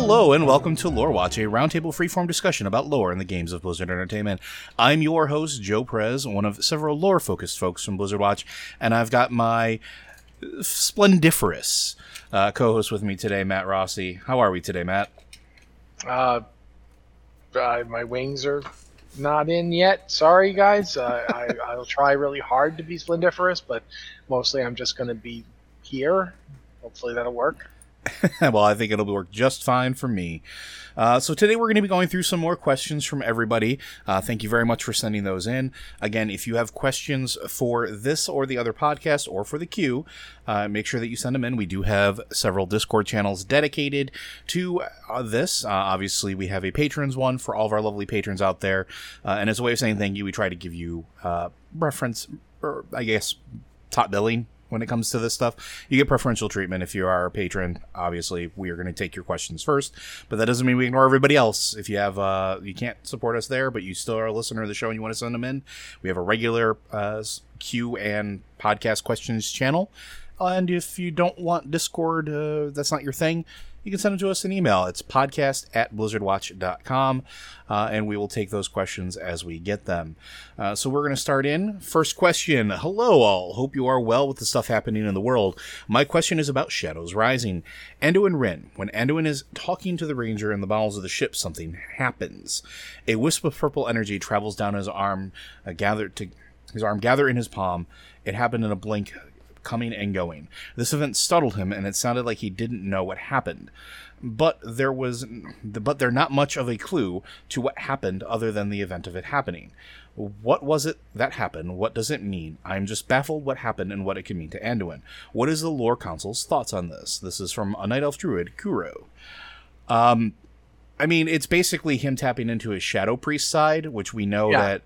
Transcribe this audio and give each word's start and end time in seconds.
Hello 0.00 0.32
and 0.32 0.46
welcome 0.46 0.76
to 0.76 0.88
Lore 0.88 1.10
Watch, 1.10 1.38
a 1.38 1.42
roundtable 1.42 1.92
freeform 1.92 2.28
discussion 2.28 2.68
about 2.68 2.86
lore 2.86 3.10
in 3.10 3.18
the 3.18 3.24
games 3.24 3.52
of 3.52 3.62
Blizzard 3.62 3.90
Entertainment. 3.90 4.40
I'm 4.78 5.02
your 5.02 5.26
host, 5.26 5.60
Joe 5.60 5.84
Perez, 5.84 6.24
one 6.24 6.44
of 6.44 6.64
several 6.64 6.96
lore 6.96 7.18
focused 7.18 7.58
folks 7.58 7.84
from 7.84 7.96
Blizzard 7.96 8.20
Watch, 8.20 8.46
and 8.80 8.94
I've 8.94 9.10
got 9.10 9.32
my 9.32 9.80
splendiferous 10.60 11.96
uh, 12.32 12.52
co 12.52 12.74
host 12.74 12.92
with 12.92 13.02
me 13.02 13.16
today, 13.16 13.42
Matt 13.42 13.66
Rossi. 13.66 14.20
How 14.24 14.38
are 14.38 14.52
we 14.52 14.60
today, 14.60 14.84
Matt? 14.84 15.10
Uh, 16.06 16.40
uh, 17.56 17.82
my 17.88 18.04
wings 18.04 18.46
are 18.46 18.62
not 19.18 19.48
in 19.48 19.72
yet. 19.72 20.10
Sorry, 20.12 20.52
guys. 20.52 20.96
Uh, 20.96 21.24
I, 21.28 21.48
I'll 21.66 21.84
try 21.84 22.12
really 22.12 22.40
hard 22.40 22.76
to 22.76 22.84
be 22.84 22.98
splendiferous, 22.98 23.60
but 23.60 23.82
mostly 24.28 24.62
I'm 24.62 24.76
just 24.76 24.96
going 24.96 25.08
to 25.08 25.14
be 25.14 25.44
here. 25.82 26.34
Hopefully 26.82 27.14
that'll 27.14 27.34
work. 27.34 27.68
well, 28.40 28.58
I 28.58 28.74
think 28.74 28.92
it'll 28.92 29.06
work 29.06 29.30
just 29.30 29.64
fine 29.64 29.94
for 29.94 30.08
me. 30.08 30.42
Uh, 30.96 31.20
so 31.20 31.32
today 31.32 31.54
we're 31.54 31.66
going 31.66 31.76
to 31.76 31.82
be 31.82 31.88
going 31.88 32.08
through 32.08 32.24
some 32.24 32.40
more 32.40 32.56
questions 32.56 33.04
from 33.04 33.22
everybody. 33.22 33.78
Uh, 34.06 34.20
thank 34.20 34.42
you 34.42 34.48
very 34.48 34.66
much 34.66 34.82
for 34.82 34.92
sending 34.92 35.22
those 35.22 35.46
in. 35.46 35.72
Again, 36.00 36.28
if 36.28 36.46
you 36.46 36.56
have 36.56 36.74
questions 36.74 37.38
for 37.48 37.88
this 37.88 38.28
or 38.28 38.46
the 38.46 38.58
other 38.58 38.72
podcast 38.72 39.28
or 39.30 39.44
for 39.44 39.58
the 39.58 39.66
queue, 39.66 40.04
uh, 40.48 40.66
make 40.66 40.86
sure 40.86 40.98
that 40.98 41.06
you 41.06 41.14
send 41.14 41.36
them 41.36 41.44
in. 41.44 41.54
We 41.54 41.66
do 41.66 41.82
have 41.82 42.20
several 42.32 42.66
Discord 42.66 43.06
channels 43.06 43.44
dedicated 43.44 44.10
to 44.48 44.82
uh, 45.08 45.22
this. 45.22 45.64
Uh, 45.64 45.68
obviously, 45.68 46.34
we 46.34 46.48
have 46.48 46.64
a 46.64 46.72
patrons 46.72 47.16
one 47.16 47.38
for 47.38 47.54
all 47.54 47.66
of 47.66 47.72
our 47.72 47.80
lovely 47.80 48.06
patrons 48.06 48.42
out 48.42 48.58
there. 48.58 48.88
Uh, 49.24 49.36
and 49.38 49.48
as 49.48 49.60
a 49.60 49.62
way 49.62 49.72
of 49.72 49.78
saying 49.78 49.98
thank 49.98 50.16
you, 50.16 50.24
we 50.24 50.32
try 50.32 50.48
to 50.48 50.56
give 50.56 50.74
you 50.74 51.06
reference, 51.72 52.26
or 52.60 52.84
I 52.92 53.04
guess, 53.04 53.36
top 53.90 54.10
billing 54.10 54.46
when 54.68 54.82
it 54.82 54.86
comes 54.86 55.10
to 55.10 55.18
this 55.18 55.34
stuff. 55.34 55.86
You 55.88 55.96
get 55.96 56.08
preferential 56.08 56.48
treatment 56.48 56.82
if 56.82 56.94
you 56.94 57.06
are 57.06 57.26
a 57.26 57.30
patron. 57.30 57.80
Obviously, 57.94 58.50
we 58.56 58.70
are 58.70 58.76
going 58.76 58.86
to 58.86 58.92
take 58.92 59.14
your 59.14 59.24
questions 59.24 59.62
first, 59.62 59.94
but 60.28 60.36
that 60.36 60.46
doesn't 60.46 60.66
mean 60.66 60.76
we 60.76 60.86
ignore 60.86 61.04
everybody 61.04 61.36
else. 61.36 61.74
If 61.76 61.88
you 61.88 61.98
have, 61.98 62.18
uh, 62.18 62.60
you 62.62 62.74
can't 62.74 62.96
support 63.06 63.36
us 63.36 63.46
there, 63.46 63.70
but 63.70 63.82
you 63.82 63.94
still 63.94 64.18
are 64.18 64.26
a 64.26 64.32
listener 64.32 64.62
of 64.62 64.68
the 64.68 64.74
show 64.74 64.88
and 64.88 64.96
you 64.96 65.02
want 65.02 65.12
to 65.12 65.18
send 65.18 65.34
them 65.34 65.44
in, 65.44 65.62
we 66.02 66.08
have 66.08 66.16
a 66.16 66.22
regular 66.22 66.76
uh, 66.92 67.22
queue 67.58 67.96
and 67.96 68.42
podcast 68.58 69.04
questions 69.04 69.50
channel. 69.50 69.90
And 70.40 70.70
if 70.70 70.98
you 70.98 71.10
don't 71.10 71.38
want 71.38 71.70
Discord, 71.70 72.28
uh, 72.28 72.70
that's 72.70 72.92
not 72.92 73.02
your 73.02 73.12
thing, 73.12 73.44
you 73.84 73.90
can 73.90 73.98
send 73.98 74.12
them 74.12 74.18
to 74.18 74.30
us 74.30 74.44
an 74.44 74.52
email. 74.52 74.84
It's 74.84 75.02
podcast 75.02 75.66
at 75.72 75.94
blizzardwatch.com, 75.94 77.22
uh, 77.70 77.88
and 77.90 78.06
we 78.06 78.16
will 78.16 78.28
take 78.28 78.50
those 78.50 78.68
questions 78.68 79.16
as 79.16 79.44
we 79.44 79.58
get 79.58 79.84
them. 79.84 80.16
Uh, 80.58 80.74
so 80.74 80.90
we're 80.90 81.02
going 81.02 81.14
to 81.14 81.20
start 81.20 81.46
in. 81.46 81.80
First 81.80 82.16
question 82.16 82.70
Hello, 82.70 83.22
all. 83.22 83.54
Hope 83.54 83.74
you 83.74 83.86
are 83.86 84.00
well 84.00 84.26
with 84.26 84.38
the 84.38 84.44
stuff 84.44 84.66
happening 84.66 85.06
in 85.06 85.14
the 85.14 85.20
world. 85.20 85.60
My 85.86 86.04
question 86.04 86.38
is 86.38 86.48
about 86.48 86.72
Shadows 86.72 87.14
Rising. 87.14 87.62
Anduin 88.02 88.34
Wrynn. 88.34 88.64
When 88.76 88.88
Anduin 88.90 89.26
is 89.26 89.44
talking 89.54 89.96
to 89.96 90.06
the 90.06 90.14
Ranger 90.14 90.52
in 90.52 90.60
the 90.60 90.66
bowels 90.66 90.96
of 90.96 91.02
the 91.02 91.08
ship, 91.08 91.36
something 91.36 91.78
happens. 91.96 92.62
A 93.06 93.16
wisp 93.16 93.44
of 93.44 93.56
purple 93.56 93.88
energy 93.88 94.18
travels 94.18 94.56
down 94.56 94.74
his 94.74 94.88
arm, 94.88 95.32
uh, 95.66 95.72
gathered 95.72 96.16
to 96.16 96.28
his 96.72 96.82
arm 96.82 96.98
gather 96.98 97.28
in 97.28 97.36
his 97.36 97.48
palm. 97.48 97.86
It 98.24 98.34
happened 98.34 98.64
in 98.64 98.70
a 98.70 98.76
blink 98.76 99.14
coming 99.68 99.92
and 99.92 100.14
going. 100.14 100.48
This 100.76 100.94
event 100.94 101.14
startled 101.14 101.56
him, 101.56 101.74
and 101.74 101.86
it 101.86 101.94
sounded 101.94 102.24
like 102.24 102.38
he 102.38 102.48
didn't 102.48 102.88
know 102.88 103.04
what 103.04 103.18
happened. 103.18 103.70
But 104.22 104.58
there 104.64 104.92
was, 104.92 105.26
but 105.62 105.98
there 105.98 106.10
not 106.10 106.32
much 106.32 106.56
of 106.56 106.70
a 106.70 106.78
clue 106.78 107.22
to 107.50 107.60
what 107.60 107.78
happened 107.80 108.22
other 108.22 108.50
than 108.50 108.70
the 108.70 108.80
event 108.80 109.06
of 109.06 109.14
it 109.14 109.26
happening. 109.26 109.72
What 110.14 110.62
was 110.64 110.86
it 110.86 110.96
that 111.14 111.34
happened? 111.34 111.76
What 111.76 111.94
does 111.94 112.10
it 112.10 112.22
mean? 112.22 112.56
I'm 112.64 112.86
just 112.86 113.08
baffled 113.08 113.44
what 113.44 113.58
happened 113.58 113.92
and 113.92 114.06
what 114.06 114.16
it 114.16 114.24
can 114.24 114.38
mean 114.38 114.48
to 114.50 114.60
Anduin. 114.60 115.02
What 115.32 115.50
is 115.50 115.60
the 115.60 115.70
lore 115.70 115.98
council's 115.98 116.44
thoughts 116.44 116.72
on 116.72 116.88
this? 116.88 117.18
This 117.18 117.38
is 117.38 117.52
from 117.52 117.76
a 117.78 117.86
night 117.86 118.02
elf 118.02 118.16
druid, 118.16 118.56
Kuro. 118.56 119.06
Um, 119.86 120.32
I 120.98 121.04
mean, 121.04 121.28
it's 121.28 121.46
basically 121.46 121.98
him 121.98 122.16
tapping 122.16 122.48
into 122.48 122.70
his 122.70 122.82
shadow 122.82 123.16
priest 123.16 123.48
side, 123.48 123.86
which 123.86 124.14
we 124.14 124.24
know 124.24 124.50
yeah. 124.50 124.60
that 124.60 124.82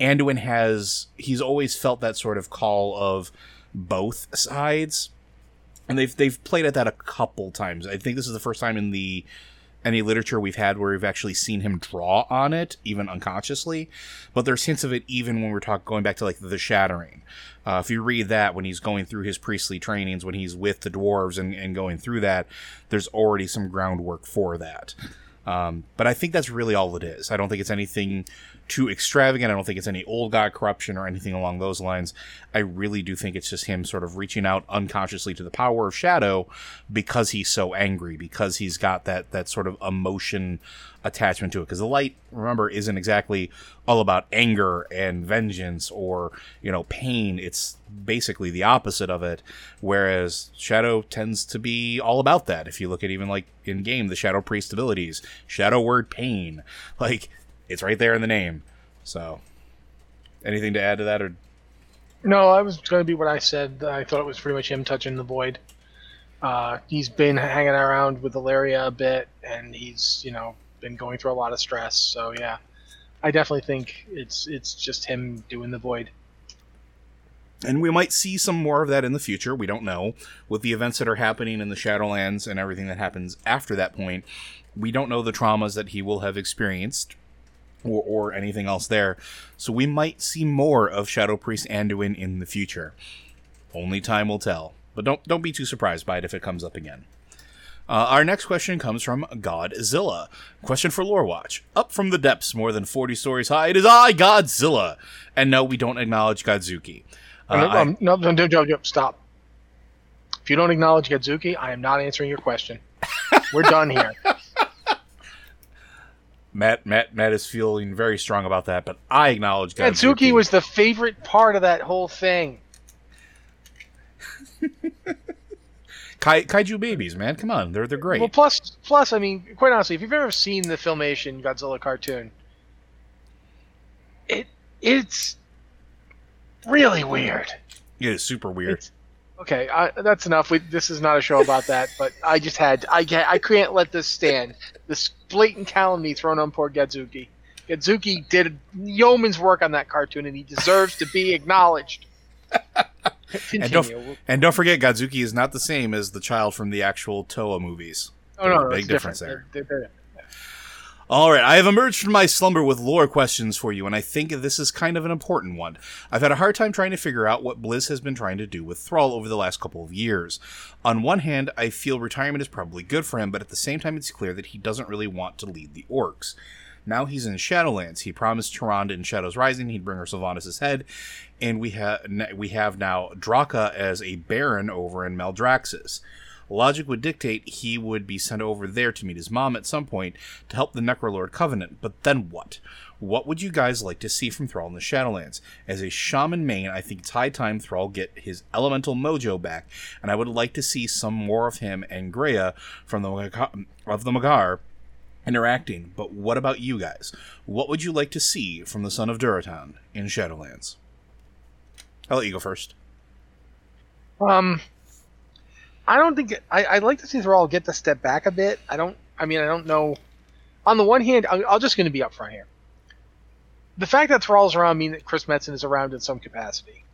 Anduin 0.00 0.38
has. 0.38 1.06
He's 1.16 1.40
always 1.40 1.76
felt 1.76 2.00
that 2.00 2.16
sort 2.16 2.36
of 2.36 2.50
call 2.50 2.96
of 2.96 3.30
both 3.74 4.34
sides, 4.36 5.10
and 5.88 5.98
they've 5.98 6.14
they've 6.14 6.42
played 6.44 6.66
at 6.66 6.74
that 6.74 6.86
a 6.86 6.92
couple 6.92 7.50
times. 7.50 7.86
I 7.86 7.96
think 7.96 8.16
this 8.16 8.26
is 8.26 8.32
the 8.32 8.40
first 8.40 8.60
time 8.60 8.76
in 8.76 8.90
the 8.90 9.24
any 9.84 10.00
literature 10.00 10.40
we've 10.40 10.56
had 10.56 10.78
where 10.78 10.92
we've 10.92 11.04
actually 11.04 11.34
seen 11.34 11.60
him 11.60 11.78
draw 11.78 12.26
on 12.30 12.54
it, 12.54 12.76
even 12.84 13.08
unconsciously. 13.08 13.90
But 14.32 14.46
there's 14.46 14.64
hints 14.64 14.82
of 14.82 14.92
it 14.92 15.04
even 15.06 15.42
when 15.42 15.50
we're 15.50 15.60
talking 15.60 15.84
going 15.84 16.02
back 16.02 16.16
to 16.16 16.24
like 16.24 16.38
the 16.40 16.58
Shattering. 16.58 17.22
Uh, 17.66 17.80
if 17.84 17.90
you 17.90 18.02
read 18.02 18.28
that 18.28 18.54
when 18.54 18.64
he's 18.64 18.80
going 18.80 19.04
through 19.04 19.24
his 19.24 19.38
priestly 19.38 19.78
trainings, 19.78 20.24
when 20.24 20.34
he's 20.34 20.56
with 20.56 20.80
the 20.80 20.90
dwarves 20.90 21.38
and, 21.38 21.54
and 21.54 21.74
going 21.74 21.98
through 21.98 22.20
that, 22.20 22.46
there's 22.88 23.08
already 23.08 23.46
some 23.46 23.68
groundwork 23.68 24.26
for 24.26 24.56
that. 24.58 24.94
Um, 25.46 25.84
but 25.96 26.06
I 26.06 26.14
think 26.14 26.32
that's 26.32 26.50
really 26.50 26.74
all 26.74 26.96
it 26.96 27.02
is. 27.02 27.30
I 27.30 27.36
don't 27.36 27.48
think 27.48 27.60
it's 27.60 27.70
anything 27.70 28.24
too 28.66 28.88
extravagant. 28.88 29.50
I 29.50 29.54
don't 29.54 29.64
think 29.64 29.78
it's 29.78 29.86
any 29.86 30.04
Old 30.04 30.32
God 30.32 30.54
corruption 30.54 30.96
or 30.96 31.06
anything 31.06 31.34
along 31.34 31.58
those 31.58 31.80
lines. 31.80 32.14
I 32.54 32.60
really 32.60 33.02
do 33.02 33.14
think 33.14 33.36
it's 33.36 33.50
just 33.50 33.66
him 33.66 33.84
sort 33.84 34.04
of 34.04 34.16
reaching 34.16 34.46
out 34.46 34.64
unconsciously 34.68 35.34
to 35.34 35.42
the 35.42 35.50
power 35.50 35.88
of 35.88 35.94
shadow 35.94 36.48
because 36.90 37.30
he's 37.30 37.50
so 37.50 37.74
angry, 37.74 38.16
because 38.16 38.56
he's 38.56 38.78
got 38.78 39.04
that 39.04 39.32
that 39.32 39.48
sort 39.48 39.66
of 39.66 39.76
emotion 39.86 40.60
attachment 41.04 41.52
to 41.52 41.60
it. 41.60 41.66
Because 41.66 41.78
the 41.78 41.86
light, 41.86 42.16
remember, 42.32 42.68
isn't 42.68 42.96
exactly 42.96 43.50
all 43.86 44.00
about 44.00 44.26
anger 44.32 44.86
and 44.90 45.24
vengeance 45.24 45.90
or 45.90 46.32
you 46.62 46.72
know 46.72 46.84
pain. 46.84 47.38
It's 47.38 47.76
basically 48.04 48.50
the 48.50 48.62
opposite 48.62 49.10
of 49.10 49.22
it. 49.22 49.42
Whereas 49.80 50.50
shadow 50.56 51.02
tends 51.02 51.44
to 51.46 51.58
be 51.58 52.00
all 52.00 52.18
about 52.18 52.46
that. 52.46 52.66
If 52.66 52.80
you 52.80 52.88
look 52.88 53.04
at 53.04 53.10
even 53.10 53.28
like 53.28 53.46
in 53.64 53.82
game, 53.82 54.08
the 54.08 54.16
shadow 54.16 54.40
priest 54.40 54.72
abilities, 54.72 55.22
shadow 55.46 55.80
word 55.80 56.10
pain, 56.10 56.62
like 56.98 57.28
it's 57.68 57.82
right 57.82 57.98
there 57.98 58.14
in 58.14 58.20
the 58.20 58.26
name. 58.26 58.62
So, 59.04 59.40
anything 60.44 60.72
to 60.74 60.80
add 60.80 60.98
to 60.98 61.04
that, 61.04 61.20
or 61.20 61.34
no? 62.22 62.48
I 62.48 62.62
was 62.62 62.78
going 62.78 63.00
to 63.00 63.04
be 63.04 63.14
what 63.14 63.28
I 63.28 63.38
said. 63.38 63.84
I 63.86 64.04
thought 64.04 64.20
it 64.20 64.26
was 64.26 64.40
pretty 64.40 64.56
much 64.56 64.70
him 64.70 64.82
touching 64.84 65.16
the 65.16 65.22
void. 65.22 65.58
Uh, 66.40 66.78
he's 66.88 67.08
been 67.08 67.36
hanging 67.36 67.70
around 67.70 68.22
with 68.22 68.34
Alleria 68.34 68.86
a 68.86 68.90
bit, 68.90 69.28
and 69.42 69.74
he's 69.74 70.22
you 70.24 70.30
know 70.30 70.54
been 70.84 70.96
going 70.96 71.18
through 71.18 71.32
a 71.32 71.34
lot 71.34 71.52
of 71.52 71.58
stress. 71.58 71.96
So 71.96 72.34
yeah, 72.38 72.58
I 73.22 73.30
definitely 73.30 73.66
think 73.66 74.06
it's 74.12 74.46
it's 74.46 74.74
just 74.74 75.06
him 75.06 75.42
doing 75.48 75.72
the 75.72 75.78
void. 75.78 76.10
And 77.66 77.80
we 77.80 77.90
might 77.90 78.12
see 78.12 78.36
some 78.36 78.56
more 78.56 78.82
of 78.82 78.90
that 78.90 79.06
in 79.06 79.14
the 79.14 79.18
future. 79.18 79.54
We 79.54 79.66
don't 79.66 79.82
know. 79.82 80.14
With 80.50 80.60
the 80.60 80.74
events 80.74 80.98
that 80.98 81.08
are 81.08 81.14
happening 81.14 81.60
in 81.60 81.70
the 81.70 81.74
Shadowlands 81.74 82.46
and 82.46 82.60
everything 82.60 82.88
that 82.88 82.98
happens 82.98 83.38
after 83.46 83.74
that 83.74 83.96
point, 83.96 84.24
we 84.76 84.92
don't 84.92 85.08
know 85.08 85.22
the 85.22 85.32
traumas 85.32 85.74
that 85.74 85.88
he 85.88 86.02
will 86.02 86.20
have 86.20 86.36
experienced 86.36 87.16
or, 87.82 88.02
or 88.06 88.32
anything 88.34 88.66
else 88.66 88.86
there. 88.86 89.16
So 89.56 89.72
we 89.72 89.86
might 89.86 90.20
see 90.20 90.44
more 90.44 90.86
of 90.86 91.08
Shadow 91.08 91.38
Priest 91.38 91.66
Anduin 91.70 92.14
in 92.14 92.38
the 92.38 92.46
future. 92.46 92.92
Only 93.72 94.02
time 94.02 94.28
will 94.28 94.38
tell. 94.38 94.74
But 94.94 95.06
don't 95.06 95.24
don't 95.24 95.42
be 95.42 95.52
too 95.52 95.64
surprised 95.64 96.04
by 96.04 96.18
it 96.18 96.24
if 96.24 96.34
it 96.34 96.42
comes 96.42 96.62
up 96.62 96.76
again. 96.76 97.06
Uh, 97.86 98.06
our 98.08 98.24
next 98.24 98.46
question 98.46 98.78
comes 98.78 99.02
from 99.02 99.26
Godzilla. 99.32 100.28
Question 100.62 100.90
for 100.90 101.04
Lore 101.04 101.24
Watch. 101.24 101.62
Up 101.76 101.92
from 101.92 102.08
the 102.10 102.16
depths, 102.16 102.54
more 102.54 102.72
than 102.72 102.86
40 102.86 103.14
stories 103.14 103.48
high, 103.48 103.68
it 103.68 103.76
is 103.76 103.84
I, 103.84 104.12
Godzilla. 104.12 104.96
And 105.36 105.50
no, 105.50 105.62
we 105.62 105.76
don't 105.76 105.98
acknowledge 105.98 106.44
Godzuki. 106.44 107.02
Uh, 107.48 107.58
no, 107.58 107.68
I, 107.68 107.84
no, 108.00 108.16
no, 108.16 108.30
no, 108.32 108.46
no, 108.46 108.78
stop. 108.82 109.18
If 110.42 110.48
you 110.48 110.56
don't 110.56 110.70
acknowledge 110.70 111.10
Godzuki, 111.10 111.56
I 111.58 111.72
am 111.72 111.82
not 111.82 112.00
answering 112.00 112.30
your 112.30 112.38
question. 112.38 112.78
We're 113.52 113.62
done 113.62 113.90
here. 113.90 114.12
Matt, 116.54 116.86
Matt, 116.86 117.14
Matt 117.14 117.32
is 117.32 117.46
feeling 117.46 117.94
very 117.94 118.16
strong 118.16 118.46
about 118.46 118.66
that, 118.66 118.84
but 118.84 118.96
I 119.10 119.30
acknowledge 119.30 119.74
Godzuki 119.74 120.32
was 120.32 120.50
the 120.50 120.60
favorite 120.60 121.22
part 121.24 121.56
of 121.56 121.62
that 121.62 121.82
whole 121.82 122.08
thing. 122.08 122.60
Kai, 126.24 126.42
kaiju 126.44 126.80
babies, 126.80 127.14
man, 127.14 127.36
come 127.36 127.50
on, 127.50 127.72
they're 127.72 127.86
they're 127.86 127.98
great. 127.98 128.18
Well, 128.18 128.30
plus, 128.30 128.58
plus, 128.82 129.12
I 129.12 129.18
mean, 129.18 129.46
quite 129.56 129.74
honestly, 129.74 129.94
if 129.94 130.00
you've 130.00 130.14
ever 130.14 130.30
seen 130.30 130.66
the 130.66 130.76
Filmation 130.76 131.42
Godzilla 131.42 131.78
cartoon, 131.78 132.30
it 134.26 134.46
it's 134.80 135.36
really 136.66 137.04
weird. 137.04 137.52
It 138.00 138.08
is 138.08 138.22
super 138.22 138.50
weird. 138.50 138.78
It's, 138.78 138.90
okay, 139.38 139.68
I, 139.68 139.90
that's 139.90 140.24
enough. 140.24 140.50
We, 140.50 140.60
this 140.60 140.88
is 140.88 141.02
not 141.02 141.18
a 141.18 141.20
show 141.20 141.42
about 141.42 141.66
that, 141.66 141.90
but 141.98 142.12
I 142.24 142.38
just 142.38 142.56
had 142.56 142.86
I 142.88 143.04
I 143.28 143.36
can't 143.36 143.74
let 143.74 143.92
this 143.92 144.06
stand. 144.06 144.54
This 144.86 145.10
blatant 145.28 145.66
calumny 145.66 146.14
thrown 146.14 146.38
on 146.38 146.52
poor 146.52 146.70
Godzuki. 146.70 147.28
Godzuki 147.68 148.26
did 148.30 148.58
yeoman's 148.74 149.38
work 149.38 149.60
on 149.60 149.72
that 149.72 149.90
cartoon, 149.90 150.24
and 150.24 150.34
he 150.34 150.42
deserves 150.42 150.96
to 150.96 151.06
be 151.06 151.34
acknowledged. 151.34 152.06
And, 153.52 153.72
don't, 153.72 154.18
and 154.28 154.40
don't 154.40 154.54
forget, 154.54 154.80
Godzuki 154.80 155.22
is 155.22 155.34
not 155.34 155.52
the 155.52 155.60
same 155.60 155.92
as 155.92 156.12
the 156.12 156.20
child 156.20 156.54
from 156.54 156.70
the 156.70 156.82
actual 156.82 157.24
Toho 157.24 157.60
movies. 157.60 158.12
Oh 158.38 158.48
no, 158.48 158.64
no 158.64 158.70
big 158.70 158.86
difference 158.86 159.20
there. 159.20 159.46
They're, 159.52 159.64
they're, 159.64 159.90
All 161.10 161.32
right, 161.32 161.44
I 161.44 161.56
have 161.56 161.66
emerged 161.66 162.02
from 162.02 162.12
my 162.12 162.26
slumber 162.26 162.62
with 162.62 162.78
lore 162.78 163.06
questions 163.06 163.56
for 163.56 163.72
you, 163.72 163.86
and 163.86 163.94
I 163.94 164.00
think 164.00 164.30
this 164.30 164.58
is 164.58 164.70
kind 164.70 164.96
of 164.96 165.04
an 165.04 165.10
important 165.10 165.58
one. 165.58 165.78
I've 166.10 166.22
had 166.22 166.32
a 166.32 166.36
hard 166.36 166.54
time 166.54 166.72
trying 166.72 166.92
to 166.92 166.96
figure 166.96 167.26
out 167.26 167.42
what 167.42 167.60
Blizz 167.60 167.88
has 167.88 168.00
been 168.00 168.14
trying 168.14 168.38
to 168.38 168.46
do 168.46 168.64
with 168.64 168.78
Thrall 168.78 169.12
over 169.12 169.28
the 169.28 169.36
last 169.36 169.60
couple 169.60 169.84
of 169.84 169.92
years. 169.92 170.40
On 170.84 171.02
one 171.02 171.18
hand, 171.18 171.50
I 171.56 171.70
feel 171.70 172.00
retirement 172.00 172.42
is 172.42 172.48
probably 172.48 172.82
good 172.82 173.04
for 173.04 173.18
him, 173.18 173.30
but 173.30 173.42
at 173.42 173.48
the 173.48 173.56
same 173.56 173.80
time, 173.80 173.96
it's 173.96 174.10
clear 174.10 174.32
that 174.32 174.46
he 174.46 174.58
doesn't 174.58 174.88
really 174.88 175.06
want 175.06 175.38
to 175.38 175.46
lead 175.46 175.74
the 175.74 175.86
orcs. 175.90 176.34
Now 176.86 177.06
he's 177.06 177.26
in 177.26 177.36
Shadowlands. 177.36 178.00
He 178.00 178.12
promised 178.12 178.54
Tyrande 178.54 178.90
in 178.90 179.02
Shadows 179.02 179.36
Rising 179.36 179.68
he'd 179.68 179.84
bring 179.84 179.98
her 179.98 180.04
Sylvanas' 180.04 180.60
head, 180.60 180.84
and 181.40 181.60
we 181.60 181.70
have 181.70 182.00
we 182.34 182.48
have 182.48 182.78
now 182.78 183.10
Draka 183.16 183.74
as 183.74 184.02
a 184.02 184.16
Baron 184.16 184.70
over 184.70 185.06
in 185.06 185.16
Maldraxxus. 185.16 186.00
Logic 186.50 186.86
would 186.86 187.00
dictate 187.00 187.48
he 187.48 187.78
would 187.78 188.06
be 188.06 188.18
sent 188.18 188.42
over 188.42 188.66
there 188.66 188.92
to 188.92 189.06
meet 189.06 189.16
his 189.16 189.30
mom 189.30 189.56
at 189.56 189.64
some 189.64 189.86
point 189.86 190.14
to 190.48 190.56
help 190.56 190.72
the 190.72 190.80
Necrolord 190.80 191.32
Covenant, 191.32 191.78
but 191.80 192.02
then 192.02 192.28
what? 192.28 192.60
What 193.00 193.26
would 193.26 193.42
you 193.42 193.50
guys 193.50 193.82
like 193.82 193.98
to 194.00 194.08
see 194.08 194.30
from 194.30 194.46
Thrall 194.46 194.68
in 194.68 194.74
the 194.74 194.80
Shadowlands? 194.80 195.40
As 195.66 195.82
a 195.82 195.90
shaman 195.90 196.46
main, 196.46 196.68
I 196.68 196.80
think 196.80 197.00
it's 197.00 197.10
high 197.10 197.28
time 197.30 197.58
Thrall 197.58 197.88
get 197.88 198.12
his 198.14 198.44
elemental 198.54 198.94
mojo 198.94 199.40
back, 199.40 199.68
and 200.02 200.10
I 200.10 200.14
would 200.14 200.28
like 200.28 200.52
to 200.54 200.62
see 200.62 200.86
some 200.86 201.14
more 201.14 201.46
of 201.46 201.58
him 201.58 201.84
and 201.90 202.12
Grea 202.12 202.54
from 202.84 203.02
the 203.02 203.10
of 203.86 204.04
the 204.04 204.12
Mag'har 204.12 204.58
interacting. 205.26 205.92
But 205.96 206.12
what 206.12 206.36
about 206.36 206.60
you 206.60 206.78
guys? 206.78 207.12
What 207.46 207.68
would 207.68 207.82
you 207.82 207.92
like 207.92 208.10
to 208.12 208.20
see 208.20 208.62
from 208.62 208.82
the 208.82 208.90
son 208.90 209.08
of 209.08 209.18
Durotan 209.18 209.74
in 209.94 210.06
Shadowlands? 210.06 210.76
I'll 212.10 212.18
let 212.18 212.26
you 212.26 212.32
go 212.32 212.40
first. 212.40 212.74
Um, 214.20 214.60
I 215.86 215.96
don't 215.96 216.14
think 216.16 216.34
I, 216.50 216.64
I'd 216.66 216.82
like 216.82 217.00
to 217.00 217.06
see 217.06 217.20
Thrall 217.20 217.46
get 217.46 217.64
to 217.64 217.72
step 217.72 218.00
back 218.02 218.26
a 218.26 218.30
bit. 218.30 218.60
I 218.68 218.76
don't. 218.76 218.96
I 219.18 219.26
mean, 219.26 219.40
I 219.40 219.46
don't 219.46 219.66
know. 219.66 219.96
On 220.66 220.76
the 220.76 220.84
one 220.84 221.02
hand, 221.02 221.26
I'm, 221.30 221.44
I'm 221.48 221.60
just 221.60 221.76
going 221.76 221.86
to 221.86 221.90
be 221.90 222.00
upfront 222.00 222.30
here. 222.30 222.46
The 223.76 223.86
fact 223.86 224.10
that 224.10 224.22
Thrall's 224.22 224.54
around 224.54 224.78
means 224.78 224.92
that 224.92 225.04
Chris 225.04 225.24
Metzen 225.24 225.52
is 225.52 225.64
around 225.64 225.92
in 225.92 226.00
some 226.00 226.20
capacity. 226.20 226.84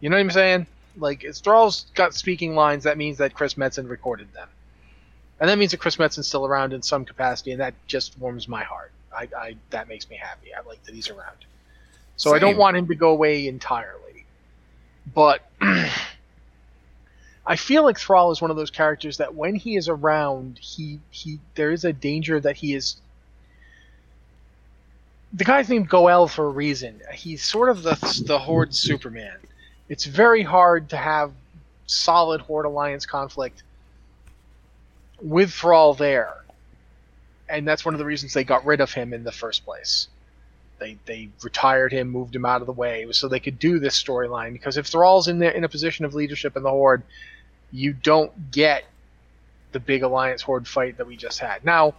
You 0.00 0.08
know 0.08 0.16
what 0.16 0.20
I'm 0.20 0.30
saying? 0.30 0.66
Like, 0.96 1.24
if 1.24 1.36
Thrall's 1.36 1.86
got 1.94 2.14
speaking 2.14 2.54
lines, 2.54 2.84
that 2.84 2.96
means 2.96 3.18
that 3.18 3.34
Chris 3.34 3.54
Metzen 3.54 3.88
recorded 3.88 4.32
them. 4.32 4.48
And 5.44 5.50
that 5.50 5.58
means 5.58 5.72
that 5.72 5.76
Chris 5.76 5.98
Metzen's 5.98 6.26
still 6.26 6.46
around 6.46 6.72
in 6.72 6.80
some 6.80 7.04
capacity, 7.04 7.50
and 7.50 7.60
that 7.60 7.74
just 7.86 8.18
warms 8.18 8.48
my 8.48 8.64
heart. 8.64 8.92
I, 9.14 9.28
I 9.36 9.56
that 9.68 9.88
makes 9.88 10.08
me 10.08 10.16
happy. 10.16 10.54
I 10.54 10.66
like 10.66 10.82
that 10.84 10.94
he's 10.94 11.10
around. 11.10 11.36
So 12.16 12.30
Same. 12.30 12.36
I 12.36 12.38
don't 12.38 12.56
want 12.56 12.78
him 12.78 12.86
to 12.86 12.94
go 12.94 13.10
away 13.10 13.46
entirely. 13.46 14.24
But 15.14 15.42
I 17.46 17.56
feel 17.56 17.82
like 17.82 17.98
Thrall 17.98 18.30
is 18.30 18.40
one 18.40 18.50
of 18.52 18.56
those 18.56 18.70
characters 18.70 19.18
that 19.18 19.34
when 19.34 19.54
he 19.54 19.76
is 19.76 19.90
around, 19.90 20.58
he 20.62 20.98
he 21.10 21.40
there 21.56 21.72
is 21.72 21.84
a 21.84 21.92
danger 21.92 22.40
that 22.40 22.56
he 22.56 22.72
is. 22.72 22.96
The 25.34 25.44
guy's 25.44 25.68
named 25.68 25.90
Go'el 25.90 26.26
for 26.26 26.46
a 26.46 26.50
reason. 26.50 27.02
He's 27.12 27.44
sort 27.44 27.68
of 27.68 27.82
the 27.82 28.22
the 28.26 28.38
Horde 28.38 28.74
Superman. 28.74 29.36
It's 29.90 30.06
very 30.06 30.42
hard 30.42 30.88
to 30.88 30.96
have 30.96 31.32
solid 31.84 32.40
Horde 32.40 32.64
Alliance 32.64 33.04
conflict 33.04 33.62
with 35.20 35.52
Thrall 35.52 35.94
there, 35.94 36.34
and 37.48 37.66
that's 37.66 37.84
one 37.84 37.94
of 37.94 37.98
the 37.98 38.04
reasons 38.04 38.32
they 38.32 38.44
got 38.44 38.64
rid 38.64 38.80
of 38.80 38.92
him 38.92 39.12
in 39.12 39.24
the 39.24 39.32
first 39.32 39.64
place. 39.64 40.08
They 40.78 40.98
they 41.06 41.28
retired 41.42 41.92
him, 41.92 42.08
moved 42.08 42.34
him 42.34 42.44
out 42.44 42.60
of 42.60 42.66
the 42.66 42.72
way, 42.72 43.06
so 43.12 43.28
they 43.28 43.40
could 43.40 43.58
do 43.58 43.78
this 43.78 44.02
storyline. 44.02 44.52
Because 44.52 44.76
if 44.76 44.86
Thrall's 44.86 45.28
in 45.28 45.38
there 45.38 45.50
in 45.50 45.64
a 45.64 45.68
position 45.68 46.04
of 46.04 46.14
leadership 46.14 46.56
in 46.56 46.62
the 46.62 46.70
Horde, 46.70 47.02
you 47.70 47.92
don't 47.92 48.50
get 48.50 48.84
the 49.72 49.80
big 49.80 50.02
alliance 50.02 50.40
horde 50.40 50.66
fight 50.66 50.96
that 50.96 51.06
we 51.06 51.16
just 51.16 51.40
had. 51.40 51.64
Now, 51.64 51.94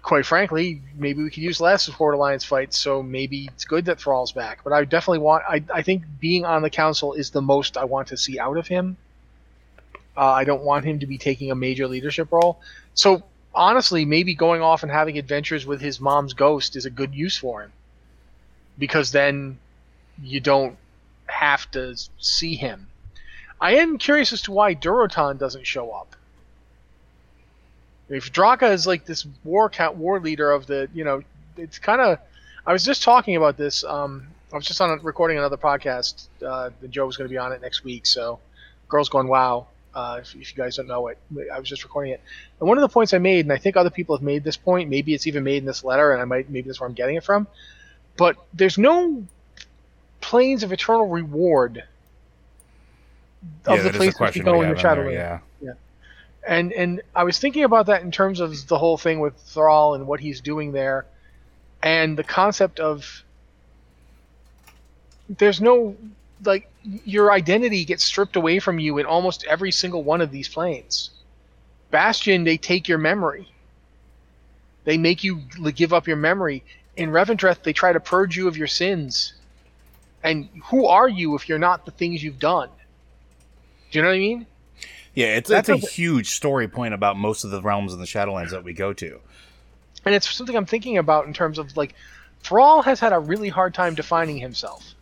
quite 0.00 0.24
frankly, 0.24 0.80
maybe 0.94 1.22
we 1.22 1.30
could 1.30 1.42
use 1.42 1.60
less 1.60 1.88
of 1.88 1.94
horde 1.94 2.14
alliance 2.14 2.44
fights, 2.44 2.78
so 2.78 3.02
maybe 3.02 3.48
it's 3.52 3.64
good 3.64 3.84
that 3.86 4.00
Thrall's 4.00 4.32
back. 4.32 4.60
But 4.64 4.72
I 4.72 4.84
definitely 4.84 5.18
want. 5.18 5.44
I 5.48 5.62
I 5.74 5.82
think 5.82 6.04
being 6.20 6.44
on 6.44 6.62
the 6.62 6.70
council 6.70 7.12
is 7.12 7.30
the 7.30 7.42
most 7.42 7.76
I 7.76 7.84
want 7.84 8.08
to 8.08 8.16
see 8.16 8.38
out 8.38 8.56
of 8.56 8.68
him. 8.68 8.96
Uh, 10.16 10.32
I 10.32 10.44
don't 10.44 10.62
want 10.62 10.84
him 10.84 11.00
to 11.00 11.06
be 11.06 11.18
taking 11.18 11.50
a 11.50 11.54
major 11.54 11.86
leadership 11.86 12.32
role. 12.32 12.60
So 12.94 13.22
honestly, 13.54 14.04
maybe 14.04 14.34
going 14.34 14.62
off 14.62 14.82
and 14.82 14.92
having 14.92 15.18
adventures 15.18 15.66
with 15.66 15.80
his 15.80 16.00
mom's 16.00 16.32
ghost 16.32 16.76
is 16.76 16.86
a 16.86 16.90
good 16.90 17.14
use 17.14 17.36
for 17.36 17.62
him, 17.62 17.72
because 18.78 19.12
then 19.12 19.58
you 20.22 20.40
don't 20.40 20.76
have 21.26 21.70
to 21.72 21.94
see 22.18 22.54
him 22.54 22.86
I 23.60 23.76
am 23.76 23.98
curious 23.98 24.32
as 24.32 24.42
to 24.42 24.52
why 24.52 24.74
Durotan 24.74 25.38
doesn't 25.38 25.66
show 25.66 25.90
up. 25.90 26.14
If 28.08 28.32
Draka 28.32 28.72
is 28.72 28.86
like 28.86 29.04
this 29.04 29.26
war 29.44 29.68
count 29.70 29.96
war 29.96 30.20
leader 30.20 30.50
of 30.50 30.66
the, 30.66 30.88
you 30.94 31.04
know, 31.04 31.22
it's 31.56 31.78
kind 31.78 32.00
of. 32.00 32.18
I 32.66 32.72
was 32.72 32.84
just 32.84 33.02
talking 33.02 33.36
about 33.36 33.56
this. 33.56 33.84
Um, 33.84 34.26
I 34.52 34.56
was 34.56 34.66
just 34.66 34.80
on 34.80 34.90
a, 34.90 34.96
recording 34.96 35.38
another 35.38 35.56
podcast. 35.56 36.26
Uh, 36.44 36.70
Joe 36.90 37.06
was 37.06 37.16
going 37.16 37.28
to 37.28 37.32
be 37.32 37.38
on 37.38 37.52
it 37.52 37.62
next 37.62 37.84
week. 37.84 38.06
So, 38.06 38.38
girls 38.88 39.08
going 39.08 39.28
wow. 39.28 39.68
Uh, 39.96 40.18
if, 40.20 40.34
if, 40.34 40.50
you 40.50 40.62
guys 40.62 40.76
don't 40.76 40.86
know 40.86 41.08
it, 41.08 41.18
I 41.50 41.58
was 41.58 41.66
just 41.66 41.82
recording 41.82 42.12
it. 42.12 42.20
And 42.60 42.68
one 42.68 42.76
of 42.76 42.82
the 42.82 42.88
points 42.88 43.14
I 43.14 43.18
made, 43.18 43.46
and 43.46 43.52
I 43.52 43.56
think 43.56 43.78
other 43.78 43.88
people 43.88 44.14
have 44.14 44.22
made 44.22 44.44
this 44.44 44.58
point. 44.58 44.90
Maybe 44.90 45.14
it's 45.14 45.26
even 45.26 45.42
made 45.42 45.56
in 45.56 45.64
this 45.64 45.82
letter, 45.82 46.12
and 46.12 46.20
I 46.20 46.26
might 46.26 46.50
maybe 46.50 46.68
that's 46.68 46.78
where 46.78 46.86
I'm 46.86 46.94
getting 46.94 47.16
it 47.16 47.24
from. 47.24 47.46
But 48.18 48.36
there's 48.52 48.76
no 48.76 49.24
planes 50.20 50.62
of 50.62 50.70
eternal 50.70 51.08
reward 51.08 51.84
of 53.64 53.78
yeah, 53.78 53.90
the 53.90 53.96
places 53.96 54.36
you 54.36 54.42
go 54.42 54.60
in 54.60 54.68
your 54.68 54.76
Shadowland. 54.76 55.14
Yeah. 55.14 55.38
yeah. 55.62 55.72
And 56.46 56.74
and 56.74 57.00
I 57.14 57.24
was 57.24 57.38
thinking 57.38 57.64
about 57.64 57.86
that 57.86 58.02
in 58.02 58.10
terms 58.10 58.40
of 58.40 58.66
the 58.68 58.76
whole 58.76 58.98
thing 58.98 59.20
with 59.20 59.34
Thrall 59.34 59.94
and 59.94 60.06
what 60.06 60.20
he's 60.20 60.42
doing 60.42 60.72
there, 60.72 61.06
and 61.82 62.18
the 62.18 62.24
concept 62.24 62.80
of 62.80 63.24
there's 65.30 65.62
no 65.62 65.96
like 66.44 66.68
your 67.04 67.32
identity 67.32 67.84
gets 67.84 68.04
stripped 68.04 68.36
away 68.36 68.58
from 68.58 68.78
you 68.78 68.98
in 68.98 69.06
almost 69.06 69.44
every 69.44 69.72
single 69.72 70.02
one 70.02 70.20
of 70.20 70.30
these 70.30 70.48
planes. 70.48 71.10
Bastion, 71.90 72.44
they 72.44 72.56
take 72.56 72.88
your 72.88 72.98
memory. 72.98 73.48
They 74.84 74.98
make 74.98 75.24
you 75.24 75.42
give 75.74 75.92
up 75.92 76.06
your 76.06 76.16
memory. 76.16 76.62
In 76.96 77.10
Revendreth, 77.10 77.62
they 77.62 77.72
try 77.72 77.92
to 77.92 78.00
purge 78.00 78.36
you 78.36 78.48
of 78.48 78.56
your 78.56 78.66
sins. 78.66 79.34
And 80.22 80.48
who 80.64 80.86
are 80.86 81.08
you 81.08 81.34
if 81.34 81.48
you're 81.48 81.58
not 81.58 81.84
the 81.84 81.90
things 81.90 82.22
you've 82.22 82.38
done? 82.38 82.68
Do 83.90 83.98
you 83.98 84.02
know 84.02 84.08
what 84.08 84.14
I 84.14 84.18
mean? 84.18 84.46
Yeah, 85.14 85.36
it's 85.36 85.48
that's 85.48 85.68
a, 85.68 85.74
a 85.74 85.78
huge 85.78 86.30
story 86.30 86.68
point 86.68 86.94
about 86.94 87.16
most 87.16 87.44
of 87.44 87.50
the 87.50 87.62
realms 87.62 87.92
in 87.92 87.98
the 87.98 88.06
Shadowlands 88.06 88.50
that 88.50 88.64
we 88.64 88.72
go 88.72 88.92
to. 88.92 89.20
And 90.04 90.14
it's 90.14 90.32
something 90.32 90.54
I'm 90.54 90.66
thinking 90.66 90.98
about 90.98 91.26
in 91.26 91.32
terms 91.32 91.58
of 91.58 91.76
like 91.76 91.94
Thrall 92.42 92.82
has 92.82 93.00
had 93.00 93.12
a 93.12 93.18
really 93.18 93.48
hard 93.48 93.74
time 93.74 93.94
defining 93.94 94.36
himself 94.36 94.95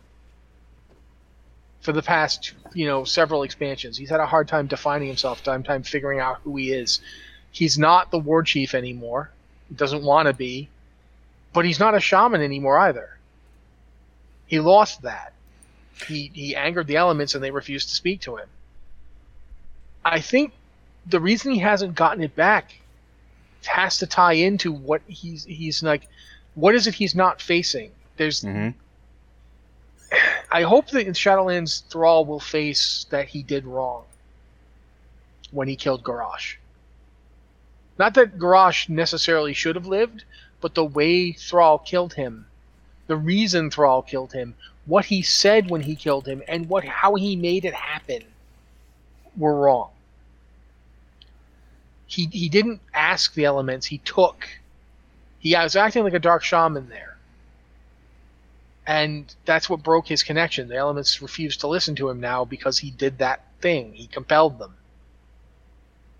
for 1.85 1.93
the 1.93 2.01
past, 2.01 2.53
you 2.73 2.87
know, 2.87 3.03
several 3.03 3.43
expansions. 3.43 3.95
He's 3.95 4.09
had 4.09 4.19
a 4.19 4.25
hard 4.25 4.47
time 4.47 4.65
defining 4.65 5.07
himself, 5.07 5.43
time 5.43 5.61
time 5.61 5.83
figuring 5.83 6.19
out 6.19 6.41
who 6.43 6.57
he 6.57 6.73
is. 6.73 6.99
He's 7.51 7.77
not 7.77 8.09
the 8.09 8.17
war 8.17 8.41
chief 8.41 8.73
anymore. 8.73 9.29
He 9.69 9.75
doesn't 9.75 10.03
want 10.03 10.27
to 10.27 10.33
be, 10.33 10.67
but 11.53 11.63
he's 11.63 11.79
not 11.79 11.95
a 11.95 11.99
shaman 11.99 12.41
anymore 12.41 12.79
either. 12.79 13.17
He 14.47 14.59
lost 14.59 15.03
that. 15.03 15.33
He 16.07 16.31
he 16.33 16.55
angered 16.55 16.87
the 16.87 16.97
elements 16.97 17.35
and 17.35 17.43
they 17.43 17.51
refused 17.51 17.89
to 17.89 17.95
speak 17.95 18.21
to 18.21 18.35
him. 18.37 18.49
I 20.03 20.19
think 20.19 20.53
the 21.05 21.19
reason 21.19 21.51
he 21.51 21.59
hasn't 21.59 21.95
gotten 21.95 22.23
it 22.23 22.35
back 22.35 22.75
has 23.65 23.99
to 23.99 24.07
tie 24.07 24.33
into 24.33 24.71
what 24.71 25.01
he's 25.07 25.45
he's 25.45 25.83
like. 25.83 26.09
What 26.55 26.73
is 26.73 26.87
it 26.87 26.95
he's 26.95 27.15
not 27.15 27.41
facing? 27.41 27.91
There's. 28.17 28.41
Mm-hmm. 28.41 28.77
I 30.51 30.61
hope 30.61 30.89
that 30.89 31.07
in 31.07 31.13
Shadowlands, 31.13 31.83
Thrall 31.89 32.25
will 32.25 32.39
face 32.39 33.05
that 33.09 33.29
he 33.29 33.43
did 33.43 33.65
wrong 33.65 34.05
when 35.51 35.67
he 35.67 35.75
killed 35.75 36.03
Garrosh. 36.03 36.55
Not 37.97 38.13
that 38.15 38.37
Garrosh 38.37 38.89
necessarily 38.89 39.53
should 39.53 39.75
have 39.75 39.87
lived, 39.87 40.23
but 40.61 40.75
the 40.75 40.85
way 40.85 41.31
Thrall 41.31 41.79
killed 41.79 42.13
him, 42.13 42.47
the 43.07 43.15
reason 43.15 43.69
Thrall 43.69 44.01
killed 44.01 44.33
him, 44.33 44.55
what 44.85 45.05
he 45.05 45.21
said 45.21 45.69
when 45.69 45.81
he 45.81 45.95
killed 45.95 46.27
him, 46.27 46.43
and 46.47 46.69
what 46.69 46.83
how 46.85 47.15
he 47.15 47.35
made 47.35 47.65
it 47.65 47.73
happen 47.73 48.23
were 49.37 49.55
wrong 49.55 49.89
he 52.05 52.27
he 52.31 52.49
didn't 52.49 52.81
ask 52.93 53.33
the 53.33 53.45
elements. 53.45 53.87
He 53.87 53.97
took. 53.99 54.47
He 55.39 55.55
was 55.55 55.75
acting 55.75 56.03
like 56.03 56.13
a 56.13 56.19
dark 56.19 56.43
shaman 56.43 56.89
there, 56.89 57.14
and 58.87 59.33
that's 59.45 59.69
what 59.69 59.83
broke 59.83 60.07
his 60.07 60.23
connection. 60.23 60.67
The 60.67 60.75
elements 60.75 61.21
refused 61.21 61.61
to 61.61 61.67
listen 61.67 61.95
to 61.95 62.09
him 62.09 62.19
now 62.19 62.45
because 62.45 62.77
he 62.77 62.91
did 62.91 63.17
that 63.19 63.43
thing. 63.61 63.93
He 63.93 64.07
compelled 64.07 64.59
them, 64.59 64.75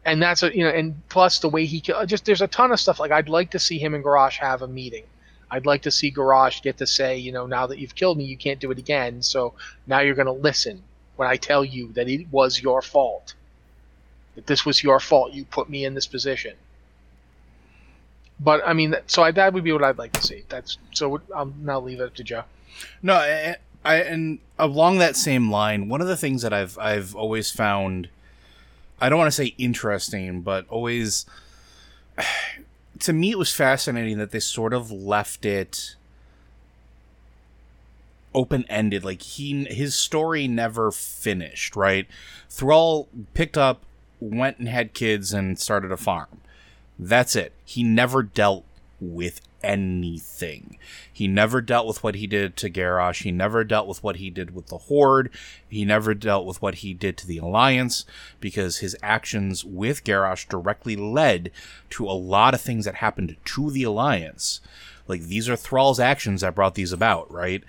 and 0.04 0.22
that's 0.22 0.44
a 0.44 0.56
you 0.56 0.64
know. 0.64 0.70
And 0.70 1.08
plus 1.10 1.40
the 1.40 1.50
way 1.50 1.66
he 1.66 1.82
just 1.82 2.26
there's 2.26 2.42
a 2.42 2.48
ton 2.48 2.72
of 2.72 2.80
stuff. 2.80 3.00
Like 3.00 3.12
I'd 3.12 3.30
like 3.30 3.52
to 3.52 3.60
see 3.60 3.78
him 3.78 3.94
and 3.94 4.04
Garrosh 4.04 4.38
have 4.38 4.62
a 4.62 4.68
meeting. 4.68 5.04
I'd 5.52 5.66
like 5.66 5.84
to 5.84 5.92
see 5.92 6.12
Garrosh 6.12 6.64
get 6.64 6.78
to 6.78 6.88
say, 6.88 7.18
you 7.18 7.32
know, 7.32 7.46
now 7.46 7.68
that 7.68 7.78
you've 7.78 7.94
killed 7.94 8.18
me, 8.18 8.26
you 8.26 8.36
can't 8.36 8.60
do 8.60 8.72
it 8.72 8.80
again. 8.80 9.22
So 9.22 9.54
now 9.86 10.00
you're 10.00 10.16
going 10.16 10.26
to 10.26 10.32
listen 10.32 10.82
when 11.18 11.28
I 11.30 11.38
tell 11.38 11.64
you 11.64 11.94
that 11.94 12.10
it 12.10 12.28
was 12.32 12.62
your 12.62 12.82
fault 12.82 13.36
that 14.36 14.48
this 14.48 14.66
was 14.66 14.84
your 14.84 15.00
fault. 15.00 15.34
You 15.34 15.46
put 15.46 15.70
me 15.70 15.86
in 15.86 15.94
this 15.94 16.06
position. 16.06 16.56
But 18.40 18.62
I 18.66 18.74
mean, 18.74 18.96
so 19.08 19.24
I, 19.24 19.32
that 19.32 19.54
would 19.54 19.64
be 19.64 19.72
what 19.72 19.84
I'd 19.84 19.98
like 19.98 20.12
to 20.14 20.22
see. 20.22 20.44
That's 20.50 20.78
so. 20.94 21.16
Um, 21.16 21.22
I'll 21.34 21.46
now 21.46 21.80
leave 21.80 22.02
it 22.02 22.16
to 22.16 22.24
Joe. 22.24 22.44
No, 23.01 23.15
I, 23.15 23.55
I, 23.84 23.96
and 23.98 24.39
along 24.58 24.98
that 24.98 25.15
same 25.15 25.51
line, 25.51 25.89
one 25.89 26.01
of 26.01 26.08
the 26.08 26.17
things 26.17 26.41
that 26.41 26.53
I've 26.53 26.77
I've 26.77 27.15
always 27.15 27.51
found, 27.51 28.10
I 29.00 29.10
don't 29.10 29.20
want 29.20 29.27
to 29.27 29.32
say 29.36 29.53
interesting, 29.58 30.41
but 30.41 30.65
always, 30.70 31.25
to 33.00 33.13
me, 33.13 33.32
it 33.32 33.38
was 33.38 33.53
fascinating 33.53 34.17
that 34.17 34.32
they 34.32 34.39
sort 34.39 34.74
of 34.74 34.91
left 34.91 35.46
it 35.46 35.96
open 38.34 38.65
ended. 38.70 39.05
Like 39.05 39.22
he 39.22 39.65
his 39.65 39.96
story 39.96 40.48
never 40.48 40.91
finished. 40.91 41.75
Right, 41.75 42.08
Thrall 42.50 43.08
picked 43.34 43.58
up, 43.58 43.84
went 44.20 44.58
and 44.60 44.67
had 44.67 44.94
kids, 44.94 45.34
and 45.34 45.60
started 45.60 45.91
a 45.91 45.98
farm. 45.98 46.41
That's 46.98 47.36
it. 47.36 47.53
He 47.65 47.84
never 47.84 48.24
dealt 48.24 48.63
with 49.01 49.41
anything. 49.66 50.78
He 51.12 51.28
never 51.28 51.62
dealt 51.62 51.88
with 51.88 52.04
what 52.04 52.16
he 52.16 52.28
did 52.28 52.56
to 52.58 52.70
Garrosh. 52.70 53.24
He 53.24 53.32
never 53.32 53.64
dealt 53.64 53.88
with 53.88 54.04
what 54.04 54.18
he 54.18 54.30
did 54.30 54.54
with 54.54 54.68
the 54.68 54.78
Horde. 54.78 55.30
He 55.68 55.84
never 55.84 56.14
dealt 56.14 56.46
with 56.46 56.62
what 56.62 56.76
he 56.76 56.94
did 56.94 57.18
to 57.18 57.28
the 57.28 57.40
Alliance 57.40 58.06
because 58.40 58.78
his 58.78 58.96
actions 59.02 59.66
with 59.66 60.04
Garrosh 60.04 60.48
directly 60.48 60.96
led 60.96 61.52
to 61.92 62.06
a 62.06 62.14
lot 62.14 62.54
of 62.54 62.62
things 62.62 62.86
that 62.86 62.96
happened 62.96 63.36
to 63.44 63.72
the 63.72 63.84
Alliance. 63.84 64.62
Like 65.08 65.24
these 65.24 65.50
are 65.50 65.56
Thrall's 65.56 66.00
actions 66.00 66.42
that 66.42 66.56
brought 66.56 66.76
these 66.76 66.92
about, 66.92 67.32
right? 67.32 67.64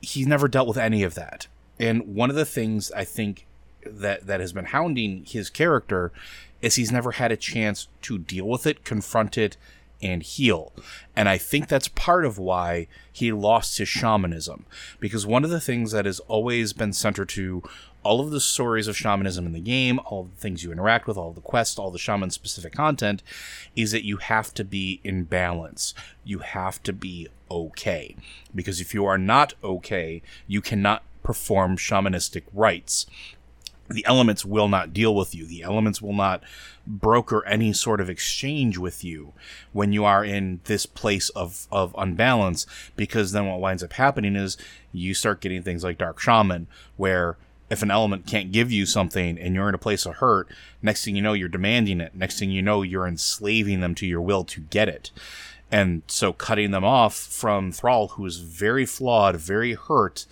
He's 0.00 0.26
never 0.26 0.48
dealt 0.48 0.68
with 0.68 0.78
any 0.78 1.02
of 1.02 1.14
that. 1.14 1.46
And 1.78 2.14
one 2.14 2.30
of 2.30 2.36
the 2.36 2.44
things 2.44 2.90
I 2.92 3.04
think 3.04 3.46
that 3.84 4.26
that 4.26 4.40
has 4.40 4.52
been 4.52 4.66
hounding 4.66 5.24
his 5.24 5.50
character 5.50 6.12
is 6.60 6.74
he's 6.74 6.92
never 6.92 7.12
had 7.12 7.32
a 7.32 7.36
chance 7.36 7.88
to 8.02 8.18
deal 8.18 8.48
with 8.48 8.66
it, 8.66 8.84
confront 8.84 9.38
it, 9.38 9.56
and 10.02 10.22
heal. 10.22 10.72
And 11.16 11.28
I 11.28 11.38
think 11.38 11.68
that's 11.68 11.88
part 11.88 12.24
of 12.24 12.38
why 12.38 12.86
he 13.10 13.32
lost 13.32 13.78
his 13.78 13.88
shamanism. 13.88 14.66
Because 15.00 15.26
one 15.26 15.44
of 15.44 15.50
the 15.50 15.60
things 15.60 15.92
that 15.92 16.06
has 16.06 16.20
always 16.20 16.72
been 16.72 16.92
centered 16.92 17.28
to 17.30 17.62
all 18.04 18.20
of 18.20 18.30
the 18.30 18.40
stories 18.40 18.86
of 18.86 18.96
shamanism 18.96 19.44
in 19.44 19.52
the 19.52 19.60
game, 19.60 20.00
all 20.06 20.24
the 20.24 20.36
things 20.36 20.62
you 20.62 20.70
interact 20.72 21.06
with, 21.06 21.16
all 21.16 21.32
the 21.32 21.40
quests, 21.40 21.78
all 21.78 21.90
the 21.90 21.98
shaman 21.98 22.30
specific 22.30 22.72
content, 22.72 23.22
is 23.74 23.90
that 23.92 24.04
you 24.04 24.18
have 24.18 24.54
to 24.54 24.64
be 24.64 25.00
in 25.02 25.24
balance. 25.24 25.94
You 26.24 26.38
have 26.38 26.82
to 26.84 26.92
be 26.92 27.28
okay. 27.50 28.16
Because 28.54 28.80
if 28.80 28.94
you 28.94 29.04
are 29.04 29.18
not 29.18 29.54
okay, 29.64 30.22
you 30.46 30.60
cannot 30.60 31.02
perform 31.22 31.76
shamanistic 31.76 32.44
rites 32.54 33.04
the 33.88 34.04
elements 34.06 34.44
will 34.44 34.68
not 34.68 34.92
deal 34.92 35.14
with 35.14 35.34
you. 35.34 35.46
The 35.46 35.62
elements 35.62 36.02
will 36.02 36.12
not 36.12 36.42
broker 36.86 37.44
any 37.46 37.72
sort 37.72 38.00
of 38.00 38.08
exchange 38.08 38.78
with 38.78 39.04
you 39.04 39.32
when 39.72 39.92
you 39.92 40.04
are 40.04 40.24
in 40.24 40.60
this 40.64 40.86
place 40.86 41.28
of, 41.30 41.66
of 41.70 41.94
unbalance, 41.98 42.66
because 42.96 43.32
then 43.32 43.46
what 43.46 43.60
winds 43.60 43.82
up 43.82 43.94
happening 43.94 44.36
is 44.36 44.56
you 44.92 45.14
start 45.14 45.40
getting 45.40 45.62
things 45.62 45.84
like 45.84 45.98
Dark 45.98 46.18
Shaman, 46.20 46.66
where 46.96 47.36
if 47.70 47.82
an 47.82 47.90
element 47.90 48.26
can't 48.26 48.52
give 48.52 48.72
you 48.72 48.86
something 48.86 49.38
and 49.38 49.54
you're 49.54 49.68
in 49.68 49.74
a 49.74 49.78
place 49.78 50.06
of 50.06 50.16
hurt, 50.16 50.48
next 50.80 51.04
thing 51.04 51.16
you 51.16 51.22
know, 51.22 51.34
you're 51.34 51.48
demanding 51.48 52.00
it. 52.00 52.14
Next 52.14 52.38
thing 52.38 52.50
you 52.50 52.62
know, 52.62 52.82
you're 52.82 53.06
enslaving 53.06 53.80
them 53.80 53.94
to 53.96 54.06
your 54.06 54.22
will 54.22 54.44
to 54.44 54.60
get 54.60 54.88
it. 54.88 55.10
And 55.70 56.02
so 56.06 56.32
cutting 56.32 56.70
them 56.70 56.84
off 56.84 57.14
from 57.14 57.72
Thrall, 57.72 58.08
who 58.08 58.24
is 58.24 58.38
very 58.38 58.86
flawed, 58.86 59.36
very 59.36 59.74
hurt, 59.74 60.24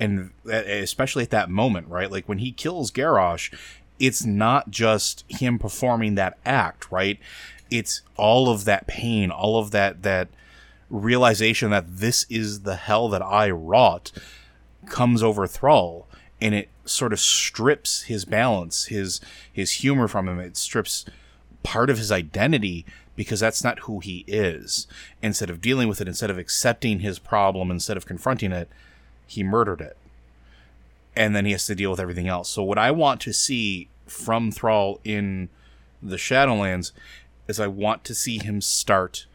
and 0.00 0.30
especially 0.46 1.24
at 1.24 1.30
that 1.30 1.50
moment, 1.50 1.88
right? 1.88 2.10
Like 2.10 2.28
when 2.28 2.38
he 2.38 2.52
kills 2.52 2.90
Garrosh, 2.90 3.52
it's 3.98 4.24
not 4.24 4.70
just 4.70 5.24
him 5.28 5.58
performing 5.58 6.14
that 6.14 6.38
act, 6.44 6.90
right? 6.90 7.18
It's 7.70 8.02
all 8.16 8.48
of 8.48 8.64
that 8.64 8.86
pain, 8.86 9.30
all 9.30 9.58
of 9.58 9.70
that 9.72 10.02
that 10.02 10.28
realization 10.90 11.70
that 11.70 11.98
this 11.98 12.24
is 12.30 12.62
the 12.62 12.76
hell 12.76 13.08
that 13.08 13.22
I 13.22 13.50
wrought 13.50 14.10
comes 14.86 15.22
over 15.22 15.46
Thrall 15.46 16.06
and 16.40 16.54
it 16.54 16.68
sort 16.84 17.12
of 17.12 17.20
strips 17.20 18.02
his 18.02 18.24
balance, 18.24 18.86
his 18.86 19.20
his 19.52 19.72
humor 19.72 20.08
from 20.08 20.28
him. 20.28 20.38
It 20.38 20.56
strips 20.56 21.04
part 21.62 21.90
of 21.90 21.98
his 21.98 22.12
identity 22.12 22.86
because 23.16 23.40
that's 23.40 23.64
not 23.64 23.80
who 23.80 23.98
he 23.98 24.24
is. 24.28 24.86
Instead 25.22 25.50
of 25.50 25.60
dealing 25.60 25.88
with 25.88 26.00
it, 26.00 26.08
instead 26.08 26.30
of 26.30 26.38
accepting 26.38 27.00
his 27.00 27.18
problem, 27.18 27.70
instead 27.70 27.96
of 27.96 28.06
confronting 28.06 28.52
it, 28.52 28.68
he 29.28 29.44
murdered 29.44 29.80
it. 29.80 29.96
And 31.14 31.36
then 31.36 31.44
he 31.44 31.52
has 31.52 31.66
to 31.66 31.74
deal 31.74 31.90
with 31.90 32.00
everything 32.00 32.26
else. 32.26 32.48
So 32.48 32.62
what 32.62 32.78
I 32.78 32.90
want 32.90 33.20
to 33.22 33.32
see 33.32 33.88
from 34.06 34.50
Thrall 34.50 35.00
in 35.04 35.48
the 36.02 36.16
Shadowlands 36.16 36.92
is 37.46 37.60
I 37.60 37.66
want 37.66 38.04
to 38.04 38.14
see 38.14 38.38
him 38.38 38.60
start 38.60 39.26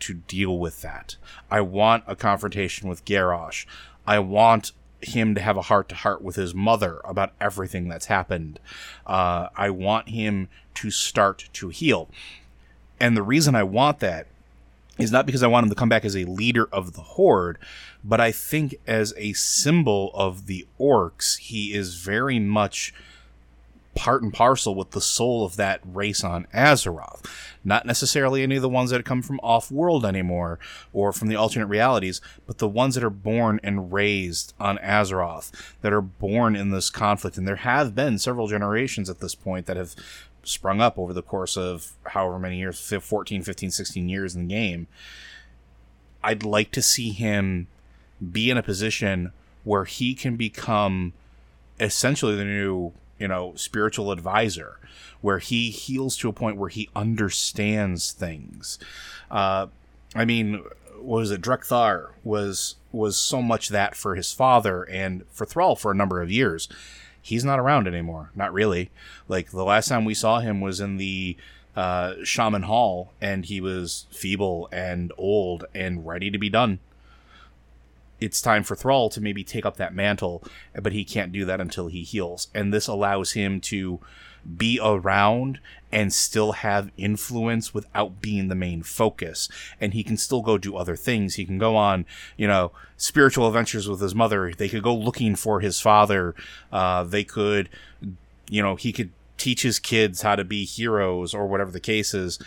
to 0.00 0.14
deal 0.14 0.58
with 0.58 0.82
that. 0.82 1.16
I 1.50 1.60
want 1.60 2.04
a 2.06 2.14
confrontation 2.14 2.88
with 2.88 3.04
Garrosh. 3.04 3.66
I 4.06 4.18
want 4.18 4.72
him 5.00 5.34
to 5.34 5.40
have 5.40 5.56
a 5.56 5.62
heart 5.62 5.88
to 5.88 5.94
heart 5.94 6.22
with 6.22 6.36
his 6.36 6.54
mother 6.54 7.00
about 7.04 7.32
everything 7.40 7.88
that's 7.88 8.06
happened. 8.06 8.58
Uh, 9.06 9.48
I 9.56 9.70
want 9.70 10.08
him 10.08 10.48
to 10.74 10.90
start 10.90 11.48
to 11.52 11.68
heal. 11.68 12.08
And 13.00 13.16
the 13.16 13.22
reason 13.22 13.54
I 13.54 13.62
want 13.62 14.00
that 14.00 14.26
is 14.98 15.12
not 15.12 15.26
because 15.26 15.42
I 15.42 15.46
want 15.46 15.64
him 15.64 15.70
to 15.70 15.76
come 15.76 15.88
back 15.88 16.04
as 16.04 16.16
a 16.16 16.24
leader 16.24 16.68
of 16.72 16.94
the 16.94 17.02
Horde, 17.02 17.58
but 18.04 18.20
I 18.20 18.32
think 18.32 18.76
as 18.86 19.14
a 19.16 19.32
symbol 19.32 20.10
of 20.14 20.46
the 20.46 20.66
orcs, 20.78 21.38
he 21.38 21.72
is 21.72 21.96
very 21.96 22.38
much 22.38 22.92
part 23.98 24.22
and 24.22 24.32
parcel 24.32 24.76
with 24.76 24.92
the 24.92 25.00
soul 25.00 25.44
of 25.44 25.56
that 25.56 25.80
race 25.84 26.22
on 26.22 26.46
Azeroth. 26.54 27.24
Not 27.64 27.84
necessarily 27.84 28.44
any 28.44 28.54
of 28.54 28.62
the 28.62 28.68
ones 28.68 28.90
that 28.90 29.04
come 29.04 29.22
from 29.22 29.40
off 29.42 29.72
world 29.72 30.06
anymore 30.06 30.60
or 30.92 31.12
from 31.12 31.26
the 31.28 31.34
alternate 31.34 31.66
realities, 31.66 32.20
but 32.46 32.58
the 32.58 32.68
ones 32.68 32.94
that 32.94 33.02
are 33.02 33.10
born 33.10 33.58
and 33.64 33.92
raised 33.92 34.54
on 34.60 34.78
Azeroth, 34.78 35.50
that 35.82 35.92
are 35.92 36.00
born 36.00 36.54
in 36.54 36.70
this 36.70 36.90
conflict. 36.90 37.36
And 37.36 37.46
there 37.46 37.56
have 37.56 37.96
been 37.96 38.18
several 38.18 38.46
generations 38.46 39.10
at 39.10 39.18
this 39.18 39.34
point 39.34 39.66
that 39.66 39.76
have 39.76 39.96
sprung 40.48 40.80
up 40.80 40.98
over 40.98 41.12
the 41.12 41.22
course 41.22 41.56
of 41.56 41.92
however 42.06 42.38
many 42.38 42.58
years 42.58 42.80
14, 42.80 43.42
15, 43.42 43.70
16 43.70 44.08
years 44.08 44.34
in 44.34 44.48
the 44.48 44.54
game. 44.54 44.86
I'd 46.22 46.42
like 46.42 46.72
to 46.72 46.82
see 46.82 47.10
him 47.10 47.68
be 48.32 48.50
in 48.50 48.56
a 48.56 48.62
position 48.62 49.32
where 49.64 49.84
he 49.84 50.14
can 50.14 50.36
become 50.36 51.12
essentially 51.78 52.34
the 52.34 52.44
new 52.44 52.92
you 53.18 53.28
know, 53.28 53.52
spiritual 53.56 54.12
advisor, 54.12 54.78
where 55.20 55.38
he 55.38 55.70
heals 55.70 56.16
to 56.18 56.28
a 56.28 56.32
point 56.32 56.56
where 56.56 56.68
he 56.68 56.88
understands 56.94 58.12
things. 58.12 58.78
Uh, 59.30 59.66
I 60.14 60.24
mean, 60.24 60.62
was 61.00 61.30
it 61.30 61.40
Drek'Thar 61.40 62.10
was 62.24 62.76
was 62.90 63.16
so 63.16 63.42
much 63.42 63.68
that 63.68 63.94
for 63.94 64.14
his 64.14 64.32
father 64.32 64.82
and 64.84 65.24
for 65.30 65.44
Thrall 65.44 65.76
for 65.76 65.90
a 65.90 65.94
number 65.94 66.22
of 66.22 66.30
years. 66.30 66.68
He's 67.28 67.44
not 67.44 67.58
around 67.58 67.86
anymore. 67.86 68.30
Not 68.34 68.52
really. 68.52 68.90
Like 69.28 69.50
the 69.50 69.64
last 69.64 69.88
time 69.88 70.04
we 70.04 70.14
saw 70.14 70.40
him 70.40 70.60
was 70.60 70.80
in 70.80 70.96
the 70.96 71.36
uh, 71.76 72.14
Shaman 72.24 72.62
Hall, 72.62 73.12
and 73.20 73.44
he 73.44 73.60
was 73.60 74.06
feeble 74.10 74.68
and 74.72 75.12
old 75.16 75.64
and 75.74 76.06
ready 76.06 76.30
to 76.30 76.38
be 76.38 76.48
done 76.48 76.80
it's 78.20 78.40
time 78.40 78.62
for 78.62 78.74
Thrall 78.74 79.08
to 79.10 79.20
maybe 79.20 79.44
take 79.44 79.64
up 79.64 79.76
that 79.76 79.94
mantle, 79.94 80.42
but 80.80 80.92
he 80.92 81.04
can't 81.04 81.32
do 81.32 81.44
that 81.44 81.60
until 81.60 81.88
he 81.88 82.02
heals. 82.02 82.48
And 82.54 82.72
this 82.72 82.88
allows 82.88 83.32
him 83.32 83.60
to 83.62 84.00
be 84.56 84.80
around 84.82 85.60
and 85.90 86.12
still 86.12 86.52
have 86.52 86.90
influence 86.96 87.72
without 87.72 88.20
being 88.20 88.48
the 88.48 88.54
main 88.54 88.82
focus. 88.82 89.48
And 89.80 89.94
he 89.94 90.02
can 90.02 90.16
still 90.16 90.42
go 90.42 90.58
do 90.58 90.76
other 90.76 90.96
things. 90.96 91.34
He 91.34 91.44
can 91.44 91.58
go 91.58 91.76
on, 91.76 92.04
you 92.36 92.46
know, 92.46 92.72
spiritual 92.96 93.46
adventures 93.46 93.88
with 93.88 94.00
his 94.00 94.14
mother. 94.14 94.52
They 94.52 94.68
could 94.68 94.82
go 94.82 94.94
looking 94.94 95.34
for 95.34 95.60
his 95.60 95.80
father. 95.80 96.34
Uh, 96.70 97.04
they 97.04 97.24
could, 97.24 97.68
you 98.48 98.62
know, 98.62 98.76
he 98.76 98.92
could 98.92 99.10
teach 99.38 99.62
his 99.62 99.78
kids 99.78 100.22
how 100.22 100.36
to 100.36 100.44
be 100.44 100.64
heroes 100.64 101.32
or 101.32 101.46
whatever 101.46 101.70
the 101.70 101.80
case 101.80 102.12
is. 102.12 102.38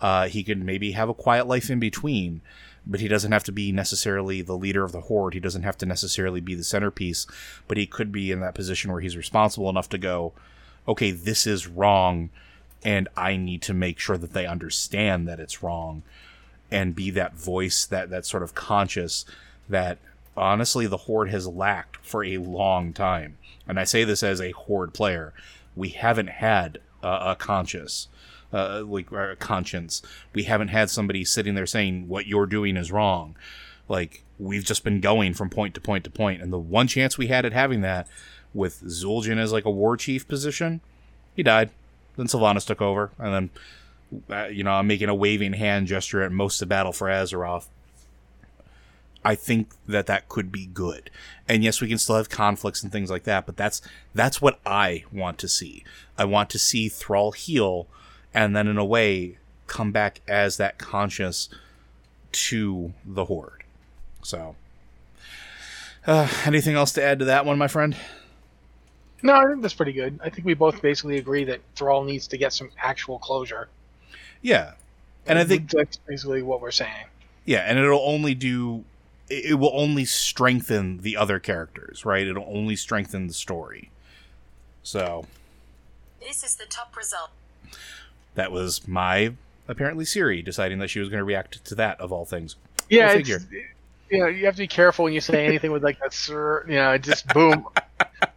Uh, 0.00 0.28
he 0.28 0.42
could 0.42 0.62
maybe 0.62 0.92
have 0.92 1.08
a 1.08 1.14
quiet 1.14 1.46
life 1.46 1.70
in 1.70 1.78
between 1.78 2.40
but 2.86 3.00
he 3.00 3.08
doesn't 3.08 3.32
have 3.32 3.44
to 3.44 3.52
be 3.52 3.72
necessarily 3.72 4.42
the 4.42 4.56
leader 4.56 4.84
of 4.84 4.92
the 4.92 5.02
horde. 5.02 5.34
He 5.34 5.40
doesn't 5.40 5.64
have 5.64 5.76
to 5.78 5.86
necessarily 5.86 6.40
be 6.40 6.54
the 6.54 6.62
centerpiece, 6.62 7.26
but 7.66 7.76
he 7.76 7.86
could 7.86 8.12
be 8.12 8.30
in 8.30 8.40
that 8.40 8.54
position 8.54 8.92
where 8.92 9.00
he's 9.00 9.16
responsible 9.16 9.68
enough 9.68 9.88
to 9.88 9.98
go, 9.98 10.32
okay, 10.88 11.10
this 11.10 11.46
is 11.46 11.66
wrong, 11.66 12.30
and 12.84 13.08
I 13.16 13.36
need 13.36 13.62
to 13.62 13.74
make 13.74 13.98
sure 13.98 14.16
that 14.16 14.32
they 14.32 14.46
understand 14.46 15.26
that 15.28 15.40
it's 15.40 15.62
wrong, 15.62 16.02
and 16.70 16.94
be 16.94 17.10
that 17.10 17.34
voice, 17.34 17.86
that 17.86 18.10
that 18.10 18.26
sort 18.26 18.42
of 18.42 18.54
conscious 18.54 19.24
that 19.68 19.98
honestly 20.36 20.86
the 20.86 20.96
horde 20.96 21.30
has 21.30 21.46
lacked 21.46 21.96
for 22.04 22.24
a 22.24 22.38
long 22.38 22.92
time. 22.92 23.38
And 23.66 23.80
I 23.80 23.84
say 23.84 24.04
this 24.04 24.22
as 24.22 24.40
a 24.40 24.52
horde 24.52 24.94
player. 24.94 25.32
We 25.74 25.88
haven't 25.90 26.28
had 26.28 26.78
a 27.02 27.36
conscious 27.38 28.08
uh, 28.52 28.82
like 28.86 29.10
a 29.12 29.36
conscience. 29.36 30.02
We 30.32 30.44
haven't 30.44 30.68
had 30.68 30.90
somebody 30.90 31.24
sitting 31.24 31.54
there 31.54 31.66
saying 31.66 32.08
what 32.08 32.26
you're 32.26 32.46
doing 32.46 32.76
is 32.76 32.92
wrong. 32.92 33.36
Like 33.88 34.24
we've 34.38 34.64
just 34.64 34.84
been 34.84 35.00
going 35.00 35.34
from 35.34 35.50
point 35.50 35.74
to 35.74 35.80
point 35.80 36.04
to 36.04 36.10
point, 36.10 36.42
and 36.42 36.52
the 36.52 36.58
one 36.58 36.88
chance 36.88 37.16
we 37.16 37.28
had 37.28 37.44
at 37.44 37.52
having 37.52 37.82
that 37.82 38.08
with 38.56 38.82
Zul'jin 38.82 39.38
as 39.38 39.52
like 39.52 39.64
a 39.64 39.70
war 39.70 39.96
chief 39.96 40.26
position, 40.26 40.80
he 41.34 41.42
died. 41.42 41.70
Then 42.16 42.26
Sylvanas 42.26 42.66
took 42.66 42.80
over, 42.80 43.10
and 43.18 43.34
then 43.34 43.50
uh, 44.30 44.46
you 44.46 44.64
know, 44.64 44.72
I'm 44.72 44.86
making 44.86 45.08
a 45.08 45.14
waving 45.14 45.54
hand 45.54 45.86
gesture 45.86 46.22
at 46.22 46.32
most 46.32 46.62
of 46.62 46.68
battle 46.68 46.92
for 46.92 47.08
Azeroth. 47.08 47.66
I 49.24 49.34
think 49.34 49.70
that 49.88 50.06
that 50.06 50.28
could 50.28 50.52
be 50.52 50.66
good. 50.66 51.10
And 51.48 51.64
yes, 51.64 51.80
we 51.80 51.88
can 51.88 51.98
still 51.98 52.16
have 52.16 52.30
conflicts 52.30 52.82
and 52.82 52.92
things 52.92 53.10
like 53.10 53.24
that, 53.24 53.44
but 53.44 53.56
that's 53.56 53.82
that's 54.14 54.40
what 54.40 54.60
I 54.64 55.04
want 55.12 55.38
to 55.38 55.48
see. 55.48 55.84
I 56.16 56.24
want 56.24 56.48
to 56.50 56.58
see 56.58 56.88
Thrall 56.88 57.32
heal 57.32 57.88
and 58.32 58.54
then 58.54 58.68
in 58.68 58.78
a 58.78 58.84
way 58.84 59.38
come 59.66 59.90
back 59.90 60.20
as 60.28 60.58
that 60.58 60.78
conscious 60.78 61.48
to 62.30 62.92
the 63.04 63.24
horde. 63.24 63.64
So 64.22 64.54
uh, 66.06 66.28
anything 66.44 66.76
else 66.76 66.92
to 66.92 67.02
add 67.02 67.18
to 67.18 67.24
that 67.24 67.44
one, 67.44 67.58
my 67.58 67.68
friend? 67.68 67.96
No, 69.22 69.34
I 69.34 69.46
think 69.46 69.62
that's 69.62 69.74
pretty 69.74 69.92
good. 69.92 70.20
I 70.22 70.30
think 70.30 70.46
we 70.46 70.54
both 70.54 70.82
basically 70.82 71.16
agree 71.18 71.44
that 71.44 71.60
Thrall 71.74 72.04
needs 72.04 72.26
to 72.28 72.36
get 72.36 72.52
some 72.52 72.70
actual 72.82 73.18
closure. 73.18 73.68
Yeah. 74.42 74.72
And 75.26 75.38
I 75.38 75.44
think 75.44 75.70
that's 75.70 75.96
basically 75.96 76.42
what 76.42 76.60
we're 76.60 76.70
saying. 76.70 77.06
Yeah, 77.44 77.60
and 77.60 77.78
it'll 77.78 78.06
only 78.06 78.34
do 78.34 78.84
it 79.28 79.58
will 79.58 79.72
only 79.74 80.04
strengthen 80.04 80.98
the 80.98 81.16
other 81.16 81.40
characters, 81.40 82.04
right? 82.04 82.26
It'll 82.26 82.46
only 82.46 82.76
strengthen 82.76 83.26
the 83.26 83.34
story. 83.34 83.90
So 84.82 85.26
this 86.20 86.44
is 86.44 86.56
the 86.56 86.66
top 86.66 86.96
result. 86.96 87.30
That 88.34 88.52
was 88.52 88.86
my 88.86 89.32
apparently 89.66 90.04
Siri 90.04 90.42
deciding 90.42 90.78
that 90.78 90.90
she 90.90 91.00
was 91.00 91.08
going 91.08 91.18
to 91.18 91.24
react 91.24 91.64
to 91.64 91.74
that 91.74 92.00
of 92.00 92.12
all 92.12 92.24
things. 92.24 92.56
Yeah, 92.88 93.12
it's, 93.12 93.28
you 93.28 94.20
know, 94.20 94.26
you 94.26 94.44
have 94.44 94.54
to 94.54 94.62
be 94.62 94.68
careful 94.68 95.04
when 95.04 95.12
you 95.12 95.20
say 95.20 95.44
anything 95.44 95.72
with 95.72 95.82
like 95.82 95.98
that, 96.00 96.12
sir. 96.12 96.64
You 96.68 96.76
know, 96.76 96.98
just 96.98 97.26
boom. 97.28 97.66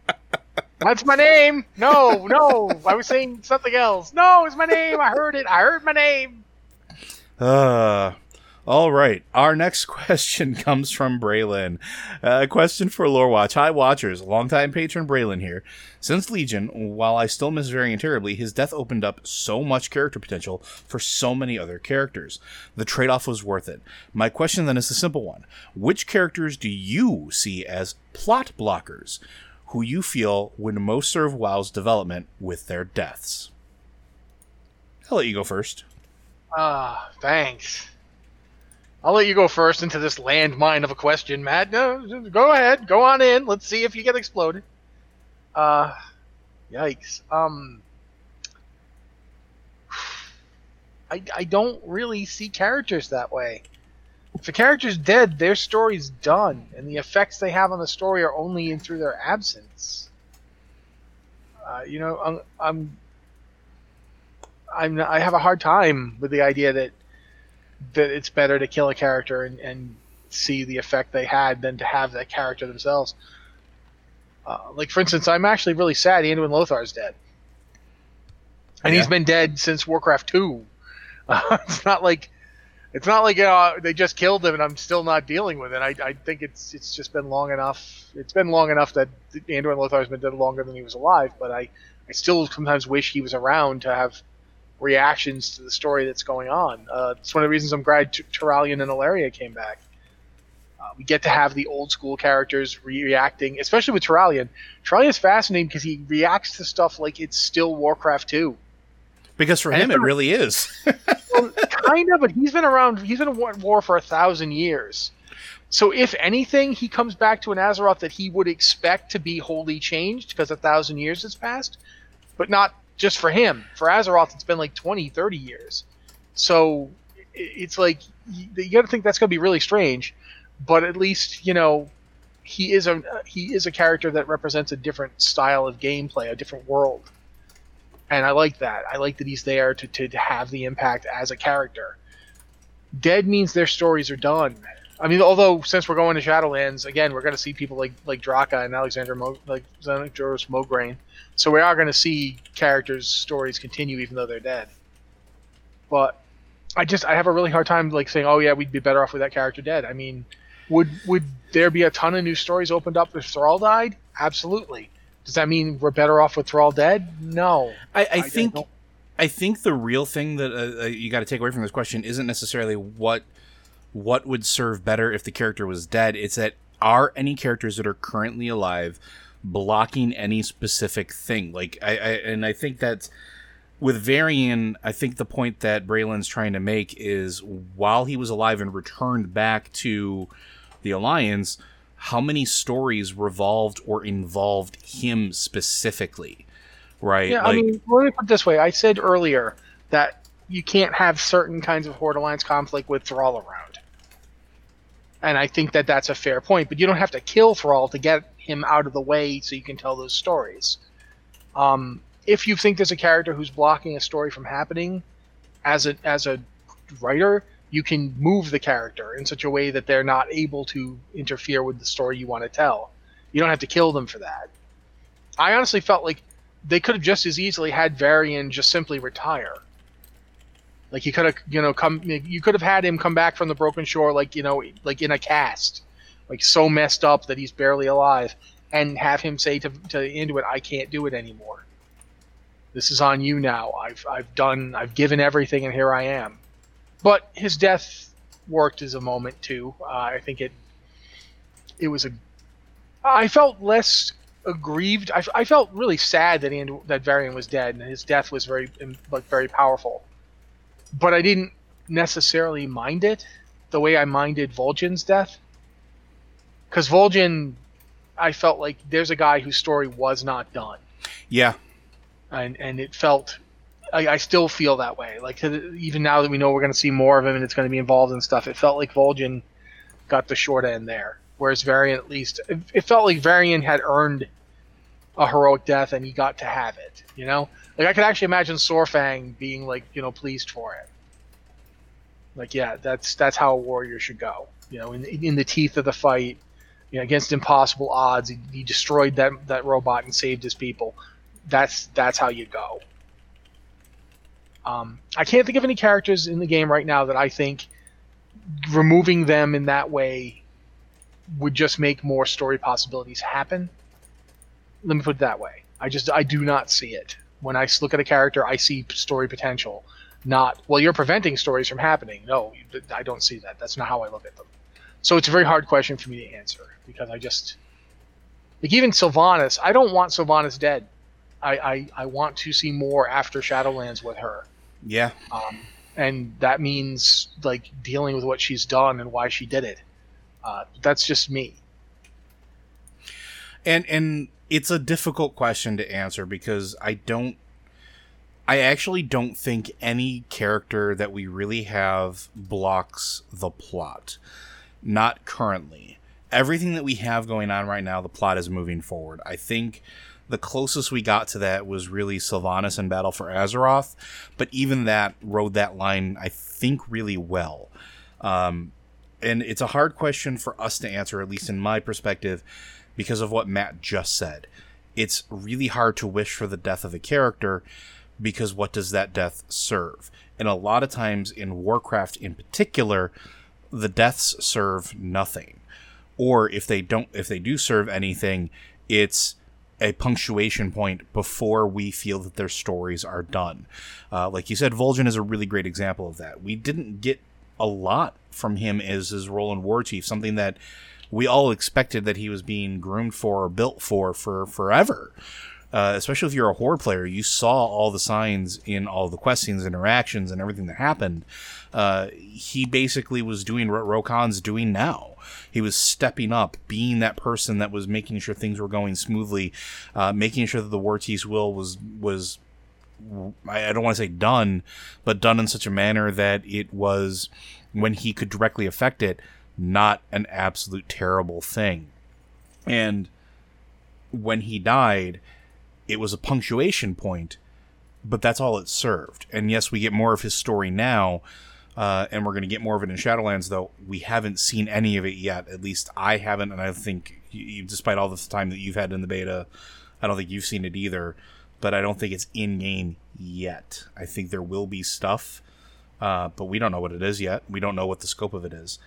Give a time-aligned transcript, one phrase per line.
[0.80, 1.66] That's my name.
[1.76, 4.14] No, no, I was saying something else.
[4.14, 4.98] No, it's my name.
[4.98, 5.46] I heard it.
[5.46, 6.44] I heard my name.
[7.38, 8.12] Uh,
[8.66, 9.22] all right.
[9.34, 11.78] Our next question comes from Braylon.
[12.22, 13.54] A uh, question for Lore Watch.
[13.54, 14.22] Hi, Watchers.
[14.22, 15.62] Longtime patron Braylon here.
[16.00, 20.18] Since Legion, while I still miss Varian terribly, his death opened up so much character
[20.18, 22.40] potential for so many other characters.
[22.74, 23.82] The trade off was worth it.
[24.14, 25.44] My question then is a simple one
[25.74, 29.18] Which characters do you see as plot blockers?
[29.70, 33.50] Who you feel would most serve WoW's development with their deaths.
[35.10, 35.84] I'll let you go first.
[36.56, 37.88] Ah, thanks.
[39.02, 41.70] I'll let you go first into this landmine of a question, Matt.
[41.70, 43.46] No, go ahead, go on in.
[43.46, 44.62] Let's see if you get exploded.
[45.54, 45.94] Uh,
[46.70, 47.22] yikes.
[47.30, 47.80] Um,
[51.10, 53.62] I I don't really see characters that way
[54.34, 58.22] if a character's dead, their story's done, and the effects they have on the story
[58.22, 60.08] are only in through their absence.
[61.66, 62.96] Uh, you know, I'm, I'm,
[64.74, 66.92] I'm, I have a hard time with the idea that
[67.94, 69.96] that it's better to kill a character and, and
[70.28, 73.14] see the effect they had than to have that character themselves.
[74.46, 77.14] Uh, like for instance, I'm actually really sad Anduin Lothar's dead,
[78.84, 79.00] and yeah.
[79.00, 80.64] he's been dead since Warcraft two.
[81.28, 82.30] Uh, it's not like
[82.92, 85.72] it's not like you know, they just killed him and I'm still not dealing with
[85.72, 85.80] it.
[85.80, 88.04] I, I think it's it's just been long enough.
[88.14, 89.08] It's been long enough that
[89.48, 91.32] Anduin Lothar has been dead longer than he was alive.
[91.38, 91.68] But I,
[92.08, 94.20] I still sometimes wish he was around to have
[94.80, 96.86] reactions to the story that's going on.
[96.90, 99.78] Uh, it's one of the reasons I'm glad T- Turalyon and Alleria came back.
[100.80, 104.48] Uh, we get to have the old school characters re- reacting, especially with Turalyon.
[104.84, 108.56] Turalyon is fascinating because he reacts to stuff like it's still Warcraft 2.
[109.36, 110.68] Because for and him, it really is.
[111.90, 113.00] kind of, but he's been around.
[113.00, 115.10] He's been in war for a thousand years.
[115.68, 119.38] So, if anything, he comes back to an Azeroth that he would expect to be
[119.38, 121.78] wholly changed because a thousand years has passed,
[122.36, 123.64] but not just for him.
[123.76, 125.84] For Azeroth, it's been like 20, 30 years.
[126.34, 126.90] So,
[127.34, 128.00] it's like
[128.32, 130.14] you got to think that's going to be really strange.
[130.66, 131.88] But at least you know
[132.42, 136.36] he is a he is a character that represents a different style of gameplay, a
[136.36, 137.02] different world
[138.10, 138.84] and I like that.
[138.92, 141.96] I like that he's there to, to, have the impact as a character.
[143.00, 144.56] Dead means their stories are done.
[144.98, 147.92] I mean, although since we're going to Shadowlands again, we're going to see people like
[148.04, 150.96] like Draka and Alexander Mo, like Alexandros Mograine,
[151.36, 154.68] so we are going to see characters' stories continue even though they're dead.
[155.88, 156.20] But
[156.76, 159.02] I just I have a really hard time like saying, oh yeah, we'd be better
[159.02, 159.86] off with that character dead.
[159.86, 160.24] I mean,
[160.68, 163.96] would would there be a ton of new stories opened up if Thrall died?
[164.18, 164.90] Absolutely.
[165.24, 167.08] Does that mean we're better off with Thrall dead?
[167.20, 167.72] No.
[167.94, 168.54] I, I, I think
[169.18, 171.70] I think the real thing that uh, uh you got to take away from this
[171.70, 173.22] question isn't necessarily what
[173.92, 176.16] what would serve better if the character was dead.
[176.16, 178.98] It's that are any characters that are currently alive
[179.44, 181.52] blocking any specific thing?
[181.52, 183.10] Like I, I and I think that's
[183.80, 188.28] with Varian, I think the point that Braylon's trying to make is while he was
[188.28, 190.28] alive and returned back to
[190.82, 191.56] the Alliance,
[192.02, 196.46] how many stories revolved or involved him specifically,
[197.02, 197.28] right?
[197.28, 199.54] Yeah, like, I mean, let me put it this way: I said earlier
[199.90, 203.78] that you can't have certain kinds of Horde Alliance conflict with Thrall around,
[205.20, 206.70] and I think that that's a fair point.
[206.70, 209.54] But you don't have to kill Thrall to get him out of the way so
[209.54, 210.78] you can tell those stories.
[211.54, 215.02] Um, if you think there's a character who's blocking a story from happening,
[215.66, 216.40] as a as a
[217.02, 220.98] writer, you can move the character in such a way that they're not able to
[221.14, 222.90] interfere with the story you want to tell.
[223.32, 224.50] You don't have to kill them for that.
[225.38, 226.22] I honestly felt like
[226.66, 229.54] they could have just as easily had Varian just simply retire.
[230.90, 232.00] Like you could have, you know, come.
[232.02, 235.02] You could have had him come back from the Broken Shore, like you know, like
[235.02, 235.82] in a cast,
[236.28, 238.34] like so messed up that he's barely alive,
[238.72, 241.64] and have him say to to Anduin, "I can't do it anymore."
[242.72, 243.70] This is on you now.
[243.72, 246.39] I've I've done I've given everything, and here I am.
[247.02, 248.12] But his death
[248.48, 249.74] worked as a moment too.
[249.80, 250.52] Uh, I think it
[251.78, 252.12] it was a.
[253.04, 254.12] I felt less
[254.44, 255.10] aggrieved.
[255.10, 258.44] I, I felt really sad that he, that Varian was dead, and his death was
[258.44, 258.70] very
[259.10, 260.02] like very powerful.
[260.98, 261.52] But I didn't
[261.88, 263.26] necessarily mind it
[263.70, 265.38] the way I minded Vol'jin's death.
[266.68, 267.54] Because Vol'jin,
[268.16, 270.78] I felt like there's a guy whose story was not done.
[271.28, 271.54] Yeah.
[272.30, 273.38] And and it felt,
[273.92, 275.18] I, I still feel that way.
[275.20, 277.54] Like even now that we know we're going to see more of him and it's
[277.54, 279.42] going to be involved in stuff, it felt like Vol'jin
[280.08, 281.18] got the short end there.
[281.38, 284.26] Whereas Varian, at least, it, it felt like Varian had earned
[285.16, 287.02] a heroic death and he got to have it.
[287.16, 287.48] You know,
[287.78, 290.88] like I could actually imagine Saurfang being like you know pleased for it.
[292.36, 294.48] Like yeah, that's that's how a warrior should go.
[294.70, 296.38] You know, in in the teeth of the fight,
[296.90, 300.94] you know, against impossible odds, he, he destroyed that that robot and saved his people.
[301.48, 302.80] That's that's how you go.
[304.70, 307.66] Um, I can't think of any characters in the game right now that I think
[308.70, 310.42] removing them in that way
[311.38, 313.68] would just make more story possibilities happen.
[314.84, 315.64] Let me put it that way.
[315.80, 317.16] I just I do not see it.
[317.40, 319.82] When I look at a character, I see story potential.
[320.24, 322.22] Not well, you're preventing stories from happening.
[322.26, 322.52] No,
[322.94, 323.58] I don't see that.
[323.58, 324.46] That's not how I look at them.
[325.02, 327.56] So it's a very hard question for me to answer because I just
[328.62, 329.58] like even Sylvanas.
[329.62, 330.86] I don't want Sylvanas dead.
[331.42, 334.44] I I, I want to see more after Shadowlands with her.
[334.84, 335.10] Yeah.
[335.30, 335.58] Um,
[335.96, 339.80] and that means like dealing with what she's done and why she did it.
[340.42, 341.54] Uh, that's just me.
[343.66, 347.36] And and it's a difficult question to answer because I don't
[348.48, 354.18] I actually don't think any character that we really have blocks the plot.
[354.82, 355.98] Not currently.
[356.32, 359.20] Everything that we have going on right now, the plot is moving forward.
[359.26, 359.82] I think
[360.30, 363.96] the closest we got to that was really Sylvanas in Battle for Azeroth,
[364.36, 367.68] but even that rode that line, I think, really well.
[368.20, 368.72] Um,
[369.20, 372.42] and it's a hard question for us to answer, at least in my perspective,
[372.96, 374.46] because of what Matt just said.
[374.94, 377.62] It's really hard to wish for the death of a character
[378.20, 380.10] because what does that death serve?
[380.38, 383.10] And a lot of times in Warcraft in particular,
[383.72, 385.60] the deaths serve nothing.
[386.16, 388.50] Or if they don't if they do serve anything,
[388.88, 389.36] it's
[389.80, 393.66] a punctuation point before we feel that their stories are done.
[394.12, 396.42] Uh, like you said, Vol'jin is a really great example of that.
[396.42, 397.20] We didn't get
[397.58, 400.56] a lot from him as his role in War Chief, something that
[401.10, 405.12] we all expected that he was being groomed for or built for for forever.
[405.72, 409.16] Uh, especially if you're a horde player, you saw all the signs in all the
[409.16, 411.24] quest interactions, and everything that happened.
[411.72, 415.10] Uh, he basically was doing what Rokhan's doing now.
[415.50, 419.52] He was stepping up, being that person that was making sure things were going smoothly,
[419.94, 422.38] uh, making sure that the War will was was
[423.48, 424.62] I don't want to say done,
[425.04, 427.28] but done in such a manner that it was
[427.72, 429.20] when he could directly affect it,
[429.56, 431.88] not an absolute terrible thing.
[432.66, 433.08] And
[434.10, 435.20] when he died,
[435.88, 437.36] it was a punctuation point,
[438.04, 439.26] but that's all it served.
[439.32, 441.22] And yes, we get more of his story now,
[441.76, 444.68] uh, and we're going to get more of it in Shadowlands, though we haven't seen
[444.68, 445.48] any of it yet.
[445.48, 448.92] At least I haven't, and I think, you, despite all the time that you've had
[448.92, 449.46] in the beta,
[450.02, 451.16] I don't think you've seen it either.
[451.60, 453.84] But I don't think it's in game yet.
[453.96, 455.42] I think there will be stuff,
[456.00, 457.42] uh, but we don't know what it is yet.
[457.50, 458.78] We don't know what the scope of it is.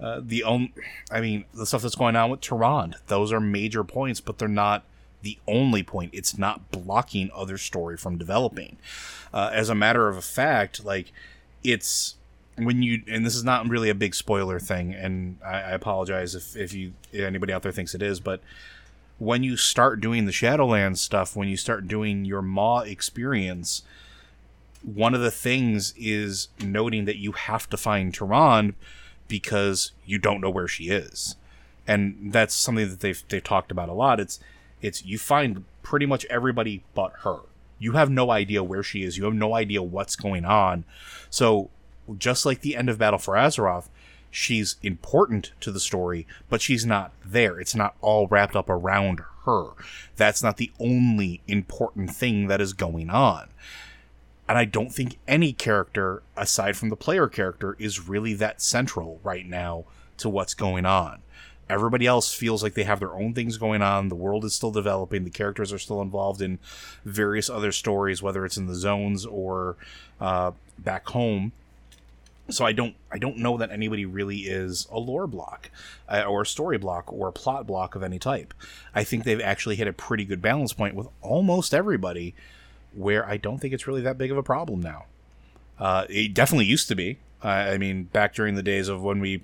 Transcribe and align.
Uh, 0.00 0.20
the 0.22 0.42
only, 0.42 0.74
I 1.10 1.20
mean, 1.20 1.44
the 1.54 1.64
stuff 1.66 1.82
that's 1.82 1.94
going 1.94 2.16
on 2.16 2.30
with 2.30 2.40
Tyrande, 2.40 2.96
those 3.06 3.32
are 3.32 3.40
major 3.40 3.84
points, 3.84 4.20
but 4.20 4.38
they're 4.38 4.48
not 4.48 4.84
the 5.22 5.38
only 5.48 5.82
point. 5.82 6.10
It's 6.12 6.36
not 6.36 6.70
blocking 6.70 7.30
other 7.34 7.58
story 7.58 7.96
from 7.96 8.18
developing. 8.18 8.76
Uh, 9.32 9.50
as 9.52 9.68
a 9.68 9.74
matter 9.74 10.08
of 10.08 10.22
fact, 10.24 10.84
like 10.84 11.12
it's 11.64 12.16
when 12.56 12.82
you 12.82 13.02
and 13.08 13.24
this 13.24 13.36
is 13.36 13.44
not 13.44 13.68
really 13.68 13.90
a 13.90 13.94
big 13.94 14.14
spoiler 14.14 14.58
thing, 14.58 14.94
and 14.94 15.38
I, 15.44 15.56
I 15.56 15.70
apologize 15.72 16.34
if 16.34 16.56
if 16.56 16.72
you 16.72 16.92
anybody 17.12 17.52
out 17.52 17.62
there 17.62 17.72
thinks 17.72 17.94
it 17.94 18.02
is, 18.02 18.20
but 18.20 18.40
when 19.18 19.42
you 19.42 19.56
start 19.56 20.00
doing 20.00 20.26
the 20.26 20.32
Shadowlands 20.32 20.98
stuff, 20.98 21.36
when 21.36 21.48
you 21.48 21.56
start 21.56 21.88
doing 21.88 22.24
your 22.24 22.42
Maw 22.42 22.80
experience, 22.80 23.82
one 24.82 25.14
of 25.14 25.20
the 25.20 25.30
things 25.30 25.94
is 25.96 26.48
noting 26.62 27.06
that 27.06 27.16
you 27.16 27.32
have 27.32 27.68
to 27.70 27.76
find 27.76 28.12
Tyrande 28.12 28.74
because 29.28 29.92
you 30.04 30.18
don't 30.18 30.40
know 30.40 30.50
where 30.50 30.68
she 30.68 30.84
is. 30.84 31.36
And 31.86 32.32
that's 32.32 32.54
something 32.54 32.88
that 32.88 33.00
they've 33.00 33.22
they've 33.28 33.42
talked 33.42 33.70
about 33.70 33.88
a 33.88 33.94
lot. 33.94 34.20
It's 34.20 34.40
it's 34.80 35.04
you 35.04 35.18
find 35.18 35.64
pretty 35.82 36.06
much 36.06 36.24
everybody 36.26 36.82
but 36.94 37.12
her. 37.20 37.38
You 37.78 37.92
have 37.92 38.10
no 38.10 38.30
idea 38.30 38.62
where 38.62 38.82
she 38.82 39.02
is. 39.02 39.18
You 39.18 39.24
have 39.24 39.34
no 39.34 39.54
idea 39.54 39.82
what's 39.82 40.16
going 40.16 40.44
on. 40.44 40.84
So 41.30 41.70
just 42.18 42.46
like 42.46 42.60
the 42.60 42.76
end 42.76 42.88
of 42.88 42.98
Battle 42.98 43.18
for 43.18 43.34
Azeroth, 43.34 43.88
she's 44.30 44.76
important 44.82 45.52
to 45.60 45.72
the 45.72 45.80
story, 45.80 46.26
but 46.48 46.60
she's 46.60 46.84
not 46.84 47.12
there. 47.24 47.58
It's 47.58 47.74
not 47.74 47.96
all 48.00 48.26
wrapped 48.26 48.56
up 48.56 48.68
around 48.68 49.20
her. 49.44 49.68
That's 50.16 50.42
not 50.42 50.56
the 50.56 50.70
only 50.78 51.40
important 51.46 52.10
thing 52.10 52.48
that 52.48 52.60
is 52.60 52.72
going 52.72 53.10
on. 53.10 53.48
And 54.48 54.56
I 54.58 54.64
don't 54.64 54.92
think 54.92 55.18
any 55.26 55.52
character, 55.52 56.22
aside 56.36 56.76
from 56.76 56.90
the 56.90 56.96
player 56.96 57.28
character, 57.28 57.76
is 57.78 58.08
really 58.08 58.34
that 58.34 58.62
central 58.62 59.20
right 59.24 59.46
now 59.46 59.84
to 60.18 60.28
what's 60.28 60.54
going 60.54 60.86
on. 60.86 61.22
Everybody 61.68 62.06
else 62.06 62.32
feels 62.32 62.62
like 62.62 62.74
they 62.74 62.84
have 62.84 63.00
their 63.00 63.14
own 63.14 63.34
things 63.34 63.56
going 63.58 63.82
on. 63.82 64.08
The 64.08 64.14
world 64.14 64.44
is 64.44 64.54
still 64.54 64.70
developing. 64.70 65.24
The 65.24 65.30
characters 65.30 65.72
are 65.72 65.80
still 65.80 66.00
involved 66.00 66.40
in 66.40 66.60
various 67.04 67.50
other 67.50 67.72
stories, 67.72 68.22
whether 68.22 68.44
it's 68.44 68.56
in 68.56 68.66
the 68.66 68.74
zones 68.76 69.26
or 69.26 69.76
uh, 70.20 70.52
back 70.78 71.08
home. 71.08 71.50
So 72.48 72.64
I 72.64 72.72
don't, 72.72 72.94
I 73.10 73.18
don't 73.18 73.38
know 73.38 73.56
that 73.56 73.70
anybody 73.70 74.04
really 74.04 74.40
is 74.40 74.86
a 74.90 74.98
lore 74.98 75.26
block, 75.26 75.70
uh, 76.08 76.22
or 76.22 76.42
a 76.42 76.46
story 76.46 76.78
block, 76.78 77.12
or 77.12 77.28
a 77.28 77.32
plot 77.32 77.66
block 77.66 77.94
of 77.94 78.02
any 78.02 78.18
type. 78.18 78.54
I 78.94 79.02
think 79.02 79.24
they've 79.24 79.40
actually 79.40 79.76
hit 79.76 79.88
a 79.88 79.92
pretty 79.92 80.24
good 80.24 80.40
balance 80.40 80.72
point 80.72 80.94
with 80.94 81.08
almost 81.22 81.74
everybody 81.74 82.34
where 82.94 83.28
I 83.28 83.36
don't 83.36 83.58
think 83.58 83.74
it's 83.74 83.86
really 83.86 84.02
that 84.02 84.16
big 84.16 84.30
of 84.30 84.36
a 84.36 84.42
problem 84.42 84.80
now. 84.80 85.06
Uh, 85.78 86.06
it 86.08 86.34
definitely 86.34 86.66
used 86.66 86.88
to 86.88 86.94
be. 86.94 87.18
Uh, 87.44 87.48
I 87.48 87.78
mean, 87.78 88.04
back 88.04 88.34
during 88.34 88.54
the 88.54 88.62
days 88.62 88.88
of 88.88 89.02
when 89.02 89.20
we 89.20 89.42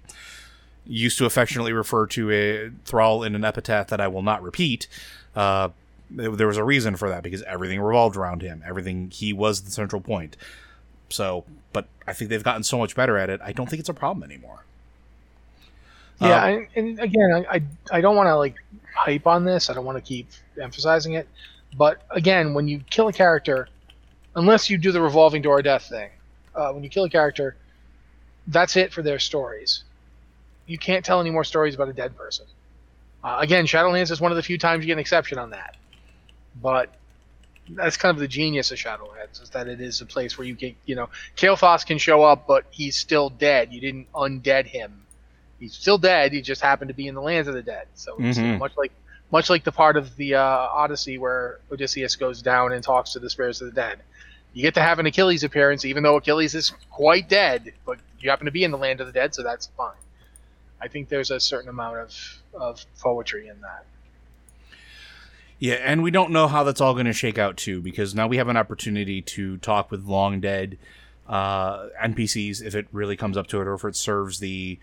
used 0.86 1.18
to 1.18 1.26
affectionately 1.26 1.72
refer 1.72 2.06
to 2.06 2.30
a 2.30 2.70
Thrall 2.84 3.22
in 3.22 3.34
an 3.34 3.44
epithet 3.44 3.88
that 3.88 4.00
I 4.00 4.08
will 4.08 4.22
not 4.22 4.42
repeat. 4.42 4.88
Uh, 5.36 5.70
there 6.10 6.46
was 6.46 6.56
a 6.56 6.64
reason 6.64 6.96
for 6.96 7.08
that 7.08 7.22
because 7.22 7.42
everything 7.42 7.80
revolved 7.80 8.16
around 8.16 8.42
him. 8.42 8.62
Everything 8.66 9.10
he 9.10 9.32
was 9.32 9.62
the 9.62 9.70
central 9.70 10.00
point. 10.00 10.36
So, 11.12 11.44
but 11.72 11.87
I 12.07 12.12
think 12.12 12.31
they've 12.31 12.42
gotten 12.42 12.62
so 12.62 12.79
much 12.79 12.96
better 12.96 13.16
at 13.16 13.31
it. 13.31 13.40
I 13.42 13.53
don't 13.53 13.68
think 13.68 13.81
it's 13.81 13.88
a 13.88 13.94
problem 13.94 14.25
anymore. 14.25 14.64
Yeah, 16.20 16.37
um, 16.37 16.44
I, 16.44 16.68
and 16.77 17.01
again, 17.01 17.33
I 17.33 17.57
I, 17.57 17.62
I 17.98 18.01
don't 18.01 18.16
want 18.16 18.29
to 18.29 18.37
like 18.37 18.57
hype 18.94 19.27
on 19.27 19.44
this. 19.44 19.70
I 19.70 19.75
don't 19.75 19.85
want 19.85 19.98
to 19.98 20.03
keep 20.03 20.29
emphasizing 20.61 21.14
it, 21.14 21.29
but 21.77 22.03
again, 22.11 22.55
when 22.55 22.68
you 22.68 22.83
kill 22.90 23.09
a 23.09 23.12
character, 23.12 23.68
unless 24.35 24.70
you 24.70 24.79
do 24.79 24.92
the 24.92 25.01
revolving 25.01 25.42
door 25.42 25.59
of 25.59 25.64
death 25.64 25.88
thing, 25.88 26.11
uh, 26.55 26.70
when 26.72 26.85
you 26.85 26.90
kill 26.90 27.05
a 27.05 27.11
character, 27.11 27.57
that's 28.46 28.77
it 28.77 28.92
for 28.92 29.03
their 29.03 29.18
stories. 29.18 29.85
You 30.66 30.79
can't 30.79 31.05
tell 31.05 31.20
any 31.20 31.31
more 31.31 31.44
stories 31.44 31.75
about 31.75 31.88
a 31.88 31.92
dead 31.92 32.16
person. 32.16 32.46
Uh, 33.25 33.38
again, 33.40 33.66
Shadowlands 33.66 34.11
is 34.11 34.20
one 34.20 34.33
of 34.33 34.37
the 34.37 34.42
few 34.42 34.59
times 34.59 34.83
you 34.83 34.87
get 34.87 34.94
an 34.94 34.98
exception 34.98 35.38
on 35.38 35.51
that, 35.51 35.77
but 36.61 36.94
that's 37.70 37.96
kind 37.96 38.14
of 38.14 38.20
the 38.20 38.29
genius 38.29 38.70
of 38.70 38.79
Shadowlands 38.79 39.42
is 39.42 39.51
that 39.51 39.68
it 39.68 39.81
is 39.81 40.01
a 40.01 40.07
place 40.07 40.37
where 40.37 40.46
you 40.46 40.57
can, 40.57 40.75
you 40.85 40.94
know, 40.94 41.09
Kael'thas 41.37 41.87
can 41.87 41.98
show 41.98 42.22
up, 42.22 42.46
but 42.46 42.64
he's 42.70 42.96
still 42.96 43.31
dead. 43.31 43.72
You 43.72 43.81
didn't 43.81 44.12
undead 44.12 44.66
him 44.66 45.03
he's 45.62 45.75
still 45.75 45.96
dead. 45.96 46.33
He 46.33 46.42
just 46.42 46.61
happened 46.61 46.88
to 46.88 46.94
be 46.94 47.07
in 47.07 47.14
the 47.14 47.22
lands 47.22 47.48
of 47.48 47.55
the 47.55 47.62
dead. 47.62 47.87
So 47.94 48.16
mm-hmm. 48.16 48.59
much 48.59 48.77
like 48.77 48.92
much 49.31 49.48
like 49.48 49.64
the 49.64 49.72
part 49.72 49.96
of 49.96 50.14
the 50.16 50.35
uh, 50.35 50.42
Odyssey 50.42 51.16
where 51.16 51.61
Odysseus 51.70 52.16
goes 52.16 52.42
down 52.42 52.72
and 52.72 52.85
talks 52.85 53.12
to 53.12 53.20
the 53.20 53.31
spirits 53.31 53.62
of 53.62 53.68
the 53.68 53.72
dead. 53.72 54.01
You 54.53 54.61
get 54.61 54.75
to 54.75 54.83
have 54.83 54.98
an 54.98 55.07
Achilles 55.07 55.44
appearance, 55.44 55.87
even 55.87 56.03
though 56.03 56.16
Achilles 56.16 56.55
is 56.55 56.75
quite 56.90 57.31
dead, 57.31 57.72
but 57.87 57.98
you 58.20 58.29
happen 58.29 58.44
to 58.44 58.51
be 58.51 58.64
in 58.64 58.70
the 58.70 58.77
land 58.77 59.01
of 59.01 59.07
the 59.07 59.12
dead, 59.12 59.35
so 59.35 59.42
that's 59.42 59.68
fine. 59.79 59.96
I 60.79 60.88
think 60.88 61.09
there's 61.09 61.31
a 61.31 61.40
certain 61.40 61.70
amount 61.70 61.96
of, 61.96 62.42
of 62.53 62.85
poetry 63.01 63.48
in 63.48 63.59
that. 63.62 63.87
Yeah, 65.62 65.75
and 65.75 66.03
we 66.03 66.11
don't 66.11 66.33
know 66.33 66.48
how 66.48 66.64
that's 66.64 66.81
all 66.81 66.92
going 66.92 67.07
to 67.07 67.12
shake 67.12 67.38
out 67.38 67.57
too, 67.57 67.81
because 67.81 68.16
now 68.16 68.27
we 68.27 68.37
have 68.38 68.48
an 68.48 68.57
opportunity 68.57 69.22
to 69.22 69.59
talk 69.59 69.92
with 69.92 70.07
long 70.07 70.40
dead 70.40 70.77
uh, 71.29 71.87
NPCs 72.03 72.61
if 72.61 72.75
it 72.75 72.88
really 72.90 73.14
comes 73.14 73.37
up 73.37 73.46
to 73.46 73.61
it, 73.61 73.68
or 73.68 73.75
if 73.75 73.85
it 73.85 73.94
serves 73.94 74.40
the 74.40 74.81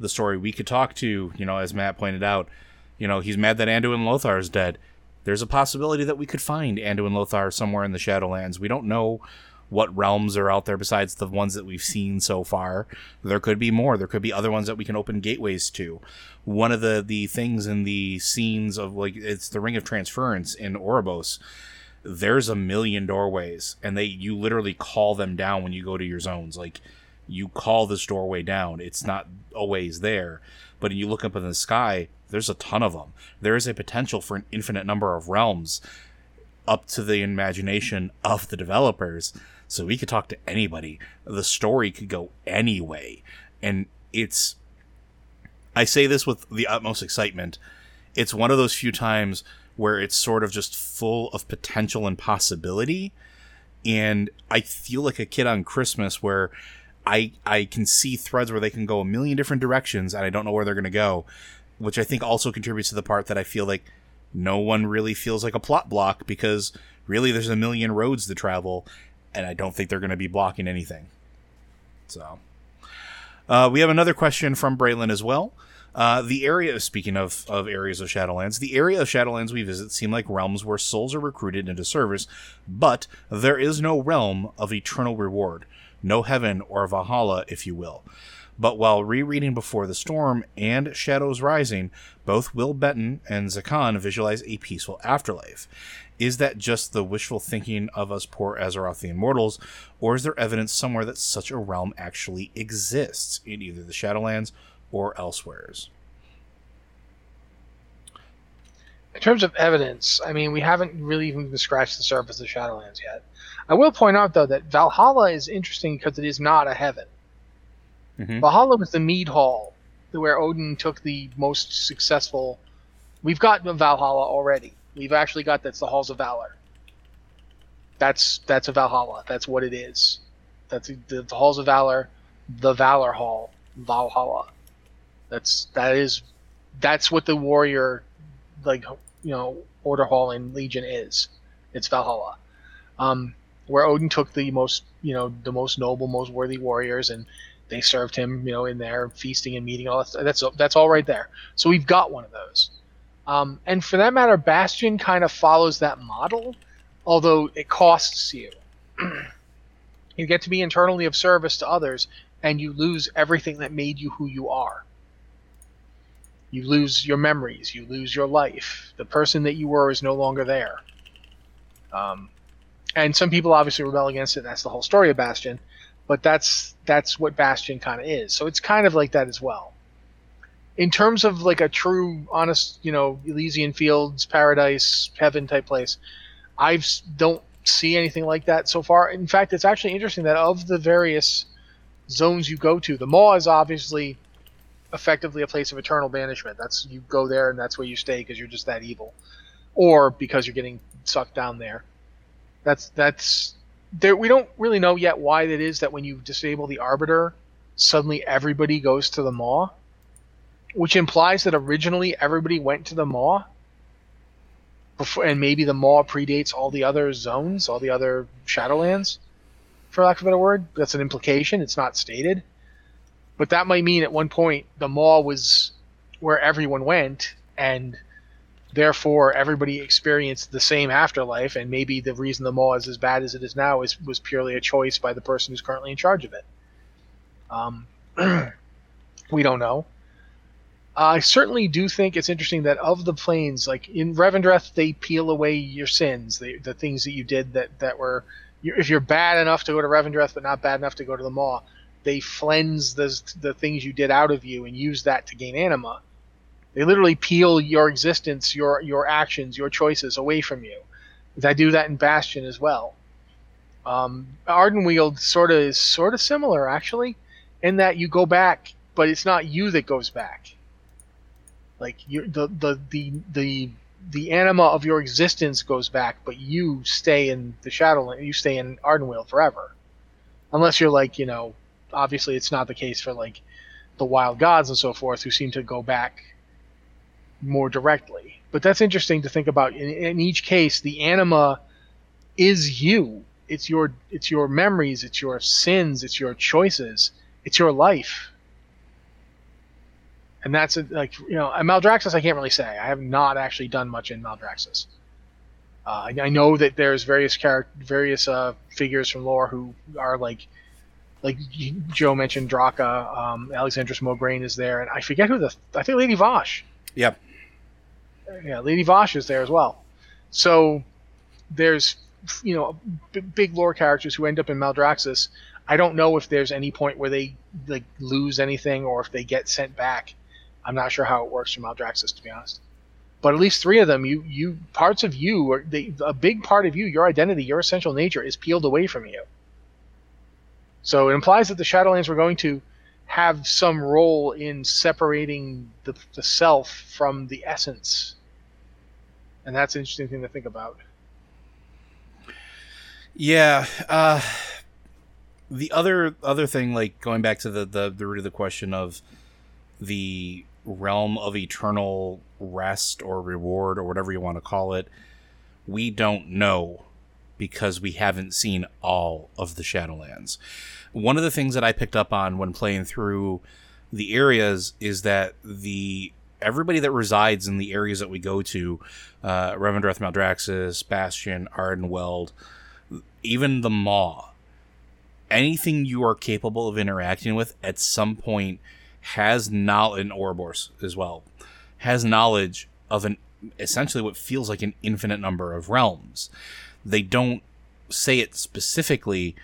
the 0.00 0.08
story 0.08 0.38
we 0.38 0.50
could 0.50 0.66
talk 0.66 0.94
to, 0.94 1.34
you 1.36 1.44
know, 1.44 1.58
as 1.58 1.74
Matt 1.74 1.98
pointed 1.98 2.22
out, 2.22 2.48
you 2.96 3.06
know, 3.06 3.20
he's 3.20 3.36
mad 3.36 3.58
that 3.58 3.68
Anduin 3.68 4.06
Lothar 4.06 4.38
is 4.38 4.48
dead. 4.48 4.78
There's 5.24 5.42
a 5.42 5.46
possibility 5.46 6.02
that 6.04 6.16
we 6.16 6.24
could 6.24 6.40
find 6.40 6.78
Anduin 6.78 7.12
Lothar 7.12 7.50
somewhere 7.50 7.84
in 7.84 7.92
the 7.92 7.98
Shadowlands. 7.98 8.58
We 8.58 8.68
don't 8.68 8.86
know 8.86 9.20
what 9.72 9.96
realms 9.96 10.36
are 10.36 10.50
out 10.50 10.66
there 10.66 10.76
besides 10.76 11.14
the 11.14 11.26
ones 11.26 11.54
that 11.54 11.64
we've 11.64 11.82
seen 11.82 12.20
so 12.20 12.44
far. 12.44 12.86
There 13.24 13.40
could 13.40 13.58
be 13.58 13.70
more. 13.70 13.96
There 13.96 14.06
could 14.06 14.22
be 14.22 14.32
other 14.32 14.50
ones 14.50 14.66
that 14.66 14.76
we 14.76 14.84
can 14.84 14.96
open 14.96 15.20
gateways 15.20 15.70
to. 15.70 16.00
One 16.44 16.72
of 16.72 16.80
the 16.80 17.02
the 17.04 17.26
things 17.26 17.66
in 17.66 17.84
the 17.84 18.18
scenes 18.18 18.78
of 18.78 18.94
like 18.94 19.16
it's 19.16 19.48
the 19.48 19.60
Ring 19.60 19.76
of 19.76 19.84
Transference 19.84 20.54
in 20.54 20.74
Oribos. 20.74 21.38
There's 22.02 22.48
a 22.48 22.56
million 22.56 23.06
doorways, 23.06 23.76
and 23.82 23.96
they 23.96 24.04
you 24.04 24.36
literally 24.36 24.74
call 24.74 25.14
them 25.14 25.36
down 25.36 25.62
when 25.62 25.72
you 25.72 25.84
go 25.84 25.96
to 25.96 26.04
your 26.04 26.20
zones. 26.20 26.56
Like 26.56 26.80
you 27.26 27.48
call 27.48 27.86
this 27.86 28.04
doorway 28.04 28.42
down. 28.42 28.80
It's 28.80 29.04
not 29.04 29.28
always 29.54 30.00
there, 30.00 30.40
but 30.80 30.92
you 30.92 31.08
look 31.08 31.24
up 31.24 31.36
in 31.36 31.42
the 31.42 31.54
sky, 31.54 32.08
there's 32.30 32.50
a 32.50 32.54
ton 32.54 32.82
of 32.82 32.92
them. 32.92 33.12
There 33.40 33.56
is 33.56 33.66
a 33.66 33.74
potential 33.74 34.20
for 34.20 34.36
an 34.36 34.44
infinite 34.50 34.84
number 34.84 35.16
of 35.16 35.28
realms 35.28 35.80
up 36.66 36.86
to 36.86 37.02
the 37.02 37.22
imagination 37.22 38.10
of 38.24 38.48
the 38.48 38.56
developers. 38.56 39.32
So 39.72 39.86
we 39.86 39.96
could 39.96 40.08
talk 40.08 40.28
to 40.28 40.36
anybody. 40.46 40.98
The 41.24 41.42
story 41.42 41.90
could 41.90 42.08
go 42.08 42.28
anyway. 42.46 43.22
And 43.62 43.86
it's 44.12 44.56
I 45.74 45.84
say 45.84 46.06
this 46.06 46.26
with 46.26 46.46
the 46.50 46.66
utmost 46.66 47.02
excitement. 47.02 47.56
It's 48.14 48.34
one 48.34 48.50
of 48.50 48.58
those 48.58 48.74
few 48.74 48.92
times 48.92 49.42
where 49.76 49.98
it's 49.98 50.14
sort 50.14 50.44
of 50.44 50.52
just 50.52 50.76
full 50.76 51.30
of 51.30 51.48
potential 51.48 52.06
and 52.06 52.18
possibility. 52.18 53.12
And 53.82 54.28
I 54.50 54.60
feel 54.60 55.00
like 55.00 55.18
a 55.18 55.24
kid 55.24 55.46
on 55.46 55.64
Christmas 55.64 56.22
where 56.22 56.50
I 57.06 57.32
I 57.46 57.64
can 57.64 57.86
see 57.86 58.16
threads 58.16 58.52
where 58.52 58.60
they 58.60 58.68
can 58.68 58.84
go 58.84 59.00
a 59.00 59.06
million 59.06 59.38
different 59.38 59.62
directions 59.62 60.12
and 60.12 60.22
I 60.22 60.28
don't 60.28 60.44
know 60.44 60.52
where 60.52 60.66
they're 60.66 60.74
going 60.74 60.84
to 60.84 60.90
go, 60.90 61.24
which 61.78 61.98
I 61.98 62.04
think 62.04 62.22
also 62.22 62.52
contributes 62.52 62.90
to 62.90 62.94
the 62.94 63.02
part 63.02 63.24
that 63.26 63.38
I 63.38 63.42
feel 63.42 63.64
like 63.64 63.90
no 64.34 64.58
one 64.58 64.84
really 64.84 65.14
feels 65.14 65.42
like 65.42 65.54
a 65.54 65.60
plot 65.60 65.88
block 65.88 66.26
because 66.26 66.74
really 67.06 67.32
there's 67.32 67.48
a 67.48 67.56
million 67.56 67.92
roads 67.92 68.26
to 68.26 68.34
travel 68.34 68.86
and 69.34 69.46
I 69.46 69.54
don't 69.54 69.74
think 69.74 69.88
they're 69.88 70.00
going 70.00 70.10
to 70.10 70.16
be 70.16 70.26
blocking 70.26 70.68
anything. 70.68 71.06
So, 72.08 72.38
uh, 73.48 73.68
we 73.72 73.80
have 73.80 73.90
another 73.90 74.14
question 74.14 74.54
from 74.54 74.76
Braylon 74.76 75.10
as 75.10 75.22
well. 75.22 75.52
Uh, 75.94 76.22
the 76.22 76.46
area, 76.46 76.80
speaking 76.80 77.18
of, 77.18 77.44
of 77.48 77.68
areas 77.68 78.00
of 78.00 78.08
Shadowlands, 78.08 78.60
the 78.60 78.74
area 78.74 79.00
of 79.00 79.08
Shadowlands 79.08 79.52
we 79.52 79.62
visit 79.62 79.92
seem 79.92 80.10
like 80.10 80.24
realms 80.28 80.64
where 80.64 80.78
souls 80.78 81.14
are 81.14 81.20
recruited 81.20 81.68
into 81.68 81.84
service, 81.84 82.26
but 82.66 83.06
there 83.30 83.58
is 83.58 83.82
no 83.82 84.00
realm 84.00 84.50
of 84.56 84.72
eternal 84.72 85.16
reward 85.16 85.66
no 86.02 86.22
heaven 86.22 86.60
or 86.62 86.86
Valhalla, 86.86 87.44
if 87.48 87.66
you 87.66 87.74
will. 87.74 88.02
But 88.62 88.78
while 88.78 89.02
rereading 89.02 89.54
Before 89.54 89.88
the 89.88 89.94
Storm 89.94 90.44
and 90.56 90.94
Shadows 90.94 91.40
Rising, 91.40 91.90
both 92.24 92.54
Will 92.54 92.74
Benton 92.74 93.20
and 93.28 93.48
Zekhan 93.48 93.98
visualize 93.98 94.44
a 94.44 94.58
peaceful 94.58 95.00
afterlife. 95.02 95.66
Is 96.20 96.36
that 96.36 96.58
just 96.58 96.92
the 96.92 97.02
wishful 97.02 97.40
thinking 97.40 97.88
of 97.92 98.12
us 98.12 98.24
poor 98.24 98.56
Azerothian 98.56 99.16
mortals, 99.16 99.58
or 99.98 100.14
is 100.14 100.22
there 100.22 100.38
evidence 100.38 100.72
somewhere 100.72 101.04
that 101.04 101.18
such 101.18 101.50
a 101.50 101.56
realm 101.56 101.92
actually 101.98 102.52
exists 102.54 103.40
in 103.44 103.62
either 103.62 103.82
the 103.82 103.92
Shadowlands 103.92 104.52
or 104.92 105.18
elsewheres? 105.18 105.90
In 109.12 109.20
terms 109.20 109.42
of 109.42 109.52
evidence, 109.56 110.20
I 110.24 110.32
mean, 110.32 110.52
we 110.52 110.60
haven't 110.60 111.04
really 111.04 111.26
even 111.26 111.58
scratched 111.58 111.96
the 111.96 112.04
surface 112.04 112.38
of 112.38 112.46
the 112.46 112.52
Shadowlands 112.52 113.02
yet. 113.02 113.24
I 113.68 113.74
will 113.74 113.90
point 113.90 114.16
out 114.16 114.34
though 114.34 114.46
that 114.46 114.70
Valhalla 114.70 115.32
is 115.32 115.48
interesting 115.48 115.96
because 115.96 116.16
it 116.16 116.24
is 116.24 116.38
not 116.38 116.68
a 116.68 116.74
heaven. 116.74 117.06
Mm-hmm. 118.22 118.40
Valhalla 118.40 118.76
was 118.76 118.90
the 118.90 119.00
mead 119.00 119.28
hall 119.28 119.74
where 120.12 120.38
Odin 120.38 120.76
took 120.76 121.02
the 121.02 121.30
most 121.36 121.86
successful. 121.86 122.58
We've 123.22 123.38
got 123.38 123.62
Valhalla 123.62 124.26
already. 124.26 124.74
We've 124.94 125.12
actually 125.12 125.44
got 125.44 125.62
that's 125.62 125.80
the 125.80 125.86
halls 125.86 126.10
of 126.10 126.18
valor. 126.18 126.56
That's 127.98 128.40
that's 128.46 128.68
a 128.68 128.72
Valhalla. 128.72 129.24
That's 129.26 129.48
what 129.48 129.64
it 129.64 129.72
is. 129.72 130.20
That's 130.68 130.88
the, 130.88 131.24
the 131.24 131.34
halls 131.34 131.58
of 131.58 131.66
valor, 131.66 132.08
the 132.48 132.72
Valor 132.72 133.12
Hall, 133.12 133.50
Valhalla. 133.76 134.48
That's 135.28 135.66
that 135.74 135.96
is 135.96 136.22
that's 136.80 137.10
what 137.10 137.26
the 137.26 137.36
warrior, 137.36 138.02
like 138.64 138.84
you 139.22 139.30
know, 139.30 139.58
order 139.84 140.04
hall 140.04 140.30
in 140.30 140.52
Legion 140.52 140.84
is. 140.84 141.28
It's 141.72 141.88
Valhalla. 141.88 142.36
Um, 142.98 143.34
where 143.66 143.84
Odin 143.84 144.08
took 144.08 144.32
the 144.34 144.50
most, 144.50 144.84
you 145.00 145.14
know, 145.14 145.32
the 145.44 145.52
most 145.52 145.78
noble, 145.78 146.06
most 146.06 146.30
worthy 146.30 146.58
warriors, 146.58 147.08
and 147.08 147.24
they 147.72 147.80
served 147.80 148.14
him, 148.14 148.46
you 148.46 148.52
know, 148.52 148.66
in 148.66 148.76
there, 148.76 149.08
feasting 149.08 149.56
and 149.56 149.64
meeting. 149.64 149.88
All 149.88 150.04
that, 150.04 150.24
that's 150.24 150.44
that's 150.56 150.76
all 150.76 150.90
right 150.90 151.06
there. 151.06 151.30
So 151.54 151.70
we've 151.70 151.86
got 151.86 152.12
one 152.12 152.22
of 152.22 152.30
those. 152.30 152.70
Um, 153.26 153.60
and 153.64 153.82
for 153.82 153.96
that 153.96 154.12
matter, 154.12 154.36
Bastion 154.36 154.98
kind 154.98 155.24
of 155.24 155.32
follows 155.32 155.78
that 155.78 155.98
model, 155.98 156.54
although 157.06 157.48
it 157.54 157.70
costs 157.70 158.34
you. 158.34 158.50
you 160.16 160.26
get 160.26 160.42
to 160.42 160.50
be 160.50 160.60
internally 160.60 161.06
of 161.06 161.16
service 161.16 161.56
to 161.58 161.68
others, 161.68 162.08
and 162.42 162.60
you 162.60 162.74
lose 162.74 163.08
everything 163.16 163.58
that 163.58 163.72
made 163.72 163.98
you 163.98 164.10
who 164.10 164.26
you 164.26 164.50
are. 164.50 164.84
You 166.50 166.68
lose 166.68 167.06
your 167.06 167.16
memories. 167.16 167.74
You 167.74 167.86
lose 167.86 168.14
your 168.14 168.26
life. 168.26 168.92
The 168.98 169.06
person 169.06 169.44
that 169.44 169.54
you 169.54 169.66
were 169.66 169.90
is 169.90 170.02
no 170.02 170.12
longer 170.12 170.44
there. 170.44 170.74
Um, 171.90 172.28
and 172.94 173.16
some 173.16 173.30
people 173.30 173.54
obviously 173.54 173.86
rebel 173.86 174.08
against 174.08 174.36
it. 174.36 174.42
That's 174.42 174.62
the 174.62 174.68
whole 174.68 174.82
story 174.82 175.08
of 175.08 175.16
Bastion, 175.16 175.58
but 176.06 176.22
that's 176.22 176.74
that's 176.84 177.18
what 177.18 177.36
Bastion 177.36 177.78
kind 177.78 178.00
of 178.00 178.06
is. 178.06 178.32
So 178.32 178.46
it's 178.46 178.60
kind 178.60 178.86
of 178.86 178.94
like 178.94 179.12
that 179.12 179.28
as 179.28 179.40
well. 179.40 179.72
In 180.76 180.90
terms 180.90 181.24
of 181.24 181.42
like 181.42 181.60
a 181.60 181.68
true, 181.68 182.26
honest, 182.30 182.78
you 182.82 182.92
know, 182.92 183.20
Elysian 183.24 183.72
Fields, 183.72 184.24
Paradise, 184.26 185.10
Heaven 185.18 185.46
type 185.46 185.66
place, 185.66 185.98
I 186.58 186.80
don't 187.16 187.42
see 187.64 187.96
anything 187.96 188.24
like 188.24 188.46
that 188.46 188.68
so 188.68 188.82
far. 188.82 189.10
In 189.10 189.26
fact, 189.26 189.52
it's 189.52 189.64
actually 189.64 189.94
interesting 189.94 190.24
that 190.24 190.36
of 190.36 190.66
the 190.66 190.78
various 190.78 191.44
zones 192.08 192.48
you 192.48 192.56
go 192.56 192.78
to, 192.80 192.96
the 192.96 193.06
Maw 193.06 193.34
is 193.34 193.46
obviously 193.46 194.16
effectively 194.92 195.42
a 195.42 195.46
place 195.46 195.72
of 195.72 195.78
eternal 195.78 196.08
banishment. 196.08 196.58
That's 196.58 196.86
you 196.90 197.02
go 197.08 197.28
there 197.28 197.50
and 197.50 197.58
that's 197.58 197.78
where 197.78 197.86
you 197.86 197.96
stay 197.96 198.18
because 198.18 198.38
you're 198.38 198.48
just 198.48 198.66
that 198.66 198.82
evil, 198.82 199.14
or 199.74 200.10
because 200.10 200.46
you're 200.46 200.54
getting 200.54 200.80
sucked 201.04 201.34
down 201.34 201.58
there. 201.58 201.84
That's 202.64 202.88
that's 202.90 203.54
there. 203.92 204.16
We 204.16 204.28
don't 204.28 204.48
really 204.58 204.78
know 204.78 204.96
yet 204.96 205.18
why 205.18 205.46
that 205.46 205.60
is 205.60 205.80
that 205.80 205.92
when 205.92 206.04
you 206.04 206.16
disable 206.16 206.66
the 206.66 206.78
arbiter, 206.78 207.34
suddenly 207.76 208.26
everybody 208.26 208.80
goes 208.80 209.10
to 209.10 209.22
the 209.22 209.32
maw, 209.32 209.70
which 210.74 210.96
implies 210.96 211.44
that 211.44 211.54
originally 211.54 212.16
everybody 212.18 212.58
went 212.58 212.86
to 212.86 212.94
the 212.94 213.06
maw 213.06 213.44
before, 215.02 215.24
and 215.24 215.40
maybe 215.40 215.64
the 215.64 215.74
Maw 215.74 216.04
predates 216.04 216.54
all 216.54 216.70
the 216.70 216.84
other 216.84 217.12
zones, 217.12 217.68
all 217.68 217.80
the 217.80 217.90
other 217.90 218.26
Shadowlands, 218.46 219.18
for 219.90 220.04
lack 220.04 220.18
of 220.18 220.22
a 220.22 220.26
better 220.26 220.38
word. 220.38 220.66
That's 220.76 220.94
an 220.94 221.00
implication. 221.00 221.60
It's 221.60 221.76
not 221.76 221.96
stated, 221.96 222.42
but 223.36 223.50
that 223.50 223.66
might 223.66 223.84
mean 223.84 224.02
at 224.02 224.12
one 224.12 224.28
point 224.28 224.66
the 224.78 224.88
Maw 224.88 225.20
was 225.20 225.72
where 226.20 226.38
everyone 226.38 226.84
went, 226.84 227.34
and 227.58 227.98
therefore 228.72 229.32
everybody 229.32 229.80
experienced 229.80 230.52
the 230.52 230.60
same 230.60 230.90
afterlife. 230.90 231.56
And 231.56 231.70
maybe 231.70 232.00
the 232.00 232.14
reason 232.14 232.44
the 232.44 232.52
Maw 232.52 232.74
is 232.74 232.88
as 232.88 232.98
bad 232.98 233.22
as 233.22 233.34
it 233.34 233.42
is 233.42 233.56
now 233.56 233.82
is 233.82 234.00
was 234.00 234.18
purely 234.18 234.54
a 234.54 234.60
choice 234.60 234.98
by 234.98 235.12
the 235.12 235.20
person 235.20 235.52
who's 235.52 235.60
currently 235.60 235.90
in 235.90 235.96
charge 235.96 236.24
of 236.24 236.32
it. 236.32 236.44
Um, 237.50 237.86
we 239.30 239.42
don't 239.42 239.58
know. 239.58 239.86
I 240.94 241.20
certainly 241.20 241.68
do 241.68 241.88
think 241.88 242.16
it's 242.16 242.28
interesting 242.28 242.64
that 242.64 242.76
of 242.78 243.04
the 243.04 243.14
planes, 243.14 243.66
like 243.66 243.88
in 243.88 244.14
Revendreth, 244.14 244.74
they 244.74 244.92
peel 244.92 245.30
away 245.30 245.54
your 245.54 245.86
sins, 245.86 246.38
the, 246.38 246.58
the 246.58 246.74
things 246.74 247.04
that 247.04 247.12
you 247.12 247.24
did 247.24 247.54
that 247.54 247.78
that 247.78 247.98
were. 247.98 248.24
If 248.62 248.88
you're 248.88 249.00
bad 249.00 249.40
enough 249.40 249.64
to 249.64 249.72
go 249.72 249.80
to 249.80 249.88
Revendreth, 249.88 250.34
but 250.34 250.44
not 250.44 250.62
bad 250.62 250.78
enough 250.78 250.94
to 250.96 251.04
go 251.04 251.16
to 251.16 251.22
the 251.22 251.30
Maw, 251.30 251.62
they 252.04 252.20
cleanse 252.20 252.94
the 252.94 253.20
the 253.40 253.54
things 253.54 253.84
you 253.84 253.92
did 253.92 254.10
out 254.10 254.30
of 254.30 254.44
you 254.44 254.66
and 254.66 254.76
use 254.76 255.04
that 255.04 255.26
to 255.28 255.36
gain 255.36 255.56
anima. 255.56 256.00
They 256.74 256.84
literally 256.84 257.14
peel 257.14 257.60
your 257.60 257.88
existence, 257.88 258.54
your 258.54 258.80
your 258.80 259.06
actions, 259.06 259.58
your 259.58 259.70
choices 259.70 260.16
away 260.16 260.40
from 260.40 260.64
you. 260.64 260.80
They 261.36 261.54
do 261.54 261.70
that 261.72 261.88
in 261.88 261.96
Bastion 261.96 262.44
as 262.44 262.60
well. 262.60 262.94
Um, 263.84 264.26
Ardenweald 264.46 265.18
sort 265.18 265.50
of 265.50 265.58
is 265.58 265.78
sort 265.78 266.14
of 266.14 266.20
similar 266.20 266.68
actually, 266.68 267.16
in 267.62 267.76
that 267.76 267.96
you 267.96 268.08
go 268.08 268.26
back, 268.26 268.72
but 268.94 269.08
it's 269.08 269.24
not 269.24 269.46
you 269.46 269.70
that 269.72 269.86
goes 269.86 270.10
back 270.10 270.52
like 271.82 271.96
you 272.08 272.26
the, 272.28 272.46
the 272.46 272.78
the 272.90 273.12
the 273.32 273.70
the 274.10 274.30
anima 274.30 274.62
of 274.62 274.84
your 274.84 275.00
existence 275.00 275.62
goes 275.62 275.88
back, 275.88 276.16
but 276.24 276.38
you 276.38 276.82
stay 276.84 277.28
in 277.28 277.54
the 277.62 277.70
Shadowland. 277.70 278.24
You 278.24 278.32
stay 278.32 278.56
in 278.56 278.78
Ardenweald 278.84 279.28
forever, 279.28 279.74
unless 280.52 280.80
you're 280.80 280.90
like 280.90 281.18
you 281.18 281.26
know. 281.26 281.54
Obviously, 281.92 282.36
it's 282.36 282.50
not 282.50 282.68
the 282.68 282.74
case 282.74 283.02
for 283.02 283.12
like 283.12 283.42
the 283.98 284.04
wild 284.04 284.38
gods 284.38 284.70
and 284.70 284.78
so 284.78 284.94
forth, 284.94 285.22
who 285.22 285.30
seem 285.30 285.50
to 285.50 285.62
go 285.62 285.82
back 285.82 286.22
more 287.42 287.68
directly. 287.68 288.40
But 288.50 288.62
that's 288.62 288.80
interesting 288.80 289.22
to 289.22 289.28
think 289.28 289.46
about. 289.46 289.74
In, 289.74 289.88
in 289.88 290.20
each 290.20 290.44
case, 290.44 290.80
the 290.80 291.00
anima 291.02 291.60
is 292.36 292.82
you. 292.82 293.24
It's 293.48 293.68
your 293.68 293.92
it's 294.10 294.30
your 294.30 294.48
memories. 294.48 295.04
It's 295.04 295.20
your 295.20 295.40
sins. 295.40 296.02
It's 296.02 296.18
your 296.18 296.34
choices. 296.34 297.10
It's 297.44 297.58
your 297.58 297.72
life 297.72 298.32
and 300.44 300.54
that's 300.54 300.76
a, 300.76 300.86
like 300.90 301.18
you 301.18 301.34
know 301.34 301.52
Maldraxxus 301.56 302.14
I 302.14 302.20
can't 302.20 302.36
really 302.36 302.50
say. 302.50 302.64
I 302.64 302.86
have 302.86 303.00
not 303.00 303.36
actually 303.36 303.68
done 303.68 303.88
much 303.88 304.10
in 304.10 304.22
Maldraxxus. 304.22 304.86
Uh, 305.84 306.12
I, 306.16 306.28
know 306.28 306.56
that 306.56 306.76
there's 306.76 307.02
various 307.02 307.36
character, 307.36 307.72
various 307.76 308.28
uh, 308.28 308.54
figures 308.70 309.08
from 309.08 309.24
lore 309.24 309.48
who 309.48 309.74
are 309.98 310.16
like, 310.16 310.46
like 311.24 311.36
Joe 311.88 312.14
mentioned, 312.14 312.48
Draka, 312.48 313.18
um, 313.18 313.50
Alexandros 313.52 314.00
Mograine 314.00 314.44
is 314.44 314.54
there, 314.54 314.80
and 314.80 314.88
I 314.90 315.00
forget 315.00 315.28
who 315.28 315.38
the 315.38 315.52
I 315.74 315.82
think 315.82 315.98
Lady 315.98 316.14
Vashj. 316.14 316.62
Yep. 316.94 317.20
Yeah, 318.44 318.60
Lady 318.60 318.84
Vashj 318.84 319.16
is 319.16 319.26
there 319.26 319.42
as 319.42 319.50
well. 319.50 319.82
So 320.30 320.82
there's 321.50 321.96
you 322.42 322.54
know 322.54 322.76
b- 323.12 323.20
big 323.20 323.54
lore 323.54 323.74
characters 323.74 324.14
who 324.14 324.26
end 324.26 324.38
up 324.38 324.50
in 324.50 324.58
Maldraxxus. 324.58 325.28
I 325.68 325.76
don't 325.76 325.94
know 325.94 326.16
if 326.16 326.28
there's 326.28 326.52
any 326.52 326.70
point 326.70 326.98
where 326.98 327.10
they 327.10 327.34
like 327.66 327.84
lose 328.00 328.40
anything 328.40 328.84
or 328.84 329.00
if 329.00 329.12
they 329.12 329.24
get 329.24 329.48
sent 329.48 329.76
back. 329.76 330.14
I'm 330.64 330.74
not 330.74 330.92
sure 330.92 331.04
how 331.04 331.24
it 331.24 331.30
works 331.30 331.52
for 331.52 331.60
Maldraxxus, 331.60 332.14
to 332.16 332.22
be 332.22 332.30
honest. 332.30 332.60
But 333.20 333.34
at 333.34 333.40
least 333.40 333.62
three 333.62 333.78
of 333.78 333.88
them, 333.88 334.04
you 334.04 334.24
you 334.26 334.58
parts 334.72 335.04
of 335.04 335.14
you, 335.14 335.54
a 336.04 336.12
big 336.12 336.42
part 336.42 336.66
of 336.66 336.74
you, 336.74 336.86
your 336.86 337.06
identity, 337.06 337.44
your 337.44 337.60
essential 337.60 337.92
nature, 337.92 338.22
is 338.22 338.36
peeled 338.36 338.64
away 338.64 338.86
from 338.86 339.06
you. 339.06 339.24
So 340.82 341.08
it 341.08 341.14
implies 341.14 341.48
that 341.48 341.58
the 341.58 341.64
Shadowlands 341.64 342.08
were 342.08 342.16
going 342.16 342.36
to 342.38 342.60
have 343.06 343.46
some 343.46 343.80
role 343.80 344.32
in 344.32 344.64
separating 344.64 345.70
the, 345.84 345.94
the 346.14 346.22
self 346.22 346.70
from 346.70 347.28
the 347.28 347.44
essence, 347.46 348.16
and 349.44 349.54
that's 349.54 349.74
an 349.74 349.80
interesting 349.80 350.08
thing 350.08 350.22
to 350.22 350.28
think 350.28 350.46
about. 350.46 350.78
Yeah. 353.14 353.66
Uh, 353.88 354.20
the 355.50 355.70
other 355.72 356.14
other 356.22 356.46
thing, 356.46 356.74
like 356.74 357.00
going 357.00 357.22
back 357.22 357.38
to 357.40 357.50
the, 357.50 357.64
the 357.66 357.90
the 357.90 358.06
root 358.06 358.18
of 358.18 358.24
the 358.24 358.30
question 358.30 358.72
of 358.72 359.02
the 359.80 360.44
realm 360.64 361.18
of 361.18 361.36
eternal 361.36 362.20
rest 362.40 363.02
or 363.02 363.20
reward 363.20 363.78
or 363.78 363.84
whatever 363.84 364.12
you 364.12 364.20
want 364.20 364.36
to 364.36 364.40
call 364.40 364.72
it, 364.74 364.88
we 365.66 365.90
don't 365.90 366.28
know 366.28 366.84
because 367.36 367.80
we 367.80 367.92
haven't 367.92 368.32
seen 368.32 368.64
all 368.80 369.28
of 369.36 369.56
the 369.56 369.62
Shadowlands. 369.62 370.38
One 370.92 371.16
of 371.16 371.22
the 371.22 371.30
things 371.30 371.54
that 371.54 371.64
I 371.64 371.72
picked 371.72 371.96
up 371.96 372.12
on 372.12 372.38
when 372.38 372.52
playing 372.52 372.84
through 372.84 373.40
the 373.92 374.14
areas 374.14 374.74
is 374.80 375.02
that 375.02 375.34
the 375.44 376.12
everybody 376.42 376.78
that 376.80 376.90
resides 376.90 377.46
in 377.48 377.58
the 377.58 377.72
areas 377.72 378.00
that 378.00 378.10
we 378.10 378.18
go 378.18 378.42
to, 378.42 378.80
uh, 379.22 379.52
Revendreth 379.52 379.98
Maldraxxus, 379.98 380.86
Bastion, 380.88 381.48
Ardenweald, 381.56 382.32
even 383.22 383.60
the 383.60 383.70
Maw, 383.70 384.30
anything 385.30 385.84
you 385.84 386.04
are 386.04 386.14
capable 386.14 386.68
of 386.68 386.76
interacting 386.76 387.34
with 387.34 387.56
at 387.62 387.78
some 387.78 388.16
point 388.16 388.60
has 389.00 389.50
knowledge, 389.50 390.02
and 390.02 390.12
Oribos 390.12 390.70
as 390.82 390.96
well, 390.96 391.22
has 391.78 392.04
knowledge 392.04 392.68
of 392.90 393.04
an 393.04 393.16
essentially 393.58 394.02
what 394.02 394.16
feels 394.16 394.48
like 394.48 394.62
an 394.62 394.74
infinite 394.82 395.18
number 395.18 395.54
of 395.54 395.68
realms. 395.68 396.30
They 396.84 397.02
don't 397.02 397.42
say 397.88 398.20
it 398.20 398.36
specifically, 398.36 399.34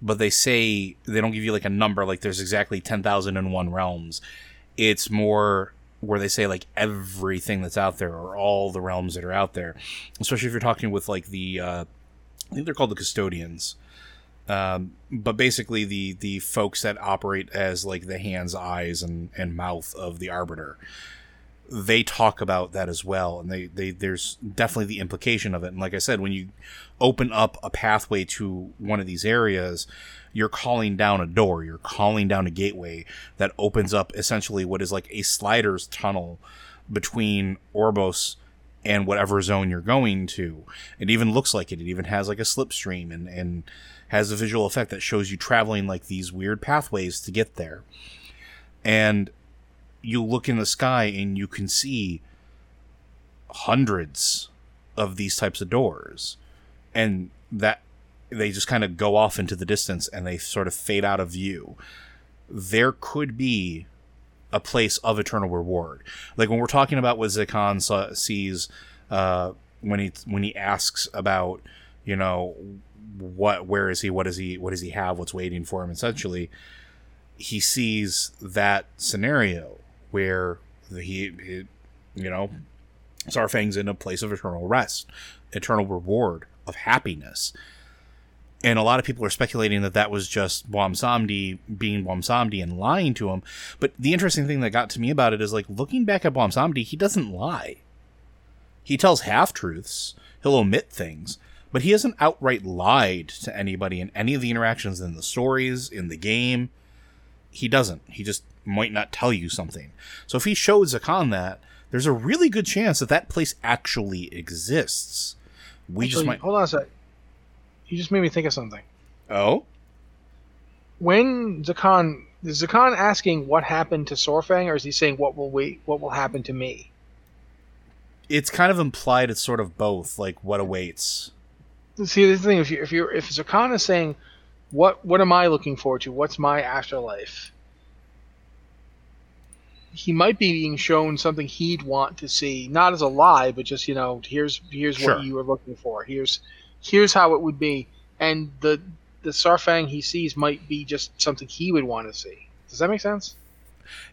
but 0.00 0.18
they 0.18 0.30
say 0.30 0.96
they 1.04 1.20
don't 1.20 1.32
give 1.32 1.42
you 1.42 1.52
like 1.52 1.64
a 1.64 1.70
number 1.70 2.04
like 2.04 2.20
there's 2.20 2.40
exactly 2.40 2.80
10,001 2.80 3.70
realms. 3.72 4.20
It's 4.76 5.10
more 5.10 5.72
where 6.00 6.18
they 6.18 6.28
say 6.28 6.46
like 6.46 6.66
everything 6.76 7.60
that's 7.62 7.76
out 7.76 7.98
there 7.98 8.14
or 8.14 8.36
all 8.36 8.70
the 8.70 8.80
realms 8.80 9.14
that 9.14 9.24
are 9.24 9.32
out 9.32 9.54
there. 9.54 9.74
Especially 10.20 10.46
if 10.46 10.52
you're 10.52 10.60
talking 10.60 10.90
with 10.90 11.08
like 11.08 11.26
the 11.26 11.60
uh 11.60 11.84
I 12.50 12.54
think 12.54 12.64
they're 12.64 12.74
called 12.74 12.90
the 12.90 12.96
custodians. 12.96 13.76
Um, 14.48 14.92
but 15.10 15.36
basically, 15.36 15.84
the 15.84 16.14
the 16.14 16.38
folks 16.38 16.82
that 16.82 17.00
operate 17.02 17.50
as 17.50 17.84
like 17.84 18.06
the 18.06 18.18
hands, 18.18 18.54
eyes, 18.54 19.02
and 19.02 19.28
and 19.36 19.54
mouth 19.54 19.94
of 19.94 20.18
the 20.18 20.30
arbiter, 20.30 20.78
they 21.70 22.02
talk 22.02 22.40
about 22.40 22.72
that 22.72 22.88
as 22.88 23.04
well, 23.04 23.40
and 23.40 23.50
they 23.50 23.66
they 23.66 23.90
there's 23.90 24.36
definitely 24.36 24.86
the 24.86 25.00
implication 25.00 25.54
of 25.54 25.62
it. 25.64 25.68
And 25.68 25.78
like 25.78 25.94
I 25.94 25.98
said, 25.98 26.20
when 26.20 26.32
you 26.32 26.48
open 27.00 27.32
up 27.32 27.58
a 27.62 27.70
pathway 27.70 28.24
to 28.24 28.72
one 28.78 29.00
of 29.00 29.06
these 29.06 29.24
areas, 29.24 29.86
you're 30.32 30.48
calling 30.48 30.96
down 30.96 31.20
a 31.20 31.26
door, 31.26 31.64
you're 31.64 31.78
calling 31.78 32.26
down 32.28 32.46
a 32.46 32.50
gateway 32.50 33.04
that 33.36 33.52
opens 33.58 33.92
up 33.92 34.12
essentially 34.14 34.64
what 34.64 34.82
is 34.82 34.92
like 34.92 35.08
a 35.10 35.22
slider's 35.22 35.86
tunnel 35.88 36.38
between 36.90 37.58
Oribos 37.74 38.36
and 38.84 39.06
whatever 39.06 39.42
zone 39.42 39.68
you're 39.68 39.80
going 39.80 40.26
to. 40.26 40.64
It 40.98 41.10
even 41.10 41.32
looks 41.32 41.52
like 41.52 41.70
it. 41.70 41.80
It 41.80 41.86
even 41.86 42.06
has 42.06 42.28
like 42.28 42.38
a 42.38 42.42
slipstream 42.42 43.12
and 43.12 43.28
and 43.28 43.64
has 44.08 44.30
a 44.30 44.36
visual 44.36 44.64
effect 44.64 44.90
that 44.90 45.02
shows 45.02 45.30
you 45.30 45.36
traveling 45.36 45.86
like 45.86 46.06
these 46.06 46.32
weird 46.32 46.62
pathways 46.62 47.20
to 47.20 47.30
get 47.30 47.56
there. 47.56 47.82
And 48.82 49.30
you 50.02 50.22
look 50.22 50.48
in 50.48 50.58
the 50.58 50.66
sky 50.66 51.04
and 51.04 51.36
you 51.36 51.46
can 51.46 51.68
see 51.68 52.20
hundreds 53.50 54.48
of 54.96 55.16
these 55.16 55.36
types 55.36 55.60
of 55.60 55.70
doors. 55.70 56.36
And 56.94 57.30
that 57.50 57.80
they 58.30 58.50
just 58.50 58.66
kind 58.66 58.84
of 58.84 58.96
go 58.96 59.16
off 59.16 59.38
into 59.38 59.56
the 59.56 59.64
distance 59.64 60.08
and 60.08 60.26
they 60.26 60.38
sort 60.38 60.66
of 60.66 60.74
fade 60.74 61.04
out 61.04 61.20
of 61.20 61.30
view. 61.30 61.76
There 62.48 62.92
could 62.92 63.36
be 63.36 63.86
a 64.52 64.60
place 64.60 64.98
of 64.98 65.18
eternal 65.18 65.48
reward. 65.48 66.02
Like 66.36 66.48
when 66.48 66.58
we're 66.58 66.66
talking 66.66 66.98
about 66.98 67.18
what 67.18 67.30
Zekhan 67.30 68.16
sees 68.16 68.68
uh, 69.10 69.52
when 69.80 70.00
he 70.00 70.12
when 70.26 70.42
he 70.42 70.54
asks 70.56 71.08
about, 71.12 71.60
you 72.04 72.16
know, 72.16 72.54
what 73.18 73.66
where 73.66 73.90
is 73.90 74.00
he 74.00 74.10
what 74.10 74.24
does 74.24 74.36
he 74.36 74.56
what 74.58 74.70
does 74.70 74.80
he 74.80 74.90
have 74.90 75.18
what's 75.18 75.34
waiting 75.34 75.64
for 75.64 75.82
him 75.82 75.90
essentially 75.90 76.50
he 77.36 77.58
sees 77.58 78.32
that 78.40 78.86
scenario 78.96 79.78
where 80.10 80.58
he, 80.90 81.32
he 81.44 81.64
you 82.14 82.30
know 82.30 82.50
Saurfang's 83.28 83.76
in 83.76 83.88
a 83.88 83.94
place 83.94 84.22
of 84.22 84.32
eternal 84.32 84.66
rest 84.66 85.06
eternal 85.52 85.86
reward 85.86 86.44
of 86.66 86.76
happiness 86.76 87.52
and 88.64 88.78
a 88.78 88.82
lot 88.82 88.98
of 88.98 89.04
people 89.04 89.24
are 89.24 89.30
speculating 89.30 89.82
that 89.82 89.94
that 89.94 90.10
was 90.10 90.28
just 90.28 90.70
Bwonsamdi 90.70 91.58
being 91.76 92.04
Bwonsamdi 92.04 92.62
and 92.62 92.78
lying 92.78 93.14
to 93.14 93.30
him. 93.30 93.42
But 93.78 93.92
the 93.98 94.12
interesting 94.12 94.46
thing 94.46 94.60
that 94.60 94.70
got 94.70 94.90
to 94.90 95.00
me 95.00 95.10
about 95.10 95.32
it 95.32 95.40
is 95.40 95.52
like 95.52 95.66
looking 95.68 96.04
back 96.04 96.24
at 96.24 96.32
Bwonsamdi, 96.32 96.82
he 96.82 96.96
doesn't 96.96 97.30
lie. 97.30 97.76
He 98.82 98.96
tells 98.96 99.22
half 99.22 99.52
truths. 99.52 100.14
He'll 100.42 100.56
omit 100.56 100.90
things, 100.90 101.38
but 101.72 101.82
he 101.82 101.90
hasn't 101.90 102.16
outright 102.20 102.64
lied 102.64 103.28
to 103.28 103.56
anybody 103.56 104.00
in 104.00 104.10
any 104.14 104.34
of 104.34 104.40
the 104.40 104.50
interactions 104.50 105.00
in 105.00 105.14
the 105.14 105.22
stories, 105.22 105.88
in 105.88 106.08
the 106.08 106.16
game. 106.16 106.70
He 107.50 107.68
doesn't. 107.68 108.02
He 108.06 108.22
just 108.24 108.42
might 108.64 108.92
not 108.92 109.12
tell 109.12 109.32
you 109.32 109.48
something. 109.48 109.92
So 110.26 110.36
if 110.36 110.44
he 110.44 110.54
showed 110.54 110.88
Zekhan 110.88 111.30
that, 111.30 111.60
there's 111.90 112.06
a 112.06 112.12
really 112.12 112.48
good 112.48 112.66
chance 112.66 112.98
that 112.98 113.08
that 113.08 113.28
place 113.28 113.54
actually 113.64 114.32
exists. 114.34 115.36
We 115.92 116.08
just 116.08 116.26
might. 116.26 116.40
hold 116.40 116.56
on 116.56 116.62
a 116.64 116.66
sec. 116.66 116.86
You 117.86 117.96
just 117.96 118.10
made 118.10 118.20
me 118.20 118.28
think 118.28 118.46
of 118.46 118.52
something. 118.52 118.82
Oh, 119.30 119.64
When 120.98 121.64
Zekhan 121.64 122.24
is 122.44 122.62
Zekhan 122.62 122.96
asking 122.96 123.46
what 123.46 123.64
happened 123.64 124.06
to 124.08 124.14
Saurfang, 124.14 124.66
or 124.66 124.74
is 124.74 124.82
he 124.82 124.90
saying 124.90 125.16
what 125.16 125.36
will 125.36 125.50
we 125.50 125.80
What 125.86 126.00
will 126.00 126.10
happen 126.10 126.42
to 126.44 126.52
me? 126.52 126.90
it's 128.28 128.50
kind 128.50 128.70
of 128.70 128.78
implied. 128.78 129.30
It's 129.30 129.40
sort 129.40 129.58
of 129.60 129.78
both. 129.78 130.18
Like 130.18 130.44
what 130.44 130.60
awaits. 130.60 131.30
See, 132.04 132.26
this 132.26 132.42
thing 132.42 132.58
if 132.58 132.70
you 132.70 132.82
if 132.82 132.92
you 132.92 133.08
if 133.08 133.30
Zekhan 133.30 133.72
is 133.74 133.82
saying, 133.82 134.14
what 134.70 135.04
what 135.04 135.20
am 135.20 135.32
I 135.32 135.46
looking 135.46 135.76
forward 135.76 136.02
to? 136.02 136.12
What's 136.12 136.38
my 136.38 136.62
afterlife? 136.62 137.52
He 139.92 140.12
might 140.12 140.38
be 140.38 140.52
being 140.52 140.76
shown 140.76 141.16
something 141.18 141.46
he'd 141.46 141.82
want 141.82 142.18
to 142.18 142.28
see, 142.28 142.68
not 142.68 142.92
as 142.92 143.00
a 143.00 143.08
lie, 143.08 143.50
but 143.52 143.64
just 143.64 143.88
you 143.88 143.94
know, 143.94 144.20
here's 144.24 144.60
here's 144.70 144.96
Sure. 144.96 145.16
what 145.16 145.24
you 145.24 145.34
were 145.34 145.42
looking 145.42 145.76
for. 145.76 146.04
Here's 146.04 146.40
here's 146.82 147.12
how 147.12 147.34
it 147.34 147.40
would 147.40 147.58
be, 147.58 147.86
and 148.20 148.52
the 148.60 148.80
the 149.22 149.30
Saurfang 149.30 149.88
he 149.88 150.00
sees 150.00 150.36
might 150.36 150.68
be 150.68 150.84
just 150.84 151.20
something 151.20 151.48
he 151.48 151.72
would 151.72 151.84
want 151.84 152.06
to 152.12 152.18
see. 152.18 152.48
Does 152.68 152.78
that 152.78 152.88
make 152.90 153.00
sense? 153.00 153.34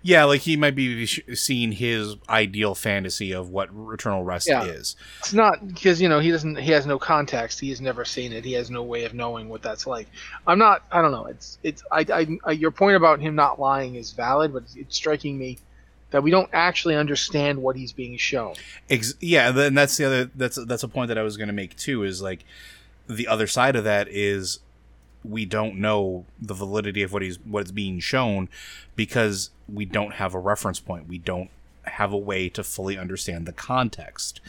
Yeah, 0.01 0.23
like 0.25 0.41
he 0.41 0.55
might 0.55 0.75
be 0.75 1.05
seeing 1.05 1.71
his 1.71 2.15
ideal 2.29 2.75
fantasy 2.75 3.31
of 3.31 3.49
what 3.49 3.69
eternal 3.91 4.23
rest 4.23 4.47
Yeah. 4.47 4.63
is. 4.63 4.95
It's 5.19 5.33
not 5.33 5.67
because 5.67 6.01
you 6.01 6.09
know 6.09 6.19
he 6.19 6.31
doesn't. 6.31 6.57
He 6.57 6.71
has 6.71 6.85
no 6.85 6.99
context. 6.99 7.59
He 7.59 7.69
has 7.69 7.81
never 7.81 8.05
seen 8.05 8.31
it. 8.33 8.45
He 8.45 8.53
has 8.53 8.69
no 8.69 8.83
way 8.83 9.05
of 9.05 9.13
knowing 9.13 9.49
what 9.49 9.61
that's 9.61 9.87
like. 9.87 10.07
I'm 10.45 10.59
not. 10.59 10.83
I 10.91 11.01
don't 11.01 11.11
know. 11.11 11.25
It's. 11.25 11.57
It's. 11.63 11.83
I. 11.91 12.05
I, 12.11 12.27
I 12.45 12.51
your 12.51 12.71
point 12.71 12.95
about 12.95 13.19
him 13.19 13.35
not 13.35 13.59
lying 13.59 13.95
is 13.95 14.11
valid, 14.11 14.53
but 14.53 14.63
it's, 14.63 14.75
it's 14.75 14.95
striking 14.95 15.37
me 15.37 15.57
that 16.11 16.21
we 16.23 16.31
don't 16.31 16.49
actually 16.53 16.95
understand 16.95 17.61
what 17.61 17.75
he's 17.75 17.91
being 17.91 18.15
shown. 18.17 18.53
Ex- 18.89 19.15
yeah, 19.19 19.49
and 19.57 19.77
that's 19.77 19.97
the 19.97 20.05
other. 20.05 20.31
That's 20.35 20.57
that's 20.65 20.83
a 20.83 20.87
point 20.87 21.07
that 21.09 21.17
I 21.17 21.23
was 21.23 21.35
going 21.37 21.47
to 21.47 21.53
make 21.53 21.75
too. 21.75 22.03
Is 22.03 22.21
like 22.21 22.45
the 23.07 23.27
other 23.27 23.47
side 23.47 23.75
of 23.75 23.83
that 23.83 24.07
is 24.09 24.59
we 25.23 25.43
don't 25.43 25.75
know 25.77 26.23
the 26.39 26.53
validity 26.53 27.01
of 27.01 27.11
what 27.11 27.23
he's 27.23 27.39
what 27.39 27.65
is 27.65 27.71
being 27.71 27.99
shown 27.99 28.47
because 28.95 29.49
we 29.71 29.85
don't 29.85 30.15
have 30.15 30.33
a 30.33 30.39
reference 30.39 30.79
point. 30.79 31.07
We 31.07 31.17
don't 31.17 31.49
have 31.83 32.11
a 32.11 32.17
way 32.17 32.49
to 32.49 32.63
fully 32.63 32.97
understand 32.97 33.45
the 33.45 33.53
context, 33.53 34.41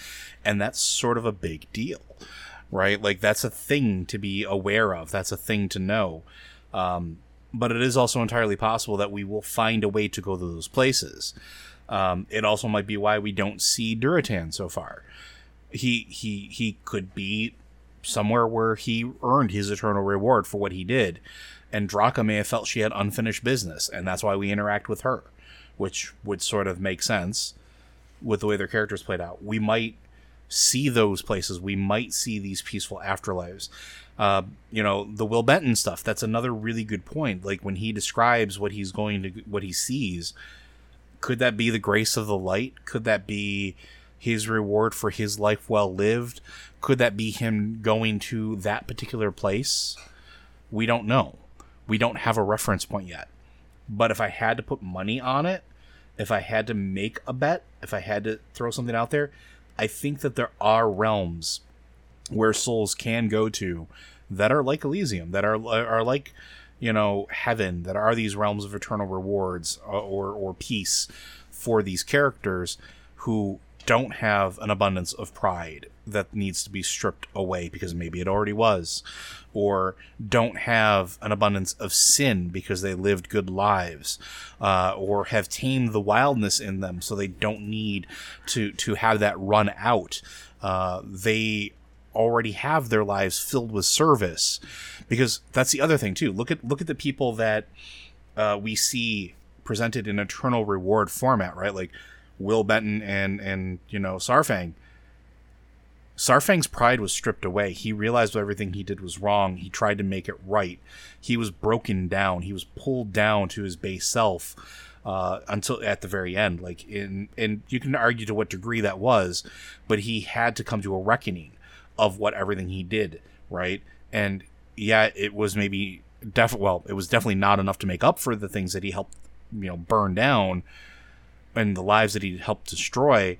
and 0.44 0.60
that's 0.60 0.80
sort 0.80 1.18
of 1.18 1.24
a 1.24 1.32
big 1.32 1.70
deal, 1.72 2.00
right? 2.70 3.00
Like 3.00 3.20
that's 3.20 3.44
a 3.44 3.50
thing 3.50 4.06
to 4.06 4.18
be 4.18 4.44
aware 4.44 4.94
of. 4.94 5.10
That's 5.10 5.32
a 5.32 5.36
thing 5.36 5.68
to 5.70 5.78
know. 5.78 6.22
Um, 6.72 7.18
but 7.52 7.72
it 7.72 7.80
is 7.80 7.96
also 7.96 8.20
entirely 8.22 8.56
possible 8.56 8.96
that 8.96 9.12
we 9.12 9.24
will 9.24 9.42
find 9.42 9.84
a 9.84 9.88
way 9.88 10.08
to 10.08 10.20
go 10.20 10.36
to 10.36 10.44
those 10.44 10.68
places. 10.68 11.34
Um, 11.88 12.26
it 12.30 12.44
also 12.44 12.68
might 12.68 12.86
be 12.86 12.96
why 12.96 13.18
we 13.18 13.32
don't 13.32 13.62
see 13.62 13.96
Durotan 13.96 14.52
so 14.52 14.68
far. 14.68 15.02
He 15.70 16.06
he 16.10 16.48
he 16.50 16.78
could 16.84 17.14
be 17.14 17.54
somewhere 18.02 18.46
where 18.46 18.74
he 18.76 19.10
earned 19.22 19.50
his 19.50 19.70
eternal 19.70 20.02
reward 20.02 20.46
for 20.46 20.58
what 20.58 20.72
he 20.72 20.84
did, 20.84 21.20
and 21.76 21.90
Draka 21.90 22.24
may 22.24 22.36
have 22.36 22.46
felt 22.46 22.66
she 22.66 22.80
had 22.80 22.90
unfinished 22.94 23.44
business, 23.44 23.90
and 23.90 24.06
that's 24.06 24.22
why 24.22 24.34
we 24.34 24.50
interact 24.50 24.88
with 24.88 25.02
her, 25.02 25.24
which 25.76 26.14
would 26.24 26.40
sort 26.40 26.66
of 26.66 26.80
make 26.80 27.02
sense 27.02 27.52
with 28.22 28.40
the 28.40 28.46
way 28.46 28.56
their 28.56 28.66
characters 28.66 29.02
played 29.02 29.20
out. 29.20 29.44
We 29.44 29.58
might 29.58 29.94
see 30.48 30.88
those 30.88 31.20
places. 31.20 31.60
We 31.60 31.76
might 31.76 32.14
see 32.14 32.38
these 32.38 32.62
peaceful 32.62 33.02
afterlives. 33.04 33.68
Uh, 34.18 34.44
you 34.72 34.82
know, 34.82 35.04
the 35.04 35.26
Will 35.26 35.42
Benton 35.42 35.76
stuff. 35.76 36.02
That's 36.02 36.22
another 36.22 36.50
really 36.50 36.82
good 36.82 37.04
point. 37.04 37.44
Like 37.44 37.60
when 37.60 37.76
he 37.76 37.92
describes 37.92 38.58
what 38.58 38.72
he's 38.72 38.90
going 38.90 39.22
to, 39.22 39.28
what 39.44 39.62
he 39.62 39.72
sees, 39.74 40.32
could 41.20 41.38
that 41.40 41.58
be 41.58 41.68
the 41.68 41.78
grace 41.78 42.16
of 42.16 42.26
the 42.26 42.38
light? 42.38 42.86
Could 42.86 43.04
that 43.04 43.26
be 43.26 43.74
his 44.18 44.48
reward 44.48 44.94
for 44.94 45.10
his 45.10 45.38
life 45.38 45.68
well 45.68 45.94
lived? 45.94 46.40
Could 46.80 46.96
that 46.98 47.18
be 47.18 47.30
him 47.30 47.80
going 47.82 48.18
to 48.30 48.56
that 48.56 48.86
particular 48.86 49.30
place? 49.30 49.94
We 50.70 50.86
don't 50.86 51.06
know. 51.06 51.36
We 51.86 51.98
don't 51.98 52.18
have 52.18 52.36
a 52.36 52.42
reference 52.42 52.84
point 52.84 53.08
yet. 53.08 53.28
But 53.88 54.10
if 54.10 54.20
I 54.20 54.28
had 54.28 54.56
to 54.56 54.62
put 54.62 54.82
money 54.82 55.20
on 55.20 55.46
it, 55.46 55.62
if 56.18 56.30
I 56.30 56.40
had 56.40 56.66
to 56.66 56.74
make 56.74 57.20
a 57.26 57.32
bet, 57.32 57.62
if 57.82 57.92
I 57.94 58.00
had 58.00 58.24
to 58.24 58.40
throw 58.54 58.70
something 58.70 58.94
out 58.94 59.10
there, 59.10 59.30
I 59.78 59.86
think 59.86 60.20
that 60.20 60.36
there 60.36 60.50
are 60.60 60.90
realms 60.90 61.60
where 62.30 62.52
souls 62.52 62.94
can 62.94 63.28
go 63.28 63.48
to 63.48 63.86
that 64.30 64.50
are 64.50 64.62
like 64.62 64.84
Elysium, 64.84 65.30
that 65.30 65.44
are 65.44 65.54
are 65.54 66.02
like 66.02 66.32
you 66.80 66.92
know 66.92 67.26
heaven, 67.30 67.84
that 67.84 67.96
are 67.96 68.14
these 68.14 68.34
realms 68.34 68.64
of 68.64 68.74
eternal 68.74 69.06
rewards 69.06 69.78
or 69.86 70.00
or, 70.00 70.32
or 70.32 70.54
peace 70.54 71.06
for 71.50 71.82
these 71.82 72.02
characters 72.02 72.78
who 73.16 73.60
don't 73.84 74.16
have 74.16 74.58
an 74.58 74.70
abundance 74.70 75.12
of 75.12 75.32
pride 75.34 75.86
that 76.06 76.34
needs 76.34 76.62
to 76.64 76.70
be 76.70 76.82
stripped 76.82 77.26
away 77.34 77.68
because 77.68 77.94
maybe 77.94 78.20
it 78.20 78.28
already 78.28 78.52
was 78.52 79.02
or 79.52 79.96
don't 80.28 80.58
have 80.58 81.18
an 81.22 81.32
abundance 81.32 81.72
of 81.74 81.92
sin 81.92 82.48
because 82.48 82.82
they 82.82 82.94
lived 82.94 83.28
good 83.28 83.48
lives 83.48 84.18
uh, 84.60 84.94
or 84.96 85.24
have 85.26 85.48
tamed 85.48 85.92
the 85.92 86.00
wildness 86.00 86.60
in 86.60 86.80
them 86.80 87.00
so 87.00 87.16
they 87.16 87.26
don't 87.26 87.62
need 87.62 88.06
to 88.46 88.70
to 88.72 88.94
have 88.94 89.18
that 89.18 89.38
run 89.38 89.72
out. 89.78 90.20
Uh, 90.62 91.00
they 91.04 91.72
already 92.14 92.52
have 92.52 92.88
their 92.88 93.04
lives 93.04 93.38
filled 93.38 93.72
with 93.72 93.84
service 93.84 94.60
because 95.08 95.40
that's 95.52 95.72
the 95.72 95.80
other 95.80 95.96
thing 95.96 96.14
too. 96.14 96.32
Look 96.32 96.50
at 96.50 96.62
look 96.62 96.80
at 96.80 96.86
the 96.86 96.94
people 96.94 97.32
that 97.34 97.66
uh, 98.36 98.58
we 98.62 98.74
see 98.74 99.34
presented 99.64 100.06
in 100.06 100.18
eternal 100.18 100.64
reward 100.64 101.10
format 101.10 101.56
right? 101.56 101.74
Like 101.74 101.90
will 102.38 102.62
benton 102.62 103.00
and 103.02 103.40
and 103.40 103.78
you 103.88 103.98
know 103.98 104.16
saurfang 104.16 104.74
Saurfang's 106.16 106.66
pride 106.66 107.00
was 107.00 107.12
stripped 107.12 107.44
away. 107.44 107.72
He 107.72 107.92
realized 107.92 108.36
everything 108.36 108.72
he 108.72 108.82
did 108.82 109.00
was 109.00 109.18
wrong. 109.18 109.56
He 109.56 109.68
tried 109.68 109.98
to 109.98 110.04
make 110.04 110.28
it 110.28 110.40
right. 110.46 110.78
He 111.20 111.36
was 111.36 111.50
broken 111.50 112.08
down. 112.08 112.42
He 112.42 112.52
was 112.52 112.64
pulled 112.64 113.12
down 113.12 113.48
to 113.50 113.62
his 113.62 113.76
base 113.76 114.06
self 114.06 114.56
uh, 115.04 115.40
until 115.46 115.84
at 115.84 116.00
the 116.00 116.08
very 116.08 116.34
end. 116.34 116.60
Like 116.60 116.88
in, 116.88 117.28
and 117.36 117.62
you 117.68 117.78
can 117.80 117.94
argue 117.94 118.24
to 118.26 118.34
what 118.34 118.48
degree 118.48 118.80
that 118.80 118.98
was, 118.98 119.44
but 119.86 120.00
he 120.00 120.20
had 120.20 120.56
to 120.56 120.64
come 120.64 120.80
to 120.82 120.94
a 120.94 121.02
reckoning 121.02 121.52
of 121.98 122.18
what 122.18 122.34
everything 122.34 122.70
he 122.70 122.82
did, 122.82 123.20
right? 123.50 123.82
And 124.10 124.42
yeah, 124.74 125.10
it 125.14 125.34
was 125.34 125.54
maybe 125.54 126.02
def 126.32 126.54
well, 126.54 126.82
it 126.88 126.94
was 126.94 127.08
definitely 127.08 127.34
not 127.34 127.60
enough 127.60 127.78
to 127.80 127.86
make 127.86 128.02
up 128.02 128.18
for 128.18 128.34
the 128.34 128.48
things 128.48 128.72
that 128.72 128.82
he 128.82 128.90
helped, 128.90 129.14
you 129.52 129.68
know, 129.68 129.76
burn 129.76 130.14
down 130.14 130.62
and 131.54 131.76
the 131.76 131.82
lives 131.82 132.14
that 132.14 132.22
he 132.22 132.38
helped 132.38 132.70
destroy 132.70 133.36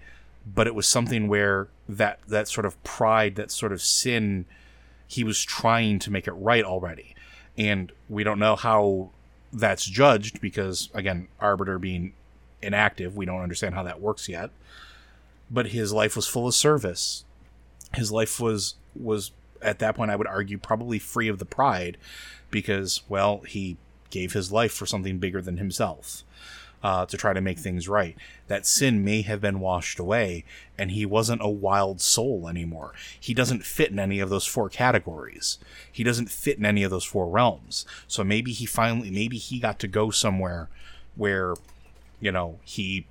but 0.47 0.67
it 0.67 0.75
was 0.75 0.87
something 0.87 1.27
where 1.29 1.69
that 1.89 2.21
that 2.29 2.49
sort 2.49 2.65
of 2.65 2.83
pride, 2.85 3.35
that 3.37 3.51
sort 3.51 3.73
of 3.73 3.83
sin, 3.83 4.45
he 5.07 5.25
was 5.25 5.43
trying 5.43 5.99
to 6.01 6.11
make 6.11 6.29
it 6.29 6.33
right 6.33 6.65
already, 6.65 7.15
and 7.59 7.93
we 8.09 8.23
don't 8.23 8.39
know 8.39 8.57
how 8.57 9.11
that's 9.53 9.85
judged 9.85 10.41
because 10.41 10.91
again, 10.95 11.29
arbiter 11.41 11.79
being 11.79 12.13
inactive, 12.63 13.17
we 13.17 13.27
don't 13.27 13.43
understand 13.43 13.75
how 13.75 13.83
that 13.83 14.01
works 14.01 14.29
yet. 14.29 14.51
But 15.51 15.69
his 15.69 15.93
life 15.93 16.17
was 16.17 16.27
full 16.27 16.47
of 16.47 16.55
service. 16.55 17.25
His 17.95 18.13
life 18.13 18.41
was 18.41 18.75
was 18.95 19.33
at 19.63 19.79
that 19.81 19.97
point, 19.97 20.11
I 20.11 20.17
would 20.17 20.27
argue, 20.27 20.59
probably 20.59 20.99
free 20.99 21.29
of 21.29 21.39
the 21.39 21.45
pride, 21.45 21.97
because 22.51 23.03
well, 23.09 23.41
he 23.41 23.77
gave 24.11 24.33
his 24.33 24.53
life 24.53 24.73
for 24.73 24.87
something 24.87 25.19
bigger 25.19 25.43
than 25.43 25.57
himself 25.57 26.23
uh, 26.87 27.05
to 27.05 27.17
try 27.17 27.33
to 27.33 27.41
make 27.41 27.59
things 27.59 27.89
right. 27.89 28.17
That 28.47 28.65
sin 28.65 29.05
may 29.05 29.23
have 29.23 29.41
been 29.41 29.59
washed 29.59 29.99
away, 29.99 30.45
and 30.79 30.93
he 30.93 31.05
wasn't 31.05 31.43
a 31.43 31.49
wild 31.49 32.01
soul 32.01 32.47
anymore. 32.49 32.93
He 33.19 33.35
doesn't 33.35 33.65
fit 33.65 33.91
in 33.91 33.99
any 33.99 34.21
of 34.21 34.31
those 34.31 34.47
four 34.47 34.69
categories. 34.69 35.59
He 35.91 36.05
doesn't 36.05 36.31
fit 36.31 36.59
in 36.59 36.65
any 36.65 36.85
of 36.85 36.93
those 36.93 37.03
four 37.03 37.29
realms. 37.29 37.87
So 38.07 38.23
maybe 38.23 38.53
he 38.53 38.67
finally, 38.67 39.11
maybe 39.11 39.37
he 39.37 39.59
got 39.59 39.81
to 39.81 39.89
go 39.89 40.11
somewhere 40.11 40.69
where, 41.17 41.55
you 42.21 42.31
know, 42.31 42.61
he 42.63 43.07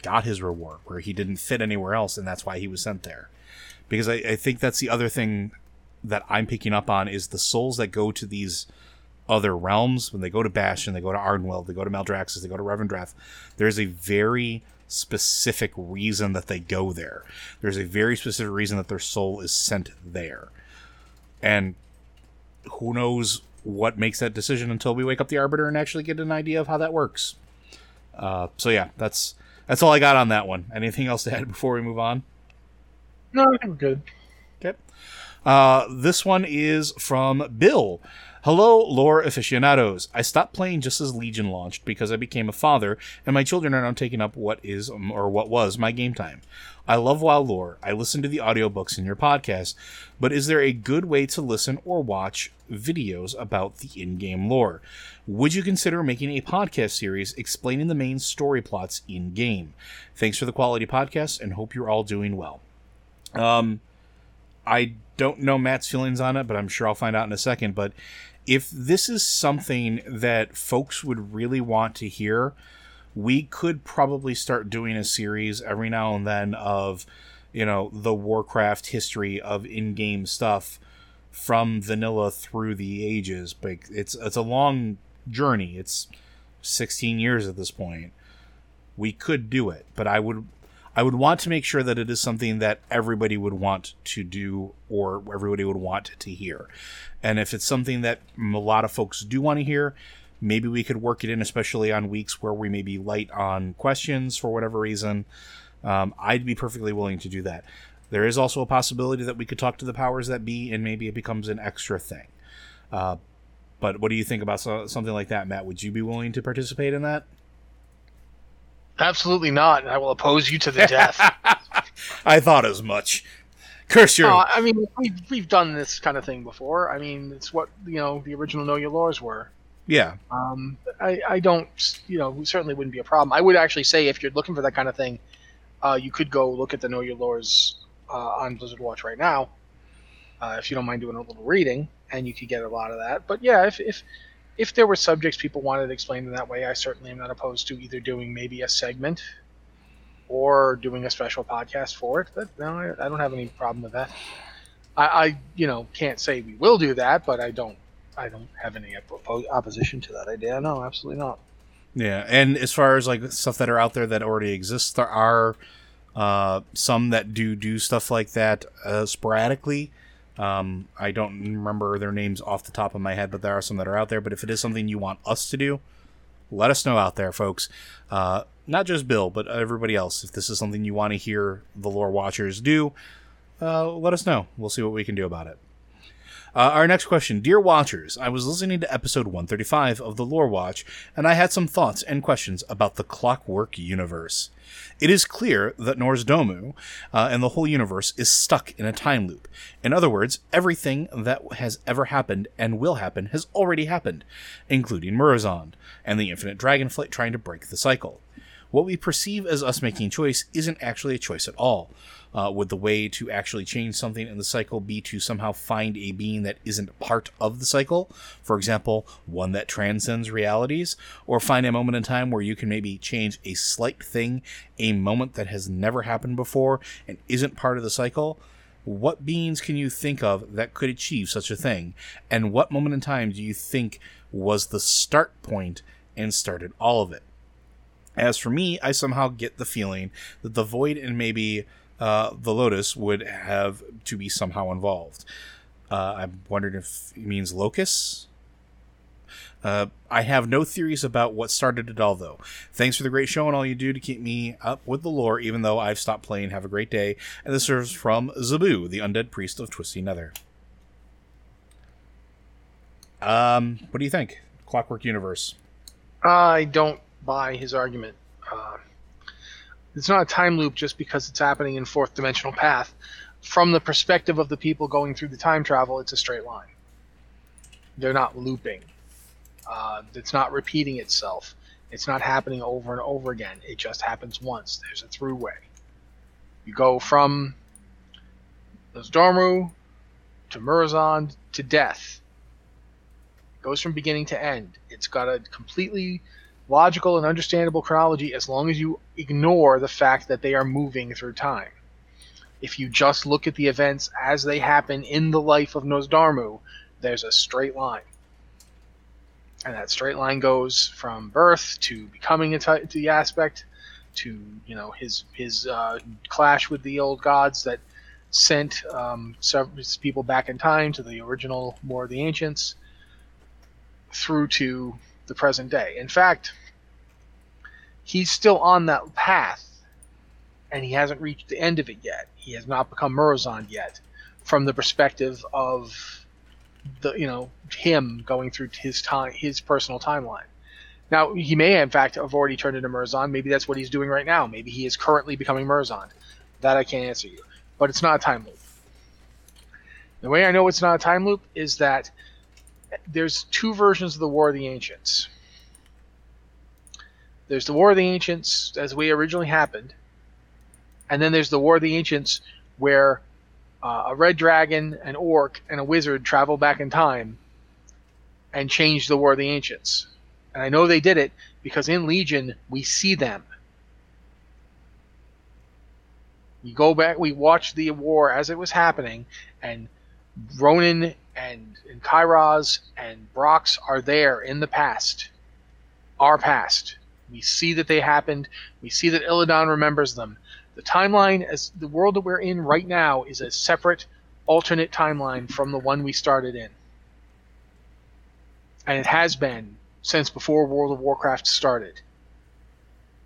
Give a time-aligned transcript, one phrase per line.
[0.00, 3.02] got his reward, where he didn't fit anywhere else, and that's why he was sent
[3.02, 3.28] there.
[3.90, 5.50] Because I, I think that's the other thing
[6.02, 8.66] that I'm picking up on is the souls that go to these
[9.28, 12.42] other realms, when they go to Bastion, they go to Ardenweald, they go to Maldraxxus,
[12.42, 13.14] they go to Revendreth,
[13.56, 17.22] there's a very specific reason that they go there.
[17.60, 20.48] There's a very specific reason that their soul is sent there.
[21.42, 21.74] And
[22.72, 26.18] who knows what makes that decision until we wake up the Arbiter and actually get
[26.18, 27.34] an idea of how that works.
[28.16, 29.34] Uh, so yeah, that's
[29.66, 30.64] that's all I got on that one.
[30.74, 32.22] Anything else to add before we move on?
[33.32, 34.02] No, I think we're good.
[34.60, 34.78] Okay.
[35.44, 38.00] Uh, this one is from Bill.
[38.44, 40.08] Hello, lore aficionados.
[40.14, 43.74] I stopped playing just as Legion launched because I became a father, and my children
[43.74, 46.42] are now taking up what is um, or what was my game time.
[46.86, 47.78] I love WoW lore.
[47.82, 49.74] I listen to the audiobooks in your podcast,
[50.20, 54.82] but is there a good way to listen or watch videos about the in-game lore?
[55.26, 59.74] Would you consider making a podcast series explaining the main story plots in game?
[60.14, 62.60] Thanks for the quality podcast, and hope you're all doing well.
[63.34, 63.80] Um,
[64.64, 67.38] I don't know Matt's feelings on it, but I'm sure I'll find out in a
[67.38, 67.74] second.
[67.74, 67.92] But
[68.46, 72.54] if this is something that folks would really want to hear,
[73.14, 77.04] we could probably start doing a series every now and then of,
[77.52, 80.80] you know, the Warcraft history of in-game stuff
[81.30, 83.52] from vanilla through the ages.
[83.52, 84.96] But it's it's a long
[85.28, 85.76] journey.
[85.76, 86.06] It's
[86.62, 88.12] 16 years at this point.
[88.96, 90.46] We could do it, but I would
[90.98, 94.24] I would want to make sure that it is something that everybody would want to
[94.24, 96.66] do or everybody would want to hear.
[97.22, 99.94] And if it's something that a lot of folks do want to hear,
[100.40, 103.74] maybe we could work it in, especially on weeks where we may be light on
[103.74, 105.24] questions for whatever reason.
[105.84, 107.64] Um, I'd be perfectly willing to do that.
[108.10, 110.82] There is also a possibility that we could talk to the powers that be, and
[110.82, 112.26] maybe it becomes an extra thing.
[112.90, 113.18] Uh,
[113.78, 115.64] but what do you think about so, something like that, Matt?
[115.64, 117.24] Would you be willing to participate in that?
[118.98, 119.82] Absolutely not.
[119.82, 121.20] And I will oppose you to the death.
[122.24, 123.24] I thought as much.
[123.88, 124.28] Curse your.
[124.28, 126.92] No, I mean, we've, we've done this kind of thing before.
[126.92, 129.50] I mean, it's what, you know, the original Know Your Lores were.
[129.86, 130.16] Yeah.
[130.30, 131.68] Um, I, I don't,
[132.06, 133.32] you know, certainly wouldn't be a problem.
[133.32, 135.18] I would actually say if you're looking for that kind of thing,
[135.82, 137.74] uh, you could go look at the Know Your Lores
[138.10, 139.48] uh, on Blizzard Watch right now,
[140.40, 142.90] uh, if you don't mind doing a little reading, and you could get a lot
[142.90, 143.26] of that.
[143.26, 144.02] But yeah, if, if
[144.58, 147.68] if there were subjects people wanted explained in that way, I certainly am not opposed
[147.68, 149.22] to either doing maybe a segment
[150.28, 152.28] or doing a special podcast for it.
[152.34, 154.10] But no, I, I don't have any problem with that.
[154.96, 157.78] I, I, you know, can't say we will do that, but I don't,
[158.16, 158.96] I don't have any
[159.50, 160.60] opposition to that idea.
[160.60, 161.38] No, absolutely not.
[161.94, 165.08] Yeah, and as far as like stuff that are out there that already exists, there
[165.08, 165.56] are
[166.14, 169.90] uh, some that do do stuff like that uh, sporadically.
[170.38, 173.62] Um, I don't remember their names off the top of my head, but there are
[173.62, 174.20] some that are out there.
[174.20, 175.80] But if it is something you want us to do,
[176.50, 177.68] let us know out there, folks.
[178.10, 180.22] Uh, not just Bill, but everybody else.
[180.22, 182.92] If this is something you want to hear the lore watchers do,
[183.60, 184.46] uh, let us know.
[184.56, 185.58] We'll see what we can do about it.
[186.58, 190.48] Uh, our next question Dear Watchers, I was listening to episode 135 of the Lore
[190.48, 190.84] Watch,
[191.16, 194.50] and I had some thoughts and questions about the Clockwork Universe.
[194.98, 196.74] It is clear that Nozdormu
[197.14, 199.46] uh, and the whole universe is stuck in a time loop.
[199.84, 204.24] In other words, everything that has ever happened and will happen has already happened,
[204.68, 208.20] including Murozond and the infinite dragonflight trying to break the cycle.
[208.70, 211.90] What we perceive as us making choice isn't actually a choice at all.
[212.34, 215.96] Uh, would the way to actually change something in the cycle be to somehow find
[215.96, 218.10] a being that isn't part of the cycle?
[218.42, 220.96] For example, one that transcends realities?
[221.26, 224.42] Or find a moment in time where you can maybe change a slight thing,
[224.78, 228.38] a moment that has never happened before and isn't part of the cycle?
[228.84, 231.94] What beings can you think of that could achieve such a thing?
[232.30, 233.98] And what moment in time do you think
[234.30, 235.80] was the start point
[236.18, 237.22] and started all of it?
[238.18, 240.10] As for me, I somehow get the feeling
[240.42, 241.64] that the Void and maybe
[242.00, 245.24] uh, the Lotus would have to be somehow involved.
[245.90, 248.26] Uh, I'm wondering if it means Locus.
[249.64, 252.38] Uh, I have no theories about what started it all, though.
[252.72, 255.08] Thanks for the great show and all you do to keep me up with the
[255.08, 256.50] lore, even though I've stopped playing.
[256.50, 257.16] Have a great day.
[257.44, 260.32] And this is from Zabu, the undead priest of Twisting Nether.
[263.20, 264.40] Um, what do you think?
[264.66, 265.56] Clockwork Universe.
[266.22, 268.16] I don't buy his argument.
[268.50, 268.76] Uh,
[269.94, 272.94] it's not a time loop just because it's happening in fourth dimensional path.
[273.42, 276.68] From the perspective of the people going through the time travel, it's a straight line.
[277.96, 278.80] They're not looping.
[279.68, 281.54] Uh, it's not repeating itself.
[281.90, 283.58] It's not happening over and over again.
[283.66, 284.80] It just happens once.
[284.84, 285.56] There's a throughway.
[286.64, 287.54] You go from
[288.94, 289.70] Nozdormu
[290.50, 292.20] to Murozond to death.
[293.58, 294.72] It goes from beginning to end.
[294.90, 296.20] It's got a completely
[296.68, 301.14] logical and understandable chronology as long as you ignore the fact that they are moving
[301.14, 301.70] through time.
[302.60, 306.60] If you just look at the events as they happen in the life of Nozdormu,
[307.00, 308.02] there's a straight line.
[309.64, 313.64] And that straight line goes from birth to becoming a t- the aspect
[314.16, 315.98] to you know his his uh,
[316.28, 317.80] clash with the old gods that
[318.30, 319.36] sent um,
[320.00, 322.74] people back in time to the original War of the Ancients
[324.12, 324.94] through to
[325.28, 325.96] the present day.
[325.98, 326.52] In fact,
[328.04, 329.64] he's still on that path,
[330.72, 332.28] and he hasn't reached the end of it yet.
[332.36, 334.00] He has not become Murozond yet,
[334.42, 336.24] from the perspective of
[337.00, 340.46] the you know him going through his time his personal timeline.
[341.10, 343.30] Now he may in fact have already turned into Murozond.
[343.30, 344.46] Maybe that's what he's doing right now.
[344.46, 346.08] Maybe he is currently becoming Murozond.
[346.60, 347.42] That I can't answer you.
[347.78, 348.58] But it's not a time loop.
[350.20, 352.10] The way I know it's not a time loop is that
[353.06, 355.28] there's two versions of the War of the Ancients.
[357.48, 359.94] There's the War of the Ancients as we originally happened,
[361.08, 362.40] and then there's the War of the Ancients
[362.76, 363.20] where
[363.82, 367.38] uh, a red dragon, an orc, and a wizard travel back in time
[368.52, 370.06] and change the War of the Ancients.
[370.54, 371.32] And I know they did it
[371.62, 373.44] because in Legion we see them.
[376.64, 379.26] We go back, we watch the war as it was happening,
[379.62, 379.88] and
[380.56, 385.30] Rhonin and, and Krasus and Brox are there in the past.
[386.18, 386.96] Our past.
[387.30, 388.48] We see that they happened.
[388.82, 390.38] We see that Illidan remembers them.
[390.74, 394.06] The timeline, as the world that we're in right now, is a separate,
[394.46, 396.70] alternate timeline from the one we started in.
[398.86, 402.00] And it has been since before World of Warcraft started.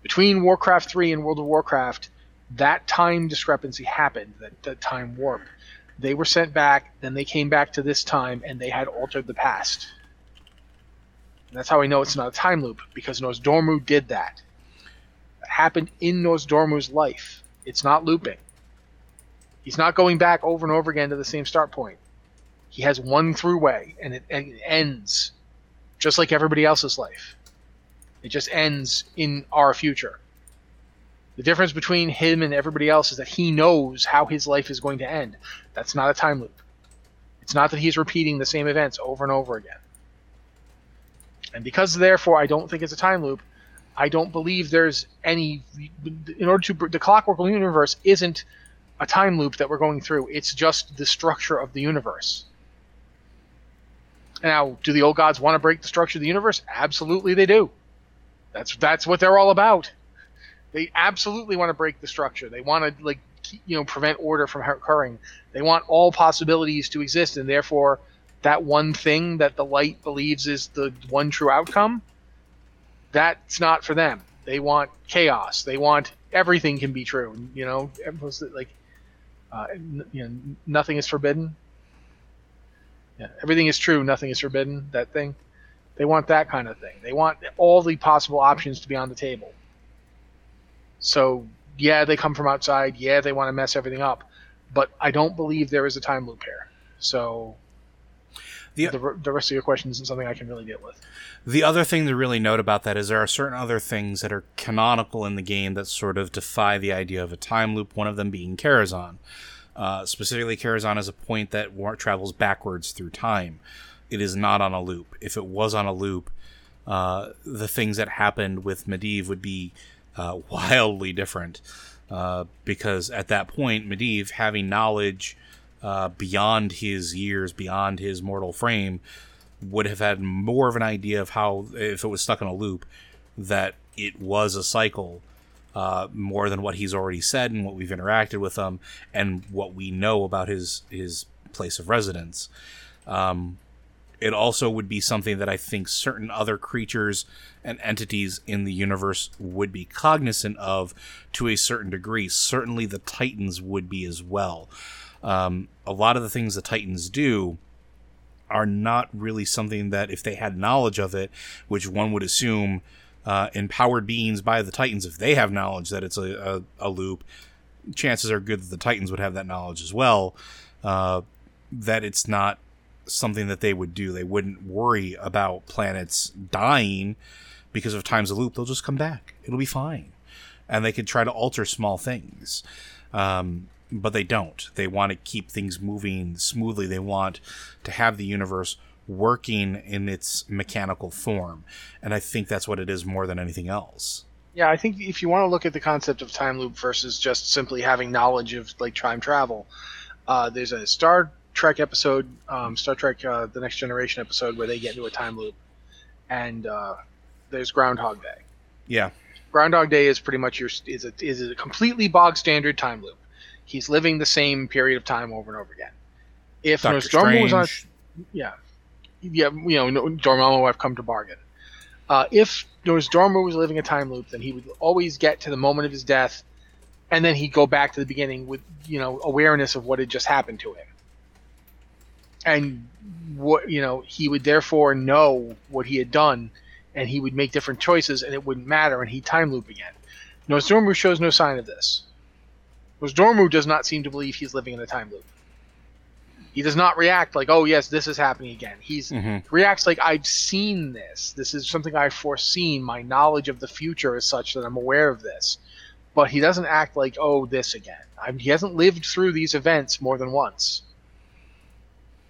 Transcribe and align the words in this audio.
Between 0.01 0.43
Warcraft 0.43 0.89
3 0.89 1.13
and 1.13 1.23
World 1.23 1.39
of 1.39 1.45
Warcraft, 1.45 2.09
that 2.57 2.87
time 2.87 3.29
discrepancy 3.29 3.85
happened, 3.85 4.33
that, 4.41 4.61
that 4.63 4.81
time 4.81 5.15
warp. 5.15 5.41
They 5.99 6.13
were 6.13 6.25
sent 6.25 6.53
back, 6.53 6.93
then 7.01 7.13
they 7.13 7.25
came 7.25 7.49
back 7.49 7.73
to 7.73 7.81
this 7.81 8.03
time, 8.03 8.43
and 8.45 8.59
they 8.59 8.69
had 8.69 8.87
altered 8.87 9.27
the 9.27 9.33
past. 9.33 9.87
And 11.49 11.57
that's 11.57 11.69
how 11.69 11.79
we 11.79 11.87
know 11.87 12.01
it's 12.01 12.15
not 12.15 12.29
a 12.29 12.35
time 12.35 12.63
loop, 12.63 12.81
because 12.93 13.21
Nozdormu 13.21 13.85
did 13.85 14.07
that. 14.07 14.41
That 15.41 15.49
happened 15.49 15.91
in 15.99 16.23
Nozdormu's 16.23 16.89
life. 16.89 17.43
It's 17.65 17.83
not 17.83 18.05
looping. 18.05 18.37
He's 19.63 19.77
not 19.77 19.95
going 19.95 20.17
back 20.17 20.43
over 20.43 20.65
and 20.65 20.75
over 20.75 20.91
again 20.91 21.09
to 21.09 21.15
the 21.15 21.23
same 21.23 21.45
start 21.45 21.71
point. 21.71 21.97
He 22.69 22.81
has 22.81 22.99
one 22.99 23.33
throughway, 23.33 23.93
and 24.01 24.15
it, 24.15 24.23
and 24.29 24.47
it 24.53 24.61
ends 24.65 25.31
just 25.99 26.17
like 26.17 26.31
everybody 26.31 26.65
else's 26.65 26.97
life. 26.97 27.35
It 28.23 28.29
just 28.29 28.49
ends 28.51 29.03
in 29.15 29.45
our 29.51 29.73
future. 29.73 30.19
The 31.35 31.43
difference 31.43 31.73
between 31.73 32.09
him 32.09 32.43
and 32.43 32.53
everybody 32.53 32.89
else 32.89 33.11
is 33.11 33.17
that 33.17 33.27
he 33.27 33.51
knows 33.51 34.05
how 34.05 34.25
his 34.25 34.45
life 34.45 34.69
is 34.69 34.79
going 34.79 34.99
to 34.99 35.09
end. 35.09 35.35
That's 35.73 35.95
not 35.95 36.11
a 36.11 36.13
time 36.13 36.41
loop. 36.41 36.61
It's 37.41 37.55
not 37.55 37.71
that 37.71 37.79
he's 37.79 37.97
repeating 37.97 38.37
the 38.37 38.45
same 38.45 38.67
events 38.67 38.99
over 39.03 39.23
and 39.23 39.31
over 39.31 39.57
again. 39.57 39.77
And 41.53 41.63
because, 41.63 41.95
therefore, 41.95 42.39
I 42.39 42.45
don't 42.45 42.69
think 42.69 42.83
it's 42.83 42.93
a 42.93 42.97
time 42.97 43.23
loop, 43.23 43.41
I 43.95 44.09
don't 44.09 44.31
believe 44.31 44.69
there's 44.69 45.07
any. 45.23 45.63
In 46.39 46.47
order 46.47 46.73
to. 46.73 46.87
The 46.87 46.99
Clockwork 46.99 47.39
universe 47.39 47.95
isn't 48.03 48.43
a 48.99 49.05
time 49.05 49.37
loop 49.37 49.57
that 49.57 49.69
we're 49.69 49.77
going 49.77 50.01
through, 50.01 50.29
it's 50.29 50.53
just 50.53 50.97
the 50.97 51.05
structure 51.05 51.57
of 51.57 51.73
the 51.73 51.81
universe. 51.81 52.45
Now, 54.41 54.77
do 54.83 54.93
the 54.93 55.01
old 55.03 55.15
gods 55.15 55.39
want 55.39 55.55
to 55.55 55.59
break 55.59 55.81
the 55.81 55.87
structure 55.87 56.17
of 56.17 56.21
the 56.21 56.27
universe? 56.27 56.61
Absolutely, 56.73 57.33
they 57.33 57.45
do. 57.45 57.69
That's 58.51 58.75
that's 58.75 59.07
what 59.07 59.19
they're 59.19 59.37
all 59.37 59.51
about. 59.51 59.91
They 60.73 60.91
absolutely 60.93 61.55
want 61.55 61.69
to 61.69 61.73
break 61.73 62.01
the 62.01 62.07
structure. 62.07 62.49
They 62.49 62.61
want 62.61 62.97
to 62.97 63.03
like 63.05 63.19
you 63.65 63.77
know 63.77 63.85
prevent 63.85 64.17
order 64.19 64.47
from 64.47 64.63
occurring. 64.63 65.19
They 65.53 65.61
want 65.61 65.85
all 65.87 66.11
possibilities 66.11 66.89
to 66.89 67.01
exist, 67.01 67.37
and 67.37 67.47
therefore 67.47 67.99
that 68.41 68.63
one 68.63 68.93
thing 68.93 69.37
that 69.37 69.55
the 69.55 69.63
light 69.63 70.03
believes 70.03 70.47
is 70.47 70.67
the 70.69 70.93
one 71.09 71.29
true 71.29 71.49
outcome. 71.49 72.01
That's 73.11 73.59
not 73.59 73.85
for 73.85 73.93
them. 73.93 74.21
They 74.45 74.59
want 74.59 74.89
chaos. 75.07 75.63
They 75.63 75.77
want 75.77 76.11
everything 76.33 76.79
can 76.79 76.91
be 76.91 77.05
true. 77.05 77.37
You 77.53 77.65
know, 77.65 77.91
like 78.53 78.69
uh, 79.51 79.67
you 80.11 80.23
know, 80.23 80.31
nothing 80.65 80.97
is 80.97 81.07
forbidden. 81.07 81.55
Yeah, 83.19 83.27
everything 83.43 83.67
is 83.67 83.77
true, 83.77 84.03
nothing 84.03 84.31
is 84.31 84.39
forbidden. 84.39 84.89
That 84.91 85.09
thing. 85.13 85.35
They 85.95 86.05
want 86.05 86.27
that 86.27 86.49
kind 86.49 86.67
of 86.67 86.77
thing. 86.79 86.95
They 87.03 87.13
want 87.13 87.37
all 87.57 87.83
the 87.83 87.95
possible 87.95 88.39
options 88.39 88.79
to 88.81 88.87
be 88.87 88.95
on 88.95 89.09
the 89.09 89.15
table. 89.15 89.53
So 91.03 91.45
yeah, 91.77 92.05
they 92.05 92.15
come 92.15 92.33
from 92.33 92.47
outside. 92.47 92.97
Yeah, 92.97 93.21
they 93.21 93.33
want 93.33 93.49
to 93.49 93.53
mess 93.53 93.75
everything 93.75 94.01
up, 94.01 94.23
but 94.73 94.89
I 94.99 95.11
don't 95.11 95.35
believe 95.35 95.69
there 95.69 95.85
is 95.85 95.97
a 95.97 96.01
time 96.01 96.25
loop 96.27 96.43
here. 96.43 96.69
So 96.97 97.55
the, 98.75 98.87
the, 98.87 99.19
the 99.21 99.31
rest 99.31 99.51
of 99.51 99.53
your 99.53 99.61
question 99.61 99.91
isn't 99.91 100.05
something 100.05 100.25
I 100.25 100.33
can 100.33 100.47
really 100.47 100.65
deal 100.65 100.79
with. 100.83 100.99
The 101.45 101.61
other 101.61 101.83
thing 101.83 102.07
to 102.07 102.15
really 102.15 102.39
note 102.39 102.59
about 102.59 102.83
that 102.83 102.95
is 102.95 103.09
there 103.09 103.21
are 103.21 103.27
certain 103.27 103.57
other 103.57 103.79
things 103.79 104.21
that 104.21 104.31
are 104.31 104.45
canonical 104.55 105.25
in 105.25 105.35
the 105.35 105.41
game 105.41 105.73
that 105.73 105.87
sort 105.87 106.17
of 106.17 106.31
defy 106.31 106.77
the 106.77 106.93
idea 106.93 107.21
of 107.21 107.33
a 107.33 107.37
time 107.37 107.75
loop. 107.75 107.95
One 107.95 108.07
of 108.07 108.15
them 108.15 108.31
being 108.31 108.55
Karazhan. 108.55 109.17
Uh, 109.75 110.05
specifically, 110.05 110.55
Karazhan 110.55 110.97
is 110.97 111.07
a 111.07 111.13
point 111.13 111.51
that 111.51 111.71
travels 111.97 112.31
backwards 112.31 112.91
through 112.91 113.09
time. 113.09 113.59
It 114.09 114.21
is 114.21 114.35
not 114.35 114.61
on 114.61 114.73
a 114.73 114.81
loop. 114.81 115.15
If 115.19 115.35
it 115.35 115.45
was 115.45 115.73
on 115.73 115.85
a 115.85 115.93
loop, 115.93 116.29
uh, 116.87 117.29
the 117.45 117.67
things 117.67 117.97
that 117.97 118.09
happened 118.09 118.63
with 118.63 118.87
Medivh 118.87 119.27
would 119.27 119.41
be 119.41 119.73
uh, 120.17 120.39
wildly 120.49 121.13
different. 121.13 121.61
Uh, 122.09 122.45
because 122.65 123.09
at 123.09 123.27
that 123.29 123.47
point, 123.47 123.89
Medivh, 123.89 124.31
having 124.31 124.69
knowledge 124.69 125.35
uh, 125.81 126.09
beyond 126.09 126.73
his 126.73 127.15
years, 127.15 127.51
beyond 127.51 127.99
his 127.99 128.21
mortal 128.21 128.53
frame, 128.53 128.99
would 129.61 129.85
have 129.85 129.99
had 129.99 130.19
more 130.19 130.67
of 130.67 130.75
an 130.75 130.81
idea 130.81 131.21
of 131.21 131.29
how, 131.29 131.65
if 131.73 132.03
it 132.03 132.07
was 132.07 132.21
stuck 132.21 132.41
in 132.41 132.47
a 132.47 132.53
loop, 132.53 132.85
that 133.37 133.75
it 133.97 134.21
was 134.21 134.55
a 134.55 134.63
cycle 134.63 135.21
uh, 135.75 136.07
more 136.13 136.49
than 136.49 136.61
what 136.61 136.75
he's 136.75 136.93
already 136.93 137.21
said 137.21 137.51
and 137.51 137.65
what 137.65 137.73
we've 137.73 137.89
interacted 137.89 138.39
with 138.39 138.57
him 138.57 138.79
and 139.13 139.43
what 139.49 139.73
we 139.73 139.89
know 139.89 140.23
about 140.23 140.47
his 140.47 140.83
his 140.89 141.25
place 141.51 141.79
of 141.79 141.89
residence. 141.89 142.49
Um, 143.07 143.57
it 144.23 144.33
also 144.33 144.69
would 144.69 144.87
be 144.87 145.01
something 145.01 145.37
that 145.39 145.49
I 145.49 145.57
think 145.57 145.89
certain 145.89 146.31
other 146.31 146.57
creatures 146.57 147.25
and 147.61 147.77
entities 147.83 148.39
in 148.47 148.63
the 148.63 148.71
universe 148.71 149.29
would 149.37 149.73
be 149.73 149.83
cognizant 149.83 150.57
of 150.57 150.93
to 151.33 151.49
a 151.49 151.57
certain 151.57 151.89
degree. 151.89 152.29
Certainly, 152.29 152.85
the 152.85 152.99
Titans 152.99 153.61
would 153.61 153.89
be 153.89 154.05
as 154.05 154.23
well. 154.23 154.69
Um, 155.21 155.67
a 155.85 155.91
lot 155.91 156.15
of 156.15 156.23
the 156.23 156.29
things 156.29 156.55
the 156.55 156.61
Titans 156.61 157.09
do 157.09 157.57
are 158.49 158.65
not 158.65 159.09
really 159.11 159.43
something 159.43 159.89
that, 159.89 160.09
if 160.09 160.23
they 160.23 160.35
had 160.35 160.57
knowledge 160.57 160.99
of 160.99 161.13
it, 161.13 161.29
which 161.67 161.85
one 161.85 162.13
would 162.13 162.23
assume 162.23 162.81
uh, 163.25 163.49
empowered 163.53 164.07
beings 164.07 164.41
by 164.41 164.61
the 164.61 164.71
Titans, 164.71 165.05
if 165.05 165.17
they 165.17 165.35
have 165.35 165.51
knowledge 165.51 165.89
that 165.89 166.03
it's 166.03 166.17
a, 166.17 166.63
a, 166.79 166.87
a, 166.87 166.89
loop, 166.89 167.25
chances 167.93 168.31
are 168.31 168.39
good 168.39 168.61
that 168.61 168.69
the 168.69 168.77
Titans 168.77 169.11
would 169.11 169.19
have 169.19 169.33
that 169.33 169.47
knowledge 169.47 169.81
as 169.81 169.93
well. 169.93 170.33
Uh, 170.81 171.21
that 171.73 172.05
it's 172.05 172.27
not 172.27 172.59
something 173.05 173.47
that 173.47 173.61
they 173.61 173.73
would 173.73 173.93
do. 173.93 174.11
They 174.11 174.23
wouldn't 174.23 174.63
worry 174.63 175.15
about 175.19 175.65
planets 175.67 176.29
dying 176.29 177.15
because 177.71 177.93
of 177.93 178.03
time's 178.03 178.31
a 178.31 178.35
loop. 178.35 178.55
They'll 178.55 178.65
just 178.65 178.83
come 178.83 178.95
back. 178.95 179.33
It'll 179.43 179.59
be 179.59 179.65
fine. 179.65 180.11
And 180.69 180.85
they 180.85 180.91
could 180.91 181.07
try 181.07 181.23
to 181.23 181.31
alter 181.31 181.65
small 181.65 181.97
things. 181.97 182.63
Um, 183.13 183.67
but 183.91 184.13
they 184.13 184.23
don't. 184.23 184.69
They 184.75 184.87
want 184.87 185.11
to 185.11 185.15
keep 185.15 185.49
things 185.49 185.79
moving 185.79 186.37
smoothly. 186.37 186.87
They 186.87 186.99
want 186.99 187.39
to 187.83 187.91
have 187.91 188.17
the 188.17 188.25
universe 188.25 188.77
working 189.07 189.75
in 189.85 190.09
its 190.09 190.49
mechanical 190.49 191.11
form. 191.11 191.63
And 192.01 192.13
I 192.13 192.19
think 192.19 192.47
that's 192.47 192.67
what 192.67 192.79
it 192.79 192.89
is 192.89 193.05
more 193.05 193.27
than 193.27 193.37
anything 193.37 193.67
else. 193.67 194.25
Yeah, 194.55 194.69
I 194.69 194.77
think 194.77 194.99
if 194.99 195.21
you 195.21 195.29
want 195.29 195.43
to 195.43 195.47
look 195.47 195.65
at 195.65 195.73
the 195.73 195.79
concept 195.79 196.21
of 196.21 196.31
time 196.31 196.59
loop 196.59 196.77
versus 196.77 197.19
just 197.19 197.51
simply 197.51 197.81
having 197.81 198.11
knowledge 198.11 198.53
of 198.53 198.73
like 198.79 198.95
time 198.95 199.19
travel, 199.19 199.65
uh, 200.27 200.49
there's 200.49 200.71
a 200.71 200.85
Star 200.87 201.31
Trek 201.53 201.79
episode, 201.79 202.27
um, 202.49 202.75
Star 202.75 202.95
Trek: 202.95 203.23
uh, 203.23 203.45
The 203.47 203.59
Next 203.59 203.77
Generation 203.77 204.21
episode, 204.21 204.57
where 204.57 204.67
they 204.67 204.79
get 204.79 204.91
into 204.91 205.05
a 205.05 205.11
time 205.11 205.37
loop, 205.37 205.55
and 206.29 206.65
uh, 206.65 206.95
there's 207.49 207.71
Groundhog 207.71 208.21
Day. 208.21 208.41
Yeah, 208.87 209.11
Groundhog 209.51 209.89
Day 209.89 210.07
is 210.07 210.19
pretty 210.19 210.39
much 210.39 210.59
your 210.59 210.69
is 210.85 211.05
a 211.05 211.13
is 211.19 211.41
a 211.41 211.55
completely 211.55 212.07
bog 212.07 212.37
standard 212.37 212.77
time 212.77 213.01
loop. 213.01 213.17
He's 213.65 213.87
living 213.87 214.17
the 214.17 214.25
same 214.25 214.67
period 214.67 214.97
of 214.97 215.05
time 215.05 215.31
over 215.31 215.51
and 215.51 215.61
over 215.61 215.71
again. 215.73 215.91
If 216.63 216.81
Doctor 216.81 216.95
Nostromo 216.95 217.41
was 217.41 217.53
on, 217.53 217.67
yeah, 218.31 218.53
yeah, 219.21 219.49
you 219.51 219.91
know, 219.91 220.09
Dormammu 220.09 220.67
I've 220.67 220.77
come 220.77 220.95
to 220.95 221.03
bargain. 221.03 221.37
Uh, 222.09 222.25
if 222.31 222.65
Dormammu 222.85 223.45
was 223.45 223.55
living 223.55 223.79
a 223.79 223.81
time 223.81 224.11
loop, 224.11 224.29
then 224.29 224.41
he 224.41 224.51
would 224.51 224.65
always 224.79 225.17
get 225.17 225.41
to 225.41 225.49
the 225.49 225.57
moment 225.57 225.85
of 225.85 225.91
his 225.91 226.03
death, 226.03 226.43
and 227.11 227.23
then 227.23 227.35
he'd 227.35 227.53
go 227.53 227.67
back 227.67 227.93
to 227.93 227.99
the 227.99 228.05
beginning 228.05 228.47
with 228.47 228.61
you 228.85 228.99
know 228.99 229.21
awareness 229.23 229.75
of 229.75 229.85
what 229.85 229.99
had 229.99 230.09
just 230.09 230.25
happened 230.25 230.59
to 230.61 230.73
him. 230.73 230.85
And 232.45 232.87
what 233.35 233.69
you 233.69 233.81
know 233.81 234.03
he 234.05 234.27
would 234.27 234.43
therefore 234.43 234.95
know 234.95 235.55
what 235.69 235.85
he 235.85 235.97
had 235.97 236.11
done, 236.11 236.51
and 236.95 237.09
he 237.09 237.19
would 237.19 237.33
make 237.33 237.51
different 237.51 237.79
choices, 237.79 238.23
and 238.23 238.33
it 238.33 238.45
wouldn't 238.45 238.67
matter, 238.67 239.01
and 239.01 239.09
he'd 239.09 239.25
time 239.25 239.51
loop 239.51 239.69
again. 239.69 239.93
Nozdormu 240.49 240.95
shows 240.95 241.19
no 241.19 241.29
sign 241.29 241.57
of 241.57 241.65
this. 241.65 242.03
Nozdormu 243.01 243.49
does 243.49 243.67
not 243.67 243.85
seem 243.85 244.03
to 244.03 244.11
believe 244.11 244.35
he's 244.35 244.53
living 244.53 244.73
in 244.73 244.79
a 244.79 244.85
time 244.85 245.09
loop. 245.11 245.25
He 246.53 246.61
does 246.61 246.75
not 246.75 246.97
react 246.97 247.35
like, 247.35 247.49
"Oh 247.49 247.65
yes, 247.65 247.87
this 247.87 248.05
is 248.05 248.15
happening 248.17 248.51
again." 248.51 248.77
He's 248.79 249.09
Mhm. 249.09 249.43
reacts 249.49 249.87
like, 249.87 249.97
"I've 249.99 250.27
seen 250.27 250.93
this. 250.93 251.31
This 251.31 251.55
is 251.55 251.67
something 251.67 251.95
I've 251.95 252.13
foreseen. 252.13 252.83
My 252.83 253.01
knowledge 253.01 253.49
of 253.49 253.59
the 253.59 253.67
future 253.67 254.15
is 254.15 254.25
such 254.25 254.53
that 254.53 254.63
I'm 254.63 254.77
aware 254.77 255.09
of 255.09 255.23
this." 255.23 255.57
But 256.13 256.29
he 256.29 256.39
doesn't 256.39 256.67
act 256.67 256.95
like, 256.95 257.17
"Oh, 257.19 257.47
this 257.47 257.73
again." 257.73 258.05
I 258.21 258.31
he 258.33 258.51
hasn't 258.51 258.75
lived 258.75 259.03
through 259.05 259.31
these 259.31 259.55
events 259.55 259.99
more 259.99 260.19
than 260.19 260.31
once, 260.31 260.83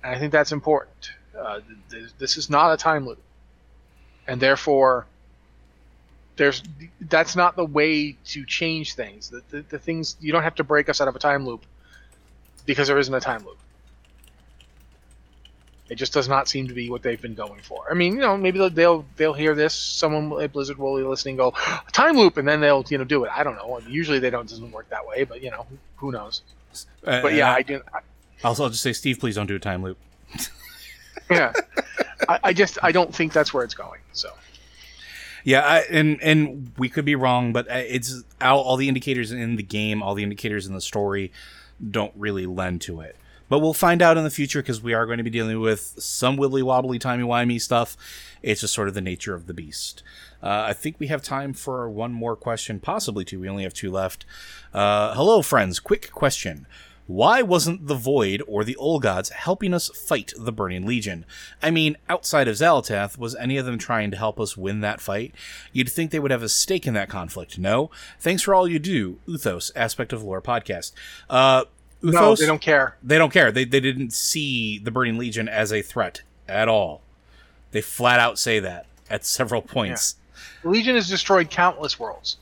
and 0.03 0.15
I 0.15 0.19
think 0.19 0.31
that's 0.31 0.51
important. 0.51 1.11
Uh, 1.37 1.59
th- 1.61 1.77
th- 1.89 2.13
this 2.17 2.37
is 2.37 2.49
not 2.49 2.73
a 2.73 2.77
time 2.77 3.07
loop, 3.07 3.21
and 4.27 4.39
therefore, 4.39 5.05
there's 6.35 6.61
that's 7.01 7.35
not 7.35 7.55
the 7.55 7.65
way 7.65 8.17
to 8.25 8.45
change 8.45 8.95
things. 8.95 9.29
The, 9.29 9.41
the, 9.49 9.61
the 9.69 9.79
things 9.79 10.15
you 10.19 10.31
don't 10.31 10.43
have 10.43 10.55
to 10.55 10.63
break 10.63 10.89
us 10.89 11.01
out 11.01 11.07
of 11.07 11.15
a 11.15 11.19
time 11.19 11.45
loop 11.45 11.65
because 12.65 12.87
there 12.87 12.99
isn't 12.99 13.13
a 13.13 13.19
time 13.19 13.45
loop. 13.45 13.57
It 15.89 15.95
just 15.95 16.13
does 16.13 16.29
not 16.29 16.47
seem 16.47 16.69
to 16.69 16.73
be 16.73 16.89
what 16.89 17.03
they've 17.03 17.21
been 17.21 17.35
going 17.35 17.61
for. 17.61 17.83
I 17.89 17.93
mean, 17.93 18.13
you 18.13 18.21
know, 18.21 18.37
maybe 18.37 18.57
they'll 18.57 18.69
they'll, 18.69 19.05
they'll 19.17 19.33
hear 19.33 19.53
this. 19.53 19.73
Someone 19.73 20.41
at 20.41 20.53
Blizzard 20.53 20.77
will 20.77 20.97
be 20.97 21.03
listening, 21.03 21.35
go 21.35 21.51
time 21.91 22.15
loop, 22.15 22.37
and 22.37 22.47
then 22.47 22.61
they'll 22.61 22.85
you 22.89 22.97
know 22.97 23.03
do 23.03 23.25
it. 23.25 23.31
I 23.35 23.43
don't 23.43 23.55
know. 23.55 23.79
Usually 23.87 24.19
they 24.19 24.29
don't. 24.29 24.45
It 24.45 24.49
doesn't 24.49 24.71
work 24.71 24.89
that 24.89 25.05
way, 25.05 25.23
but 25.23 25.43
you 25.43 25.51
know, 25.51 25.65
who 25.97 26.11
knows? 26.11 26.41
Uh, 27.05 27.21
But 27.21 27.33
yeah, 27.33 27.51
uh, 27.51 27.55
I 27.55 27.61
do. 27.63 27.81
I, 27.93 27.99
also, 28.43 28.63
I'll 28.63 28.69
just 28.69 28.83
say, 28.83 28.93
Steve, 28.93 29.19
please 29.19 29.35
don't 29.35 29.47
do 29.47 29.55
a 29.55 29.59
time 29.59 29.83
loop. 29.83 29.97
yeah, 31.29 31.53
I, 32.27 32.39
I 32.45 32.53
just 32.53 32.77
I 32.83 32.91
don't 32.91 33.13
think 33.13 33.33
that's 33.33 33.53
where 33.53 33.63
it's 33.63 33.73
going. 33.73 34.01
So 34.11 34.29
Yeah, 35.43 35.61
I, 35.61 35.79
and 35.89 36.21
and 36.21 36.71
we 36.77 36.89
could 36.89 37.05
be 37.05 37.15
wrong, 37.15 37.53
but 37.53 37.69
uh, 37.69 37.75
it's 37.75 38.23
all, 38.41 38.61
all 38.61 38.77
the 38.77 38.87
indicators 38.87 39.31
in 39.31 39.55
the 39.55 39.63
game, 39.63 40.01
all 40.01 40.15
the 40.15 40.23
indicators 40.23 40.67
in 40.67 40.73
the 40.73 40.81
story, 40.81 41.31
don't 41.91 42.13
really 42.15 42.45
lend 42.45 42.81
to 42.81 43.01
it. 43.01 43.15
But 43.49 43.59
we'll 43.59 43.73
find 43.73 44.01
out 44.01 44.17
in 44.17 44.23
the 44.23 44.29
future 44.29 44.61
because 44.61 44.81
we 44.81 44.93
are 44.93 45.05
going 45.05 45.17
to 45.17 45.23
be 45.23 45.29
dealing 45.29 45.59
with 45.59 45.95
some 45.99 46.37
wibbly 46.37 46.63
wobbly, 46.63 46.97
timey 46.97 47.23
wimey 47.23 47.61
stuff. 47.61 47.95
It's 48.41 48.61
just 48.61 48.73
sort 48.73 48.87
of 48.87 48.93
the 48.93 49.01
nature 49.01 49.35
of 49.35 49.47
the 49.47 49.53
beast. 49.53 50.01
Uh, 50.41 50.65
I 50.67 50.73
think 50.73 50.99
we 50.99 51.07
have 51.07 51.21
time 51.21 51.53
for 51.53 51.89
one 51.89 52.13
more 52.13 52.35
question, 52.35 52.79
possibly 52.79 53.23
two. 53.23 53.39
We 53.39 53.49
only 53.49 53.63
have 53.63 53.73
two 53.73 53.91
left. 53.91 54.25
Uh, 54.73 55.13
hello, 55.13 55.41
friends. 55.41 55.79
Quick 55.79 56.11
question. 56.11 56.65
Why 57.05 57.41
wasn't 57.41 57.87
the 57.87 57.95
Void 57.95 58.41
or 58.47 58.63
the 58.63 58.77
Old 58.77 59.01
Gods 59.01 59.29
helping 59.29 59.73
us 59.73 59.89
fight 59.89 60.33
the 60.37 60.53
Burning 60.53 60.85
Legion? 60.85 61.25
I 61.61 61.69
mean, 61.69 61.97
outside 62.07 62.47
of 62.47 62.55
Xal'atath, 62.55 63.17
was 63.17 63.35
any 63.35 63.57
of 63.57 63.65
them 63.65 63.77
trying 63.77 64.09
to 64.11 64.17
help 64.17 64.39
us 64.39 64.55
win 64.55 64.79
that 64.81 65.01
fight? 65.01 65.35
You'd 65.73 65.89
think 65.91 66.11
they 66.11 66.19
would 66.19 66.31
have 66.31 66.43
a 66.43 66.49
stake 66.49 66.87
in 66.87 66.93
that 66.93 67.09
conflict, 67.09 67.59
no? 67.59 67.91
Thanks 68.19 68.41
for 68.41 68.55
all 68.55 68.67
you 68.67 68.79
do, 68.79 69.19
Uthos, 69.27 69.69
Aspect 69.75 70.13
of 70.13 70.23
Lore 70.23 70.41
podcast. 70.41 70.93
Uh, 71.29 71.65
Uthos, 72.01 72.13
no, 72.13 72.35
they 72.35 72.45
don't 72.45 72.61
care. 72.61 72.95
they 73.03 73.17
don't 73.17 73.33
care. 73.33 73.51
They, 73.51 73.65
they 73.65 73.79
didn't 73.81 74.13
see 74.13 74.77
the 74.79 74.91
Burning 74.91 75.17
Legion 75.17 75.49
as 75.49 75.73
a 75.73 75.81
threat 75.81 76.21
at 76.47 76.69
all. 76.69 77.01
They 77.71 77.81
flat 77.81 78.19
out 78.21 78.39
say 78.39 78.59
that 78.59 78.85
at 79.09 79.25
several 79.25 79.61
points. 79.61 80.15
The 80.63 80.69
Legion 80.69 80.95
has 80.95 81.09
destroyed 81.09 81.49
countless 81.49 81.99
worlds. 81.99 82.37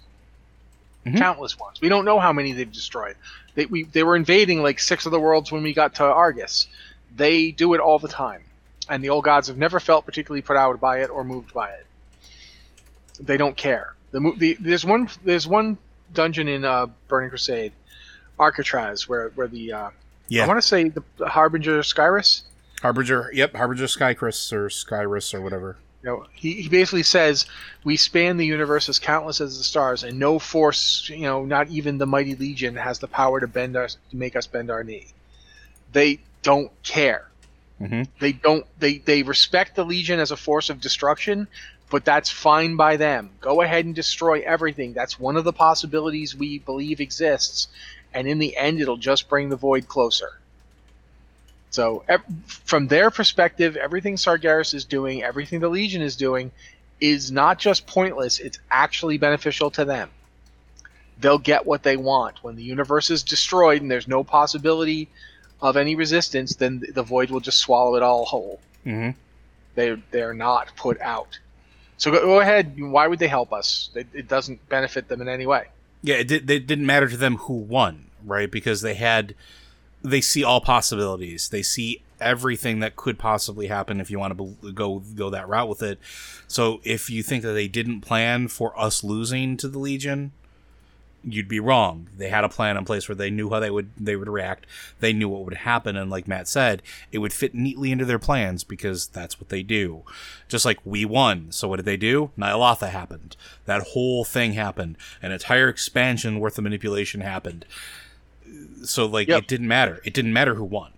Mhm. 1.05 1.18
Countless 1.18 1.57
ones. 1.57 1.82
We 1.82 1.89
don't 1.89 2.05
know 2.05 2.20
how 2.20 2.32
many 2.32 2.51
they've 2.53 2.72
destroyed. 2.72 3.16
They 3.55 3.65
we 3.65 3.83
they 3.83 4.03
were 4.03 4.15
invading 4.15 4.63
like 4.63 4.79
six 4.79 5.05
of 5.05 5.11
the 5.11 5.19
worlds 5.19 5.51
when 5.51 5.63
we 5.63 5.73
got 5.73 5.95
to 5.95 6.03
Argus. 6.03 6.67
They 7.15 7.51
do 7.51 7.73
it 7.73 7.79
all 7.79 7.99
the 7.99 8.07
time, 8.07 8.43
and 8.89 9.03
the 9.03 9.09
old 9.09 9.25
gods 9.25 9.47
have 9.47 9.57
never 9.57 9.79
felt 9.79 10.05
particularly 10.05 10.41
put 10.41 10.57
out 10.57 10.79
by 10.79 11.01
it 11.01 11.09
or 11.09 11.23
moved 11.23 11.53
by 11.53 11.69
it. 11.69 11.85
They 13.19 13.37
don't 13.37 13.57
care. 13.57 13.95
The, 14.11 14.33
the 14.37 14.57
there's 14.59 14.85
one 14.85 15.09
there's 15.23 15.47
one 15.47 15.77
dungeon 16.13 16.47
in 16.47 16.65
uh, 16.65 16.87
Burning 17.07 17.29
Crusade, 17.29 17.73
Arcatraz, 18.39 19.07
where 19.07 19.29
where 19.35 19.47
the 19.47 19.73
uh, 19.73 19.89
Yeah. 20.29 20.43
I 20.43 20.47
want 20.47 20.61
to 20.61 20.67
say 20.67 20.89
the, 20.89 21.03
the 21.17 21.27
Harbinger 21.29 21.79
Skyriss. 21.81 22.43
Harbinger, 22.81 23.29
yep, 23.33 23.55
Harbinger 23.55 23.85
Skycris 23.85 24.51
or 24.51 24.67
Skyrus 24.67 25.33
or 25.33 25.41
whatever. 25.41 25.77
You 26.03 26.09
know, 26.09 26.25
he, 26.33 26.61
he 26.63 26.69
basically 26.69 27.03
says 27.03 27.45
we 27.83 27.95
span 27.97 28.37
the 28.37 28.45
universe 28.45 28.89
as 28.89 28.99
countless 28.99 29.39
as 29.41 29.57
the 29.57 29.63
stars, 29.63 30.03
and 30.03 30.17
no 30.19 30.39
force, 30.39 31.09
you 31.09 31.21
know, 31.21 31.45
not 31.45 31.69
even 31.69 31.97
the 31.97 32.07
mighty 32.07 32.35
legion 32.35 32.75
has 32.75 32.99
the 32.99 33.07
power 33.07 33.39
to 33.39 33.47
bend 33.47 33.75
us 33.75 33.97
to 34.09 34.17
make 34.17 34.35
us 34.35 34.47
bend 34.47 34.71
our 34.71 34.83
knee. 34.83 35.07
They 35.93 36.19
don't 36.41 36.71
care. 36.83 37.27
Mhm. 37.79 38.07
They 38.19 38.31
don't. 38.33 38.65
They 38.79 38.97
they 38.97 39.23
respect 39.23 39.75
the 39.75 39.85
legion 39.85 40.19
as 40.19 40.31
a 40.31 40.37
force 40.37 40.69
of 40.69 40.81
destruction, 40.81 41.47
but 41.89 42.05
that's 42.05 42.29
fine 42.31 42.75
by 42.75 42.97
them. 42.97 43.31
Go 43.39 43.61
ahead 43.61 43.85
and 43.85 43.95
destroy 43.95 44.41
everything. 44.41 44.93
That's 44.93 45.19
one 45.19 45.37
of 45.37 45.43
the 45.43 45.53
possibilities 45.53 46.35
we 46.35 46.59
believe 46.59 46.99
exists, 46.99 47.67
and 48.13 48.27
in 48.27 48.39
the 48.39 48.57
end, 48.57 48.81
it'll 48.81 48.97
just 48.97 49.29
bring 49.29 49.49
the 49.49 49.55
void 49.55 49.87
closer. 49.87 50.40
So, 51.72 52.03
ev- 52.07 52.22
from 52.45 52.88
their 52.88 53.09
perspective, 53.09 53.76
everything 53.76 54.15
Sargeras 54.15 54.74
is 54.74 54.86
doing, 54.86 55.24
everything 55.24 55.59
the 55.59 55.69
Legion 55.69 56.01
is 56.01 56.15
doing, 56.15 56.51
is 56.99 57.32
not 57.32 57.57
just 57.57 57.88
pointless, 57.88 58.39
it's 58.39 58.59
actually 58.69 59.17
beneficial 59.17 59.72
to 59.72 59.86
them. 59.86 60.09
They'll 61.19 61.39
get 61.39 61.65
what 61.65 61.84
they 61.84 61.97
want. 61.97 62.43
When 62.43 62.55
the 62.55 62.63
universe 62.63 63.09
is 63.09 63.24
destroyed 63.24 63.82
and 63.82 63.89
there's 63.89 64.07
no 64.07 64.24
possibility 64.24 65.09
of 65.61 65.78
any 65.78 65.95
resistance, 65.95 66.55
then 66.55 66.84
the 66.93 67.03
void 67.03 67.30
will 67.30 67.39
just 67.39 67.59
swallow 67.59 67.95
it 67.95 68.03
all 68.03 68.26
whole. 68.26 68.59
Mm-hmm. 68.86 69.17
They 69.76 69.95
they're 70.11 70.34
not 70.34 70.76
put 70.76 70.99
out. 70.99 71.39
So 71.97 72.11
go, 72.11 72.19
go 72.22 72.39
ahead. 72.39 72.80
Why 72.80 73.07
would 73.07 73.19
they 73.19 73.28
help 73.28 73.53
us? 73.53 73.91
It, 73.93 74.07
it 74.13 74.28
doesn't 74.28 74.67
benefit 74.69 75.07
them 75.07 75.22
in 75.22 75.30
any 75.30 75.45
way. 75.45 75.67
Yeah, 76.01 76.15
it, 76.15 76.28
did, 76.28 76.49
it 76.49 76.65
didn't 76.65 76.88
matter 76.88 77.07
to 77.07 77.17
them 77.17 77.38
who 77.38 77.53
won, 77.53 78.07
right? 78.26 78.49
Because 78.49 78.82
they 78.82 78.95
had, 78.95 79.36
they 80.03 80.21
see 80.21 80.43
all 80.43 80.61
possibilities. 80.61 81.49
They 81.49 81.61
see 81.63 82.01
everything 82.19 82.79
that 82.79 82.95
could 82.95 83.17
possibly 83.17 83.67
happen 83.67 83.99
if 83.99 84.11
you 84.11 84.19
want 84.19 84.31
to 84.31 84.35
bel- 84.35 84.71
go 84.71 84.99
go 84.99 85.29
that 85.29 85.47
route 85.47 85.69
with 85.69 85.81
it. 85.81 85.99
So 86.47 86.81
if 86.83 87.09
you 87.09 87.23
think 87.23 87.43
that 87.43 87.53
they 87.53 87.67
didn't 87.67 88.01
plan 88.01 88.47
for 88.47 88.77
us 88.79 89.03
losing 89.03 89.57
to 89.57 89.67
the 89.67 89.79
Legion, 89.79 90.31
you'd 91.23 91.47
be 91.47 91.59
wrong. 91.59 92.09
They 92.17 92.29
had 92.29 92.43
a 92.43 92.49
plan 92.49 92.77
in 92.77 92.85
place 92.85 93.07
where 93.07 93.15
they 93.15 93.29
knew 93.29 93.49
how 93.49 93.59
they 93.59 93.71
would 93.71 93.91
they 93.97 94.15
would 94.15 94.29
react. 94.29 94.65
They 94.99 95.13
knew 95.13 95.29
what 95.29 95.45
would 95.45 95.53
happen, 95.55 95.95
and 95.95 96.09
like 96.09 96.27
Matt 96.27 96.47
said, 96.47 96.81
it 97.11 97.19
would 97.19 97.33
fit 97.33 97.53
neatly 97.53 97.91
into 97.91 98.05
their 98.05 98.19
plans 98.19 98.63
because 98.63 99.07
that's 99.07 99.39
what 99.39 99.49
they 99.49 99.63
do. 99.63 100.03
Just 100.47 100.65
like 100.65 100.79
we 100.85 101.05
won. 101.05 101.51
So 101.51 101.67
what 101.67 101.77
did 101.77 101.85
they 101.85 101.97
do? 101.97 102.31
Ny'alotha 102.37 102.89
happened. 102.89 103.35
That 103.65 103.89
whole 103.89 104.23
thing 104.23 104.53
happened. 104.53 104.97
An 105.21 105.31
entire 105.31 105.69
expansion 105.69 106.39
worth 106.39 106.57
of 106.57 106.63
manipulation 106.63 107.21
happened. 107.21 107.65
So 108.83 109.05
like 109.05 109.27
Yep. 109.27 109.43
it 109.43 109.47
didn't 109.47 109.67
matter. 109.67 110.01
It 110.03 110.13
didn't 110.13 110.33
matter 110.33 110.55
who 110.55 110.63
won. 110.63 110.91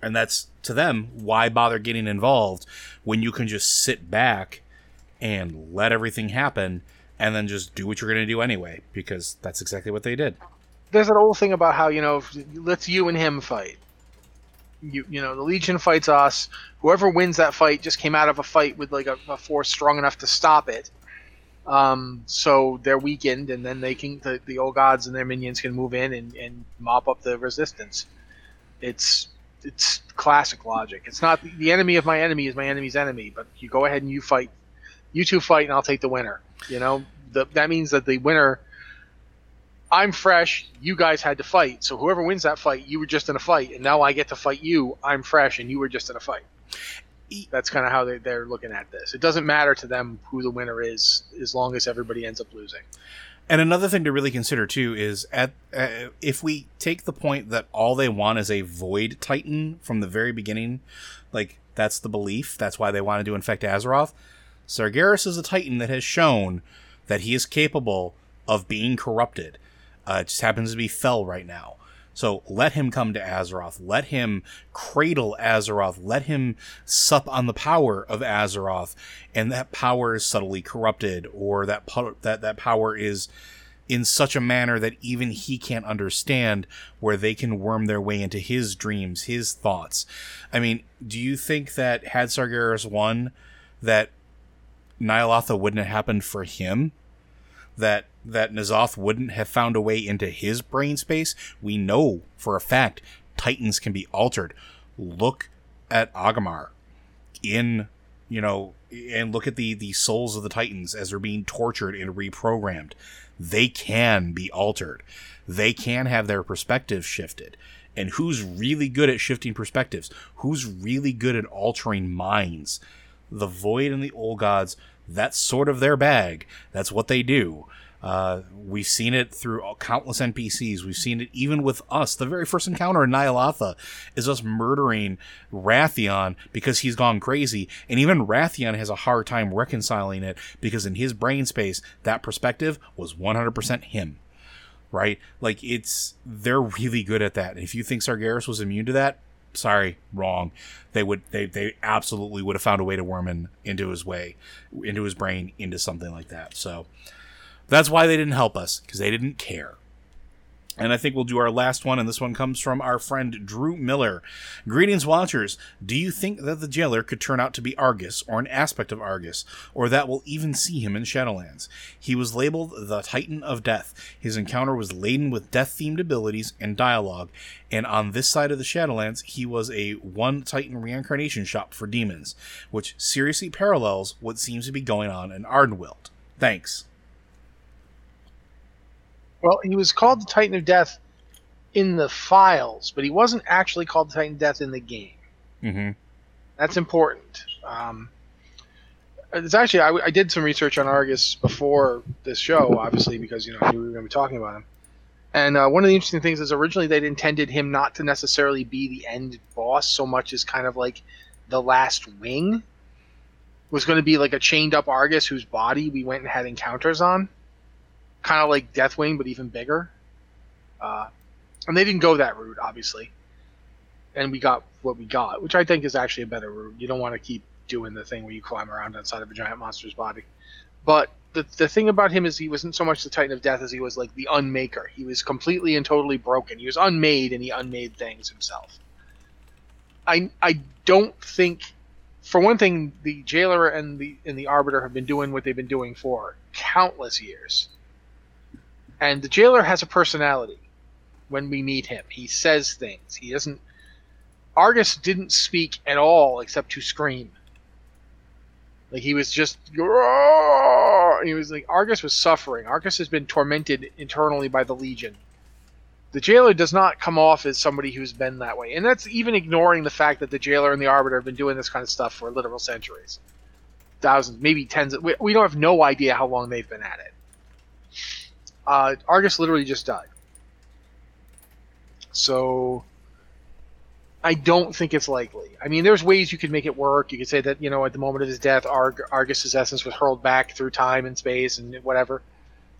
And 0.00 0.14
that's 0.14 0.46
to 0.62 0.72
them 0.74 1.08
why 1.14 1.48
bother 1.48 1.78
getting 1.78 2.06
involved 2.06 2.66
when 3.04 3.22
you 3.22 3.32
can 3.32 3.48
just 3.48 3.82
sit 3.82 4.10
back 4.10 4.60
and 5.20 5.74
let 5.74 5.90
everything 5.92 6.28
happen 6.30 6.82
and 7.18 7.34
then 7.34 7.48
just 7.48 7.74
do 7.74 7.86
what 7.86 8.00
you're 8.00 8.12
going 8.12 8.24
to 8.24 8.32
do 8.32 8.40
anyway 8.40 8.80
because 8.92 9.36
that's 9.42 9.60
exactly 9.60 9.90
what 9.90 10.04
they 10.04 10.14
did. 10.14 10.36
there's 10.92 11.08
that 11.08 11.16
old 11.16 11.36
thing 11.36 11.52
about 11.52 11.74
how 11.74 11.88
you 11.88 12.00
know 12.00 12.22
let's 12.54 12.88
you 12.88 13.08
and 13.08 13.18
him 13.18 13.40
fight. 13.40 13.76
You 14.80 15.04
you 15.10 15.20
know 15.20 15.34
the 15.34 15.42
Legion 15.42 15.78
fights 15.78 16.08
us. 16.08 16.48
Whoever 16.80 17.10
wins 17.10 17.36
that 17.38 17.52
fight 17.52 17.82
just 17.82 17.98
came 17.98 18.14
out 18.14 18.28
of 18.28 18.38
a 18.38 18.44
fight 18.44 18.78
with 18.78 18.92
like 18.92 19.08
a, 19.08 19.16
a 19.28 19.36
force 19.36 19.68
strong 19.68 19.98
enough 19.98 20.18
to 20.18 20.26
stop 20.28 20.68
it. 20.68 20.90
Um, 21.68 22.22
so 22.26 22.80
they're 22.82 22.98
weakened, 22.98 23.50
and 23.50 23.64
then 23.64 23.80
they 23.80 23.94
can 23.94 24.20
the, 24.20 24.40
the 24.46 24.58
old 24.58 24.74
gods 24.74 25.06
and 25.06 25.14
their 25.14 25.26
minions 25.26 25.60
can 25.60 25.72
move 25.72 25.92
in 25.92 26.12
and, 26.14 26.34
and 26.34 26.64
mop 26.78 27.08
up 27.08 27.20
the 27.22 27.36
resistance. 27.36 28.06
It's 28.80 29.28
it's 29.62 29.98
classic 30.16 30.64
logic. 30.64 31.02
It's 31.06 31.20
not 31.20 31.40
the 31.42 31.72
enemy 31.72 31.96
of 31.96 32.06
my 32.06 32.22
enemy 32.22 32.46
is 32.46 32.54
my 32.56 32.66
enemy's 32.66 32.96
enemy, 32.96 33.30
but 33.34 33.46
you 33.58 33.68
go 33.68 33.84
ahead 33.84 34.02
and 34.02 34.10
you 34.10 34.22
fight. 34.22 34.50
You 35.12 35.24
two 35.24 35.40
fight, 35.40 35.64
and 35.64 35.72
I'll 35.72 35.82
take 35.82 36.00
the 36.00 36.08
winner. 36.08 36.40
You 36.68 36.80
know 36.80 37.04
the, 37.32 37.44
that 37.52 37.68
means 37.68 37.90
that 37.90 38.06
the 38.06 38.18
winner 38.18 38.60
I'm 39.90 40.12
fresh. 40.12 40.68
You 40.80 40.96
guys 40.96 41.22
had 41.22 41.38
to 41.38 41.44
fight. 41.44 41.82
So 41.82 41.96
whoever 41.96 42.22
wins 42.22 42.42
that 42.42 42.58
fight, 42.58 42.86
you 42.86 42.98
were 42.98 43.06
just 43.06 43.28
in 43.28 43.36
a 43.36 43.40
fight, 43.40 43.72
and 43.72 43.82
now 43.82 44.02
I 44.02 44.12
get 44.12 44.28
to 44.28 44.36
fight 44.36 44.62
you. 44.62 44.98
I'm 45.02 45.22
fresh, 45.22 45.58
and 45.58 45.70
you 45.70 45.78
were 45.78 45.88
just 45.88 46.10
in 46.10 46.16
a 46.16 46.20
fight. 46.20 46.44
That's 47.50 47.70
kind 47.70 47.86
of 47.86 47.92
how 47.92 48.04
they, 48.04 48.18
they're 48.18 48.46
looking 48.46 48.72
at 48.72 48.90
this. 48.90 49.14
It 49.14 49.20
doesn't 49.20 49.46
matter 49.46 49.74
to 49.76 49.86
them 49.86 50.18
who 50.24 50.42
the 50.42 50.50
winner 50.50 50.80
is, 50.82 51.22
as 51.40 51.54
long 51.54 51.76
as 51.76 51.86
everybody 51.86 52.24
ends 52.24 52.40
up 52.40 52.52
losing. 52.52 52.82
And 53.48 53.60
another 53.60 53.88
thing 53.88 54.04
to 54.04 54.12
really 54.12 54.30
consider 54.30 54.66
too 54.66 54.94
is 54.94 55.26
at 55.32 55.52
uh, 55.74 56.08
if 56.20 56.42
we 56.42 56.66
take 56.78 57.04
the 57.04 57.12
point 57.12 57.48
that 57.48 57.66
all 57.72 57.94
they 57.94 58.08
want 58.08 58.38
is 58.38 58.50
a 58.50 58.60
void 58.60 59.16
titan 59.20 59.78
from 59.82 60.00
the 60.00 60.06
very 60.06 60.32
beginning, 60.32 60.80
like 61.32 61.58
that's 61.74 61.98
the 61.98 62.10
belief, 62.10 62.58
that's 62.58 62.78
why 62.78 62.90
they 62.90 63.00
wanted 63.00 63.24
to 63.26 63.34
infect 63.34 63.62
Azeroth. 63.62 64.12
Sargeras 64.66 65.26
is 65.26 65.38
a 65.38 65.42
titan 65.42 65.78
that 65.78 65.88
has 65.88 66.04
shown 66.04 66.60
that 67.06 67.22
he 67.22 67.34
is 67.34 67.46
capable 67.46 68.14
of 68.46 68.68
being 68.68 68.96
corrupted. 68.96 69.56
Uh, 70.06 70.18
it 70.20 70.28
just 70.28 70.42
happens 70.42 70.72
to 70.72 70.76
be 70.76 70.88
fell 70.88 71.24
right 71.24 71.46
now. 71.46 71.76
So 72.18 72.42
let 72.48 72.72
him 72.72 72.90
come 72.90 73.14
to 73.14 73.20
Azeroth. 73.20 73.78
Let 73.80 74.06
him 74.06 74.42
cradle 74.72 75.36
Azeroth. 75.38 76.00
Let 76.02 76.24
him 76.24 76.56
sup 76.84 77.28
on 77.28 77.46
the 77.46 77.52
power 77.52 78.04
of 78.08 78.22
Azeroth, 78.22 78.96
and 79.36 79.52
that 79.52 79.70
power 79.70 80.16
is 80.16 80.26
subtly 80.26 80.60
corrupted, 80.60 81.28
or 81.32 81.64
that 81.66 81.86
po- 81.86 82.16
that 82.22 82.40
that 82.40 82.56
power 82.56 82.96
is 82.96 83.28
in 83.88 84.04
such 84.04 84.34
a 84.34 84.40
manner 84.40 84.80
that 84.80 84.96
even 85.00 85.30
he 85.30 85.58
can't 85.58 85.84
understand 85.84 86.66
where 86.98 87.16
they 87.16 87.36
can 87.36 87.60
worm 87.60 87.86
their 87.86 88.00
way 88.00 88.20
into 88.20 88.40
his 88.40 88.74
dreams, 88.74 89.22
his 89.22 89.52
thoughts. 89.52 90.04
I 90.52 90.58
mean, 90.58 90.82
do 91.06 91.20
you 91.20 91.36
think 91.36 91.74
that 91.74 92.08
had 92.08 92.30
Sargeras 92.30 92.84
won, 92.84 93.30
that 93.80 94.10
Ny'alotha 95.00 95.56
wouldn't 95.56 95.78
have 95.78 95.94
happened 95.94 96.24
for 96.24 96.42
him? 96.42 96.90
That 97.76 98.06
that 98.30 98.52
N'Zoth 98.52 98.96
wouldn't 98.96 99.32
have 99.32 99.48
found 99.48 99.76
a 99.76 99.80
way 99.80 99.98
into 99.98 100.28
his 100.28 100.62
brain 100.62 100.96
space? 100.96 101.34
We 101.62 101.78
know 101.78 102.22
for 102.36 102.56
a 102.56 102.60
fact 102.60 103.02
Titans 103.36 103.78
can 103.78 103.92
be 103.92 104.06
altered. 104.12 104.54
Look 104.98 105.48
at 105.90 106.12
Aggramar 106.12 106.68
in 107.42 107.88
you 108.28 108.40
know 108.40 108.74
and 108.92 109.32
look 109.32 109.46
at 109.46 109.56
the 109.56 109.74
the 109.74 109.92
souls 109.92 110.36
of 110.36 110.42
the 110.42 110.48
titans 110.48 110.94
as 110.94 111.10
they're 111.10 111.18
being 111.20 111.44
tortured 111.44 111.94
and 111.94 112.16
reprogrammed 112.16 112.92
they 113.38 113.68
can 113.68 114.32
be 114.32 114.50
altered. 114.50 115.02
They 115.46 115.72
can 115.72 116.06
have 116.06 116.26
their 116.26 116.42
perspective 116.42 117.06
shifted. 117.06 117.56
And 117.96 118.10
who's 118.10 118.42
really 118.42 118.88
good 118.88 119.08
at 119.08 119.20
shifting 119.20 119.54
perspectives? 119.54 120.10
Who's 120.36 120.66
really 120.66 121.12
good 121.12 121.36
at 121.36 121.44
altering 121.46 122.10
minds? 122.10 122.80
The 123.30 123.46
Void 123.46 123.92
and 123.92 124.02
the 124.02 124.10
Old 124.12 124.38
Gods, 124.38 124.76
that's 125.08 125.38
sort 125.38 125.68
of 125.68 125.80
their 125.80 125.96
bag. 125.96 126.46
That's 126.72 126.92
what 126.92 127.08
they 127.08 127.22
do. 127.22 127.66
Uh, 128.02 128.42
we've 128.56 128.86
seen 128.86 129.12
it 129.12 129.34
through 129.34 129.62
countless 129.80 130.20
NPCs. 130.20 130.84
We've 130.84 130.96
seen 130.96 131.22
it 131.22 131.28
even 131.32 131.62
with 131.62 131.82
us. 131.90 132.14
The 132.14 132.26
very 132.26 132.46
first 132.46 132.68
encounter 132.68 133.04
in 133.04 133.10
Ny'alotha 133.10 133.74
is 134.14 134.28
us 134.28 134.42
murdering 134.42 135.18
Wrathion 135.52 136.36
because 136.52 136.80
he's 136.80 136.96
gone 136.96 137.18
crazy. 137.20 137.68
And 137.88 137.98
even 137.98 138.26
Wrathion 138.26 138.76
has 138.76 138.90
a 138.90 138.94
hard 138.94 139.26
time 139.26 139.52
reconciling 139.52 140.22
it 140.22 140.38
because 140.60 140.86
in 140.86 140.94
his 140.94 141.12
brain 141.12 141.46
space, 141.46 141.82
that 142.04 142.22
perspective 142.22 142.78
was 142.96 143.14
100% 143.14 143.84
him. 143.84 144.18
Right? 144.90 145.18
Like, 145.40 145.62
it's, 145.62 146.14
they're 146.24 146.62
really 146.62 147.02
good 147.02 147.20
at 147.20 147.34
that. 147.34 147.54
And 147.54 147.62
if 147.62 147.74
you 147.74 147.82
think 147.82 148.02
Sargeras 148.02 148.48
was 148.48 148.60
immune 148.60 148.86
to 148.86 148.92
that, 148.92 149.18
sorry, 149.52 149.98
wrong. 150.14 150.50
They 150.92 151.02
would, 151.02 151.22
they, 151.30 151.44
they 151.44 151.74
absolutely 151.82 152.42
would 152.42 152.56
have 152.56 152.62
found 152.62 152.80
a 152.80 152.84
way 152.84 152.96
to 152.96 153.04
worm 153.04 153.28
in, 153.28 153.48
into 153.64 153.90
his 153.90 154.06
way, 154.06 154.36
into 154.82 155.02
his 155.02 155.14
brain, 155.14 155.52
into 155.58 155.78
something 155.78 156.10
like 156.10 156.28
that. 156.28 156.56
So, 156.56 156.86
that's 157.68 157.90
why 157.90 158.06
they 158.06 158.16
didn't 158.16 158.32
help 158.32 158.56
us, 158.56 158.80
because 158.80 158.98
they 158.98 159.10
didn't 159.10 159.38
care. 159.38 159.74
And 160.80 160.92
I 160.92 160.96
think 160.96 161.16
we'll 161.16 161.24
do 161.24 161.38
our 161.38 161.50
last 161.50 161.84
one, 161.84 161.98
and 161.98 162.08
this 162.08 162.20
one 162.20 162.34
comes 162.34 162.60
from 162.60 162.80
our 162.80 163.00
friend 163.00 163.44
Drew 163.44 163.76
Miller. 163.76 164.22
Greetings, 164.68 165.04
Watchers. 165.04 165.58
Do 165.84 165.96
you 165.96 166.12
think 166.12 166.42
that 166.42 166.60
the 166.60 166.68
jailer 166.68 167.02
could 167.02 167.20
turn 167.20 167.40
out 167.40 167.52
to 167.54 167.60
be 167.60 167.76
Argus, 167.76 168.22
or 168.28 168.38
an 168.38 168.46
aspect 168.46 168.92
of 168.92 169.02
Argus, 169.02 169.44
or 169.74 169.88
that 169.88 170.08
we'll 170.08 170.22
even 170.24 170.54
see 170.54 170.78
him 170.78 170.94
in 170.94 171.02
Shadowlands? 171.02 171.68
He 171.98 172.14
was 172.14 172.36
labeled 172.36 172.74
the 172.76 173.02
Titan 173.02 173.42
of 173.42 173.64
Death. 173.64 173.92
His 174.18 174.36
encounter 174.36 174.76
was 174.76 174.92
laden 174.92 175.30
with 175.30 175.50
death 175.50 175.76
themed 175.76 175.98
abilities 175.98 176.52
and 176.60 176.76
dialogue, 176.76 177.30
and 177.72 177.84
on 177.84 178.12
this 178.12 178.28
side 178.28 178.52
of 178.52 178.58
the 178.58 178.64
Shadowlands, 178.64 179.24
he 179.24 179.44
was 179.44 179.72
a 179.72 179.94
one 179.94 180.42
Titan 180.42 180.80
reincarnation 180.80 181.44
shop 181.44 181.74
for 181.74 181.88
demons, 181.88 182.36
which 182.70 182.94
seriously 182.98 183.50
parallels 183.50 184.14
what 184.20 184.38
seems 184.38 184.66
to 184.66 184.72
be 184.72 184.80
going 184.80 185.10
on 185.10 185.32
in 185.32 185.42
Ardenweald. 185.42 186.10
Thanks. 186.38 186.84
Well, 189.42 189.60
he 189.62 189.76
was 189.76 189.92
called 189.92 190.22
the 190.22 190.26
Titan 190.26 190.56
of 190.56 190.64
Death 190.64 190.98
in 191.74 191.96
the 191.96 192.08
files, 192.08 192.92
but 192.94 193.04
he 193.04 193.10
wasn't 193.10 193.42
actually 193.46 193.86
called 193.86 194.10
the 194.10 194.14
Titan 194.14 194.32
of 194.34 194.38
Death 194.38 194.60
in 194.60 194.70
the 194.70 194.80
game. 194.80 195.12
Mm-hmm. 195.62 195.90
That's 196.56 196.76
important. 196.76 197.44
Um, 197.64 198.08
it's 199.32 199.54
actually 199.54 199.80
I, 199.80 199.90
I, 200.06 200.10
did 200.10 200.32
some 200.32 200.42
research 200.42 200.78
on 200.78 200.86
Argus 200.86 201.34
before 201.34 202.02
this 202.24 202.38
show, 202.38 202.78
obviously 202.78 203.18
because 203.18 203.46
you 203.46 203.52
know 203.52 203.70
we 203.72 203.78
were 203.78 203.84
going 203.84 203.94
to 203.94 204.02
be 204.02 204.08
talking 204.08 204.38
about 204.38 204.56
him. 204.56 204.64
And 205.34 205.56
uh, 205.56 205.68
one 205.68 205.84
of 205.84 205.88
the 205.88 205.94
interesting 205.94 206.22
things 206.22 206.40
is 206.40 206.50
originally 206.50 206.86
they'd 206.86 207.04
intended 207.04 207.50
him 207.50 207.70
not 207.70 207.96
to 207.96 208.04
necessarily 208.04 208.64
be 208.64 208.88
the 208.88 209.06
end 209.06 209.38
boss 209.54 209.86
so 209.86 210.06
much 210.06 210.32
as 210.32 210.44
kind 210.44 210.66
of 210.66 210.76
like 210.76 211.02
the 211.48 211.60
last 211.60 212.08
wing. 212.20 212.62
Was 213.70 213.84
going 213.84 213.98
to 213.98 214.02
be 214.02 214.16
like 214.16 214.32
a 214.32 214.38
chained 214.38 214.74
up 214.74 214.88
Argus 214.88 215.26
whose 215.26 215.44
body 215.44 215.90
we 215.90 216.02
went 216.02 216.22
and 216.22 216.30
had 216.30 216.46
encounters 216.46 217.02
on 217.02 217.28
kind 218.22 218.42
of 218.42 218.48
like 218.48 218.72
Deathwing, 218.72 219.18
but 219.18 219.26
even 219.26 219.48
bigger. 219.48 219.90
Uh, 220.80 221.08
and 221.66 221.76
they 221.76 221.84
didn't 221.84 222.00
go 222.00 222.16
that 222.16 222.36
route, 222.36 222.58
obviously. 222.62 223.10
And 224.14 224.32
we 224.32 224.38
got 224.38 224.64
what 224.82 224.96
we 224.96 225.04
got, 225.04 225.42
which 225.42 225.54
I 225.54 225.64
think 225.64 225.84
is 225.84 225.94
actually 225.94 226.24
a 226.24 226.28
better 226.28 226.50
route. 226.50 226.74
You 226.78 226.88
don't 226.88 227.00
want 227.00 227.14
to 227.14 227.18
keep 227.18 227.42
doing 227.68 227.94
the 227.94 228.04
thing 228.04 228.24
where 228.24 228.32
you 228.32 228.42
climb 228.42 228.70
around 228.70 228.96
inside 228.96 229.22
of 229.22 229.30
a 229.30 229.34
giant 229.34 229.58
monster's 229.58 229.94
body. 229.94 230.22
But 230.84 231.10
the, 231.34 231.44
the 231.56 231.68
thing 231.68 231.88
about 231.88 232.10
him 232.10 232.24
is 232.26 232.38
he 232.38 232.48
wasn't 232.48 232.74
so 232.74 232.84
much 232.84 233.04
the 233.04 233.10
Titan 233.10 233.32
of 233.32 233.42
Death 233.42 233.60
as 233.62 233.70
he 233.70 233.80
was 233.80 233.96
like 233.96 234.14
the 234.14 234.28
Unmaker. 234.32 234.88
He 234.94 235.04
was 235.04 235.22
completely 235.22 235.76
and 235.76 235.84
totally 235.84 236.16
broken. 236.16 236.58
He 236.58 236.66
was 236.66 236.76
unmade 236.76 237.32
and 237.32 237.42
he 237.42 237.50
unmade 237.50 237.96
things 237.96 238.28
himself. 238.28 238.78
I 240.06 240.30
I 240.40 240.60
don't 240.86 241.14
think, 241.20 241.60
for 242.22 242.40
one 242.40 242.56
thing, 242.56 242.92
the 243.02 243.22
Jailer 243.22 243.68
and 243.68 243.98
the 243.98 244.16
and 244.24 244.38
the 244.38 244.46
Arbiter 244.46 244.80
have 244.80 244.94
been 244.94 245.04
doing 245.04 245.32
what 245.32 245.44
they've 245.44 245.54
been 245.54 245.66
doing 245.66 245.94
for 245.94 246.34
countless 246.54 247.20
years. 247.20 247.68
And 249.00 249.22
the 249.22 249.28
jailer 249.28 249.62
has 249.62 249.82
a 249.82 249.86
personality 249.86 250.58
when 251.28 251.50
we 251.50 251.62
meet 251.62 251.86
him. 251.86 252.04
He 252.08 252.26
says 252.26 252.74
things. 252.74 253.14
He 253.14 253.32
doesn't. 253.32 253.60
Argus 254.56 254.96
didn't 254.96 255.30
speak 255.32 255.78
at 255.86 255.98
all 255.98 256.40
except 256.40 256.72
to 256.72 256.80
scream. 256.80 257.30
Like 258.90 259.02
he 259.02 259.14
was 259.14 259.30
just. 259.30 259.58
He 261.24 261.34
was 261.34 261.50
like 261.50 261.66
Argus 261.68 262.02
was 262.02 262.14
suffering. 262.14 262.66
Argus 262.66 262.98
has 262.98 263.08
been 263.08 263.26
tormented 263.26 263.90
internally 263.98 264.48
by 264.48 264.64
the 264.64 264.74
Legion. 264.74 265.16
The 266.12 266.20
jailer 266.20 266.54
does 266.54 266.72
not 266.72 266.98
come 266.98 267.18
off 267.18 267.44
as 267.44 267.58
somebody 267.58 267.90
who's 267.90 268.14
been 268.14 268.38
that 268.38 268.56
way, 268.56 268.72
and 268.74 268.84
that's 268.84 269.06
even 269.08 269.34
ignoring 269.34 269.84
the 269.84 269.90
fact 269.90 270.20
that 270.20 270.30
the 270.30 270.38
jailer 270.38 270.72
and 270.72 270.80
the 270.80 270.86
arbiter 270.86 271.16
have 271.16 271.24
been 271.24 271.34
doing 271.34 271.56
this 271.56 271.68
kind 271.68 271.82
of 271.82 271.90
stuff 271.90 272.14
for 272.14 272.30
literal 272.30 272.58
centuries, 272.58 273.20
thousands, 274.00 274.40
maybe 274.40 274.64
tens. 274.64 274.94
Of, 274.94 275.02
we, 275.02 275.14
we 275.20 275.32
don't 275.34 275.42
have 275.42 275.56
no 275.56 275.82
idea 275.82 276.14
how 276.14 276.26
long 276.26 276.48
they've 276.48 276.68
been 276.68 276.82
at 276.82 276.98
it. 277.00 277.07
Uh, 278.68 278.96
Argus 279.08 279.38
literally 279.38 279.64
just 279.64 279.86
died. 279.86 280.08
So 282.12 282.84
I 284.22 284.34
don't 284.34 284.76
think 284.76 284.92
it's 284.92 285.08
likely. 285.08 285.48
I 285.64 285.68
mean, 285.68 285.84
there's 285.84 286.04
ways 286.04 286.30
you 286.30 286.36
could 286.36 286.50
make 286.50 286.66
it 286.66 286.76
work. 286.76 287.10
You 287.10 287.16
could 287.16 287.28
say 287.28 287.40
that 287.40 287.62
you 287.62 287.70
know 287.70 287.86
at 287.86 287.94
the 287.94 287.98
moment 287.98 288.24
of 288.24 288.28
his 288.28 288.38
death, 288.38 288.66
Arg- 288.66 289.00
Argus's 289.10 289.54
essence 289.54 289.86
was 289.86 289.94
hurled 289.94 290.22
back 290.22 290.54
through 290.54 290.70
time 290.70 291.06
and 291.06 291.16
space 291.16 291.56
and 291.56 291.82
whatever, 291.82 292.20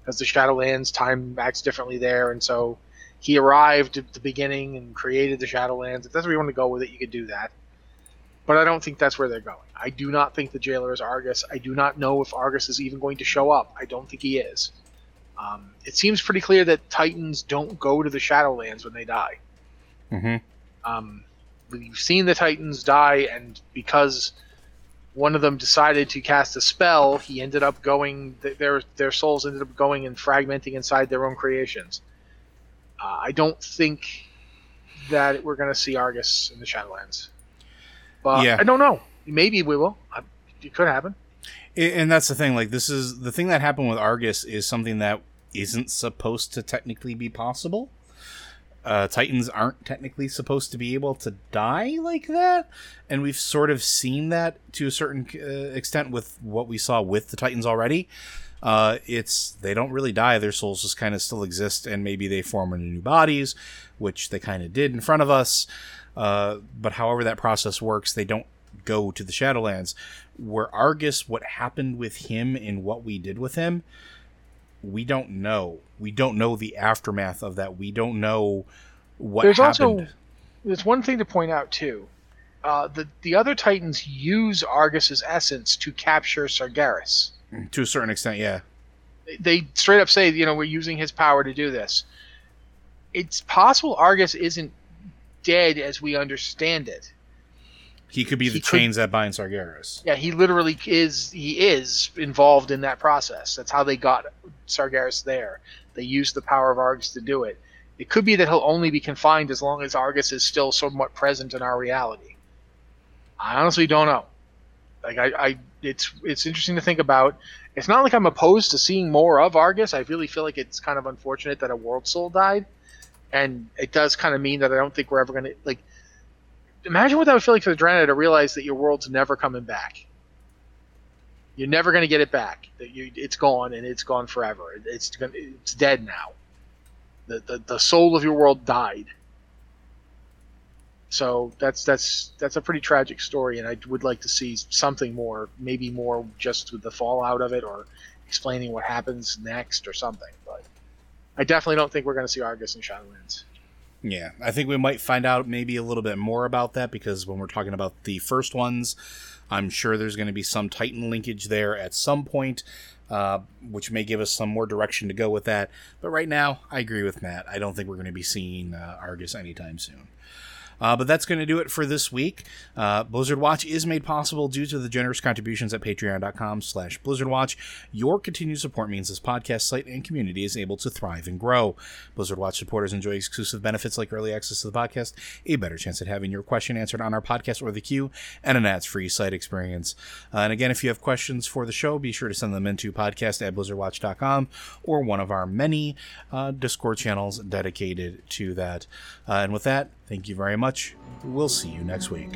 because 0.03 0.19
the 0.19 0.27
Shadowlands 0.27 0.93
time 0.93 1.35
acts 1.39 1.63
differently 1.63 1.97
there, 1.97 2.33
and 2.33 2.43
so 2.43 2.77
he 3.19 3.39
arrived 3.39 3.97
at 3.97 4.13
the 4.13 4.21
beginning 4.21 4.77
and 4.77 4.95
created 4.95 5.41
the 5.41 5.47
Shadowlands. 5.47 6.05
If 6.05 6.13
that's 6.13 6.27
where 6.27 6.33
you 6.33 6.39
want 6.39 6.51
to 6.51 6.55
go 6.55 6.69
with 6.69 6.83
it, 6.83 6.91
you 6.91 6.99
could 6.99 7.11
do 7.11 7.27
that. 7.29 7.51
But 8.45 8.59
I 8.59 8.65
don't 8.65 8.85
think 8.85 8.99
that's 8.99 9.19
where 9.19 9.29
they're 9.29 9.41
going. 9.41 9.57
I 9.75 9.89
do 9.89 10.11
not 10.11 10.35
think 10.35 10.53
the 10.53 10.59
jailer 10.59 10.93
is 10.93 11.01
Argus. 11.01 11.45
I 11.51 11.57
do 11.57 11.75
not 11.75 11.99
know 11.99 12.21
if 12.21 12.35
Argus 12.35 12.69
is 12.69 12.79
even 12.79 12.99
going 12.99 13.17
to 13.19 13.25
show 13.25 13.51
up. 13.51 13.75
I 13.81 13.87
don't 13.87 14.07
think 14.07 14.21
he 14.21 14.39
is. 14.39 14.71
Um, 15.39 15.71
it 15.85 15.97
seems 15.97 16.21
pretty 16.21 16.41
clear 16.41 16.65
that 16.65 16.91
Titans 16.91 17.43
don't 17.43 17.79
go 17.79 18.03
to 18.03 18.11
the 18.11 18.19
Shadowlands 18.19 18.85
when 18.85 18.93
they 18.93 19.05
die. 19.05 19.39
Mm-hmm. 20.11 20.37
Um, 20.85 21.25
we've 21.71 21.97
seen 21.97 22.27
the 22.27 22.35
Titans 22.35 22.83
die, 22.83 23.29
and 23.31 23.61
because 23.73 24.33
one 25.15 25.35
of 25.35 25.41
them 25.41 25.57
decided 25.57 26.11
to 26.11 26.21
cast 26.21 26.57
a 26.57 26.61
spell, 26.61 27.19
he 27.19 27.41
ended 27.41 27.63
up 27.63 27.83
going. 27.83 28.37
Their 28.41 28.83
their 28.97 29.13
souls 29.13 29.47
ended 29.47 29.63
up 29.63 29.75
going 29.77 30.07
and 30.07 30.17
fragmenting 30.17 30.73
inside 30.73 31.09
their 31.09 31.25
own 31.25 31.37
creations. 31.37 32.01
Uh, 33.01 33.19
I 33.23 33.33
don't 33.33 33.63
think 33.63 34.25
that 35.11 35.45
we're 35.45 35.57
going 35.57 35.71
to 35.71 35.75
see 35.79 35.95
Argus 35.95 36.51
in 36.53 36.59
the 36.59 36.67
Shadowlands, 36.67 37.29
but 38.25 38.45
yeah. 38.45 38.57
I 38.59 38.65
don't 38.65 38.81
know. 38.81 39.01
Maybe 39.25 39.63
we 39.63 39.77
will. 39.77 39.97
It 40.63 40.75
could 40.75 40.89
happen 40.89 41.15
and 41.79 42.11
that's 42.11 42.29
the 42.29 42.35
thing 42.35 42.55
like 42.55 42.71
this 42.71 42.89
is 42.89 43.21
the 43.21 43.31
thing 43.31 43.49
that 43.49 43.61
happened 43.61 43.89
with 43.89 43.99
argus 43.99 44.45
is 44.45 44.67
something 44.67 44.99
that 44.99 45.21
isn't 45.55 45.91
supposed 45.91 46.53
to 46.55 46.63
technically 46.63 47.15
be 47.15 47.29
possible. 47.29 47.91
Uh, 48.85 49.07
titans 49.09 49.49
aren't 49.49 49.85
technically 49.85 50.29
supposed 50.29 50.71
to 50.73 50.79
be 50.79 50.95
able 50.95 51.15
to 51.15 51.35
die 51.53 51.99
like 52.01 52.27
that 52.29 52.71
and 53.11 53.21
we've 53.21 53.37
sort 53.37 53.71
of 53.71 53.83
seen 53.83 54.29
that 54.31 54.57
to 54.73 54.87
a 54.87 54.91
certain 54.91 55.27
uh, 55.35 55.75
extent 55.75 56.11
with 56.11 56.39
what 56.41 56.69
we 56.69 56.79
saw 56.79 57.03
with 57.03 57.29
the 57.29 57.37
titans 57.37 57.67
already. 57.67 58.09
Uh, 58.63 58.99
it's 59.05 59.51
they 59.61 59.75
don't 59.75 59.91
really 59.91 60.13
die 60.13 60.39
their 60.39 60.53
souls 60.53 60.83
just 60.83 60.97
kind 60.97 61.15
of 61.15 61.21
still 61.21 61.43
exist 61.43 61.87
and 61.87 62.03
maybe 62.03 62.27
they 62.29 62.41
form 62.41 62.73
into 62.73 62.87
new 62.87 63.01
bodies 63.01 63.55
which 63.99 64.31
they 64.31 64.39
kind 64.39 64.63
of 64.63 64.73
did 64.73 64.95
in 64.95 65.01
front 65.01 65.21
of 65.21 65.29
us. 65.29 65.67
Uh, 66.17 66.59
but 66.81 66.95
however 66.95 67.23
that 67.25 67.37
process 67.37 67.83
works 67.83 68.15
they 68.15 68.25
don't 68.25 68.47
go 68.85 69.11
to 69.11 69.25
the 69.25 69.33
Shadowlands. 69.33 69.95
Where 70.37 70.75
Argus, 70.75 71.29
what 71.29 71.43
happened 71.43 71.99
with 71.99 72.29
him 72.29 72.57
and 72.57 72.85
what 72.85 73.05
we 73.05 73.19
did 73.19 73.39
with 73.39 73.55
him, 73.55 73.83
we 74.83 75.05
don't 75.05 75.31
know. 75.31 75.79
We 75.99 76.11
don't 76.11 76.37
know 76.37 76.57
the 76.57 76.77
aftermath 76.77 77.43
of 77.43 77.57
that. 77.57 77.77
We 77.79 77.91
don't 77.91 78.21
know 78.21 78.65
what 79.19 79.43
There's 79.43 79.57
happened. 79.59 80.01
also 80.01 80.07
there's 80.65 80.85
one 80.85 81.03
thing 81.03 81.19
to 81.19 81.25
point 81.25 81.51
out 81.51 81.71
too. 81.71 82.07
Uh, 82.65 82.89
the 82.89 83.07
the 83.23 83.35
other 83.35 83.55
Titans 83.55 84.07
use 84.07 84.63
Argus's 84.63 85.23
essence 85.27 85.77
to 85.77 85.93
capture 85.93 86.47
Sargeras. 86.47 87.31
to 87.71 87.83
a 87.83 87.87
certain 87.87 88.11
extent, 88.11 88.39
yeah. 88.39 88.61
They 89.41 89.67
straight 89.75 90.01
up 90.01 90.09
say, 90.09 90.31
you 90.31 90.47
know, 90.47 90.55
we're 90.55 90.65
using 90.65 90.97
his 90.97 91.13
power 91.13 91.45
to 91.45 91.53
do 91.55 91.71
this. 91.71 92.05
It's 93.15 93.43
possible 93.43 93.95
Argus 93.97 94.35
isn't 94.35 94.73
dead 95.43 95.79
as 95.79 96.03
we 96.03 96.17
understand 96.17 96.89
it. 96.89 97.13
He 98.11 98.25
could 98.25 98.39
be 98.39 98.47
He 98.47 98.51
the 98.51 98.61
could- 98.61 98.79
chains 98.79 98.97
that 98.97 99.11
bind 99.11 99.35
Sargeras. 99.35 100.03
Yeah, 100.05 100.15
he 100.17 100.33
literally 100.33 100.79
is. 100.87 101.31
He 101.31 101.59
is 101.69 102.11
involved 102.17 102.71
in 102.71 102.81
that 102.83 102.99
process. 102.99 103.55
That's 103.57 103.71
how 103.71 103.85
they 103.85 103.97
got 103.97 104.27
Sargeras 104.67 105.25
there. 105.25 105.61
They 105.95 106.03
used 106.05 106.35
the 106.35 106.43
power 106.43 106.71
of 106.71 106.79
Argus 106.79 107.11
to 107.11 107.21
do 107.21 107.45
it. 107.45 107.59
It 107.99 108.09
could 108.09 108.25
be 108.25 108.37
that 108.37 108.49
he'll 108.49 108.63
only 108.65 108.91
be 108.91 109.01
confined 109.01 109.51
as 109.51 109.61
long 109.61 109.83
as 109.83 109.95
Argus 109.95 110.33
is 110.33 110.43
still 110.45 110.71
somewhat 110.73 111.15
present 111.15 111.53
in 111.53 111.63
our 111.63 111.77
reality. 111.77 112.37
I 113.39 113.57
honestly 113.61 113.87
don't 113.87 114.07
know. 114.07 114.25
Like 115.03 115.19
I, 115.19 115.27
I 115.49 115.59
it's 115.83 116.13
it's 116.25 116.47
interesting 116.47 116.77
to 116.77 116.81
think 116.81 116.99
about. 117.01 117.37
It's 117.77 117.89
not 117.89 118.03
like 118.03 118.15
I'm 118.15 118.27
opposed 118.27 118.71
to 118.73 118.79
seeing 118.79 119.11
more 119.11 119.41
of 119.41 119.55
Argus. 119.55 119.95
I 119.95 120.01
really 120.01 120.27
feel 120.27 120.43
like 120.43 120.59
it's 120.59 120.81
kind 120.81 120.99
of 120.99 121.07
unfortunate 121.07 121.61
that 121.61 121.71
a 121.71 121.77
world 121.77 122.07
soul 122.09 122.31
died, 122.31 122.67
and 123.33 123.69
it 123.77 123.93
does 123.93 124.17
kind 124.17 124.35
of 124.35 124.41
mean 124.41 124.61
that 124.61 124.73
I 124.73 124.77
don't 124.77 124.93
think 124.95 125.11
we're 125.11 125.21
ever 125.21 125.33
gonna 125.33 125.53
like. 125.65 125.79
Imagine 126.85 127.19
what 127.19 127.25
that 127.27 127.35
would 127.35 127.43
feel 127.43 127.55
like 127.55 127.63
for 127.63 127.71
the 127.71 127.77
Draenei 127.77 128.07
to 128.07 128.15
realize 128.15 128.55
that 128.55 128.65
your 128.65 128.75
world's 128.77 129.11
never 129.11 129.37
coming 129.37 129.63
back. 129.65 130.07
You're 131.57 131.69
never 131.69 131.93
gonna 131.93 132.07
get 132.07 132.21
it 132.21 132.31
back. 132.31 132.69
That 132.79 132.91
you, 132.91 133.11
it's 133.17 133.37
gone 133.37 133.73
and 133.75 133.85
it's 133.87 134.05
gone 134.05 134.27
forever. 134.27 134.73
It- 134.75 134.83
It's 134.87 135.11
it's 135.21 135.75
dead 135.75 136.05
now. 136.05 136.33
The, 137.27 137.41
the 137.41 137.59
the 137.59 137.79
soul 137.79 138.17
of 138.17 138.25
your 138.25 138.35
world 138.35 138.65
died. 138.65 139.07
So 141.11 141.53
that's 141.59 141.85
that's 141.85 142.33
that's 142.39 142.57
a 142.57 142.61
pretty 142.61 142.81
tragic 142.81 143.21
story, 143.21 143.59
and 143.59 143.67
I 143.67 143.77
would 143.89 144.05
like 144.05 144.21
to 144.21 144.29
see 144.29 144.57
something 144.57 145.15
more, 145.15 145.49
maybe 145.59 145.91
more 145.91 146.27
just 146.39 146.71
with 146.73 146.83
the 146.83 146.91
fallout 146.91 147.41
of 147.41 147.53
it, 147.53 147.65
or 147.65 147.87
explaining 148.27 148.73
what 148.73 148.85
happens 148.85 149.39
next, 149.43 149.89
or 149.89 149.93
something. 149.95 150.29
But 150.45 150.63
I 151.37 151.45
definitely 151.45 151.77
don't 151.77 151.91
think 151.91 152.05
we're 152.05 152.15
going 152.15 152.27
to 152.27 152.33
see 152.33 152.43
Argus 152.43 152.75
and 152.75 152.85
Shadowlands. 152.85 153.45
Yeah, 154.03 154.31
I 154.41 154.53
think 154.53 154.69
we 154.69 154.77
might 154.77 155.01
find 155.01 155.27
out 155.27 155.49
maybe 155.49 155.77
a 155.77 155.83
little 155.83 156.03
bit 156.03 156.19
more 156.19 156.45
about 156.45 156.73
that 156.75 156.91
because 156.91 157.27
when 157.27 157.39
we're 157.39 157.49
talking 157.49 157.75
about 157.75 158.05
the 158.05 158.19
first 158.19 158.55
ones, 158.55 158.95
I'm 159.51 159.71
sure 159.71 159.97
there's 159.97 160.17
going 160.17 160.29
to 160.29 160.33
be 160.33 160.43
some 160.43 160.69
Titan 160.69 161.11
linkage 161.11 161.47
there 161.47 161.77
at 161.77 161.95
some 161.95 162.25
point, 162.25 162.63
uh, 163.11 163.41
which 163.69 163.91
may 163.91 164.05
give 164.05 164.21
us 164.21 164.31
some 164.31 164.51
more 164.51 164.67
direction 164.67 165.09
to 165.09 165.15
go 165.15 165.29
with 165.31 165.45
that. 165.45 165.71
But 166.01 166.11
right 166.11 166.29
now, 166.29 166.61
I 166.71 166.79
agree 166.79 167.03
with 167.03 167.23
Matt. 167.23 167.47
I 167.49 167.59
don't 167.59 167.75
think 167.75 167.89
we're 167.89 167.97
going 167.97 168.07
to 168.07 168.13
be 168.13 168.23
seeing 168.23 168.75
uh, 168.75 168.99
Argus 169.01 169.35
anytime 169.35 169.79
soon. 169.79 170.09
Uh, 170.81 170.97
but 170.97 171.07
that's 171.07 171.27
going 171.27 171.39
to 171.39 171.47
do 171.47 171.59
it 171.59 171.71
for 171.71 171.87
this 171.87 172.13
week. 172.13 172.45
Uh, 172.77 173.05
Blizzard 173.05 173.41
Watch 173.41 173.65
is 173.65 173.87
made 173.87 174.05
possible 174.05 174.49
due 174.49 174.67
to 174.67 174.79
the 174.79 174.89
generous 174.89 175.21
contributions 175.21 175.75
at 175.75 175.81
patreon.com 175.81 176.63
slash 176.63 177.01
blizzardwatch. 177.03 177.57
Your 177.93 178.19
continued 178.21 178.61
support 178.61 178.91
means 178.91 179.09
this 179.09 179.21
podcast 179.21 179.63
site 179.63 179.87
and 179.87 180.05
community 180.05 180.45
is 180.45 180.57
able 180.57 180.77
to 180.79 180.91
thrive 180.91 181.27
and 181.27 181.39
grow. 181.39 181.77
Blizzard 182.15 182.39
Watch 182.39 182.59
supporters 182.59 182.93
enjoy 182.93 183.13
exclusive 183.13 183.63
benefits 183.63 183.99
like 183.99 184.13
early 184.13 184.33
access 184.33 184.63
to 184.63 184.71
the 184.71 184.79
podcast, 184.79 185.13
a 185.47 185.57
better 185.57 185.77
chance 185.77 186.01
at 186.01 186.09
having 186.09 186.31
your 186.31 186.43
question 186.43 186.77
answered 186.77 187.01
on 187.01 187.15
our 187.15 187.23
podcast 187.23 187.63
or 187.63 187.73
the 187.73 187.81
queue, 187.81 188.11
and 188.43 188.57
an 188.57 188.67
ads-free 188.67 189.09
site 189.09 189.33
experience. 189.33 189.95
Uh, 190.33 190.39
and 190.39 190.53
again, 190.53 190.71
if 190.71 190.83
you 190.83 190.89
have 190.91 191.01
questions 191.01 191.47
for 191.47 191.67
the 191.67 191.73
show, 191.73 191.99
be 191.99 192.13
sure 192.13 192.29
to 192.29 192.35
send 192.35 192.55
them 192.55 192.67
into 192.67 192.93
podcast 192.93 193.47
at 193.47 193.55
blizzardwatch.com 193.55 194.49
or 194.83 195.03
one 195.03 195.21
of 195.21 195.31
our 195.31 195.47
many 195.47 195.97
uh, 196.33 196.51
Discord 196.51 196.99
channels 196.99 197.39
dedicated 197.39 198.23
to 198.31 198.55
that. 198.55 198.87
Uh, 199.27 199.33
and 199.33 199.53
with 199.53 199.65
that, 199.65 199.91
Thank 200.09 200.27
you 200.29 200.35
very 200.35 200.57
much. 200.57 200.97
We'll 201.23 201.51
see 201.51 201.69
you 201.69 201.85
next 201.85 202.11
week. 202.11 202.33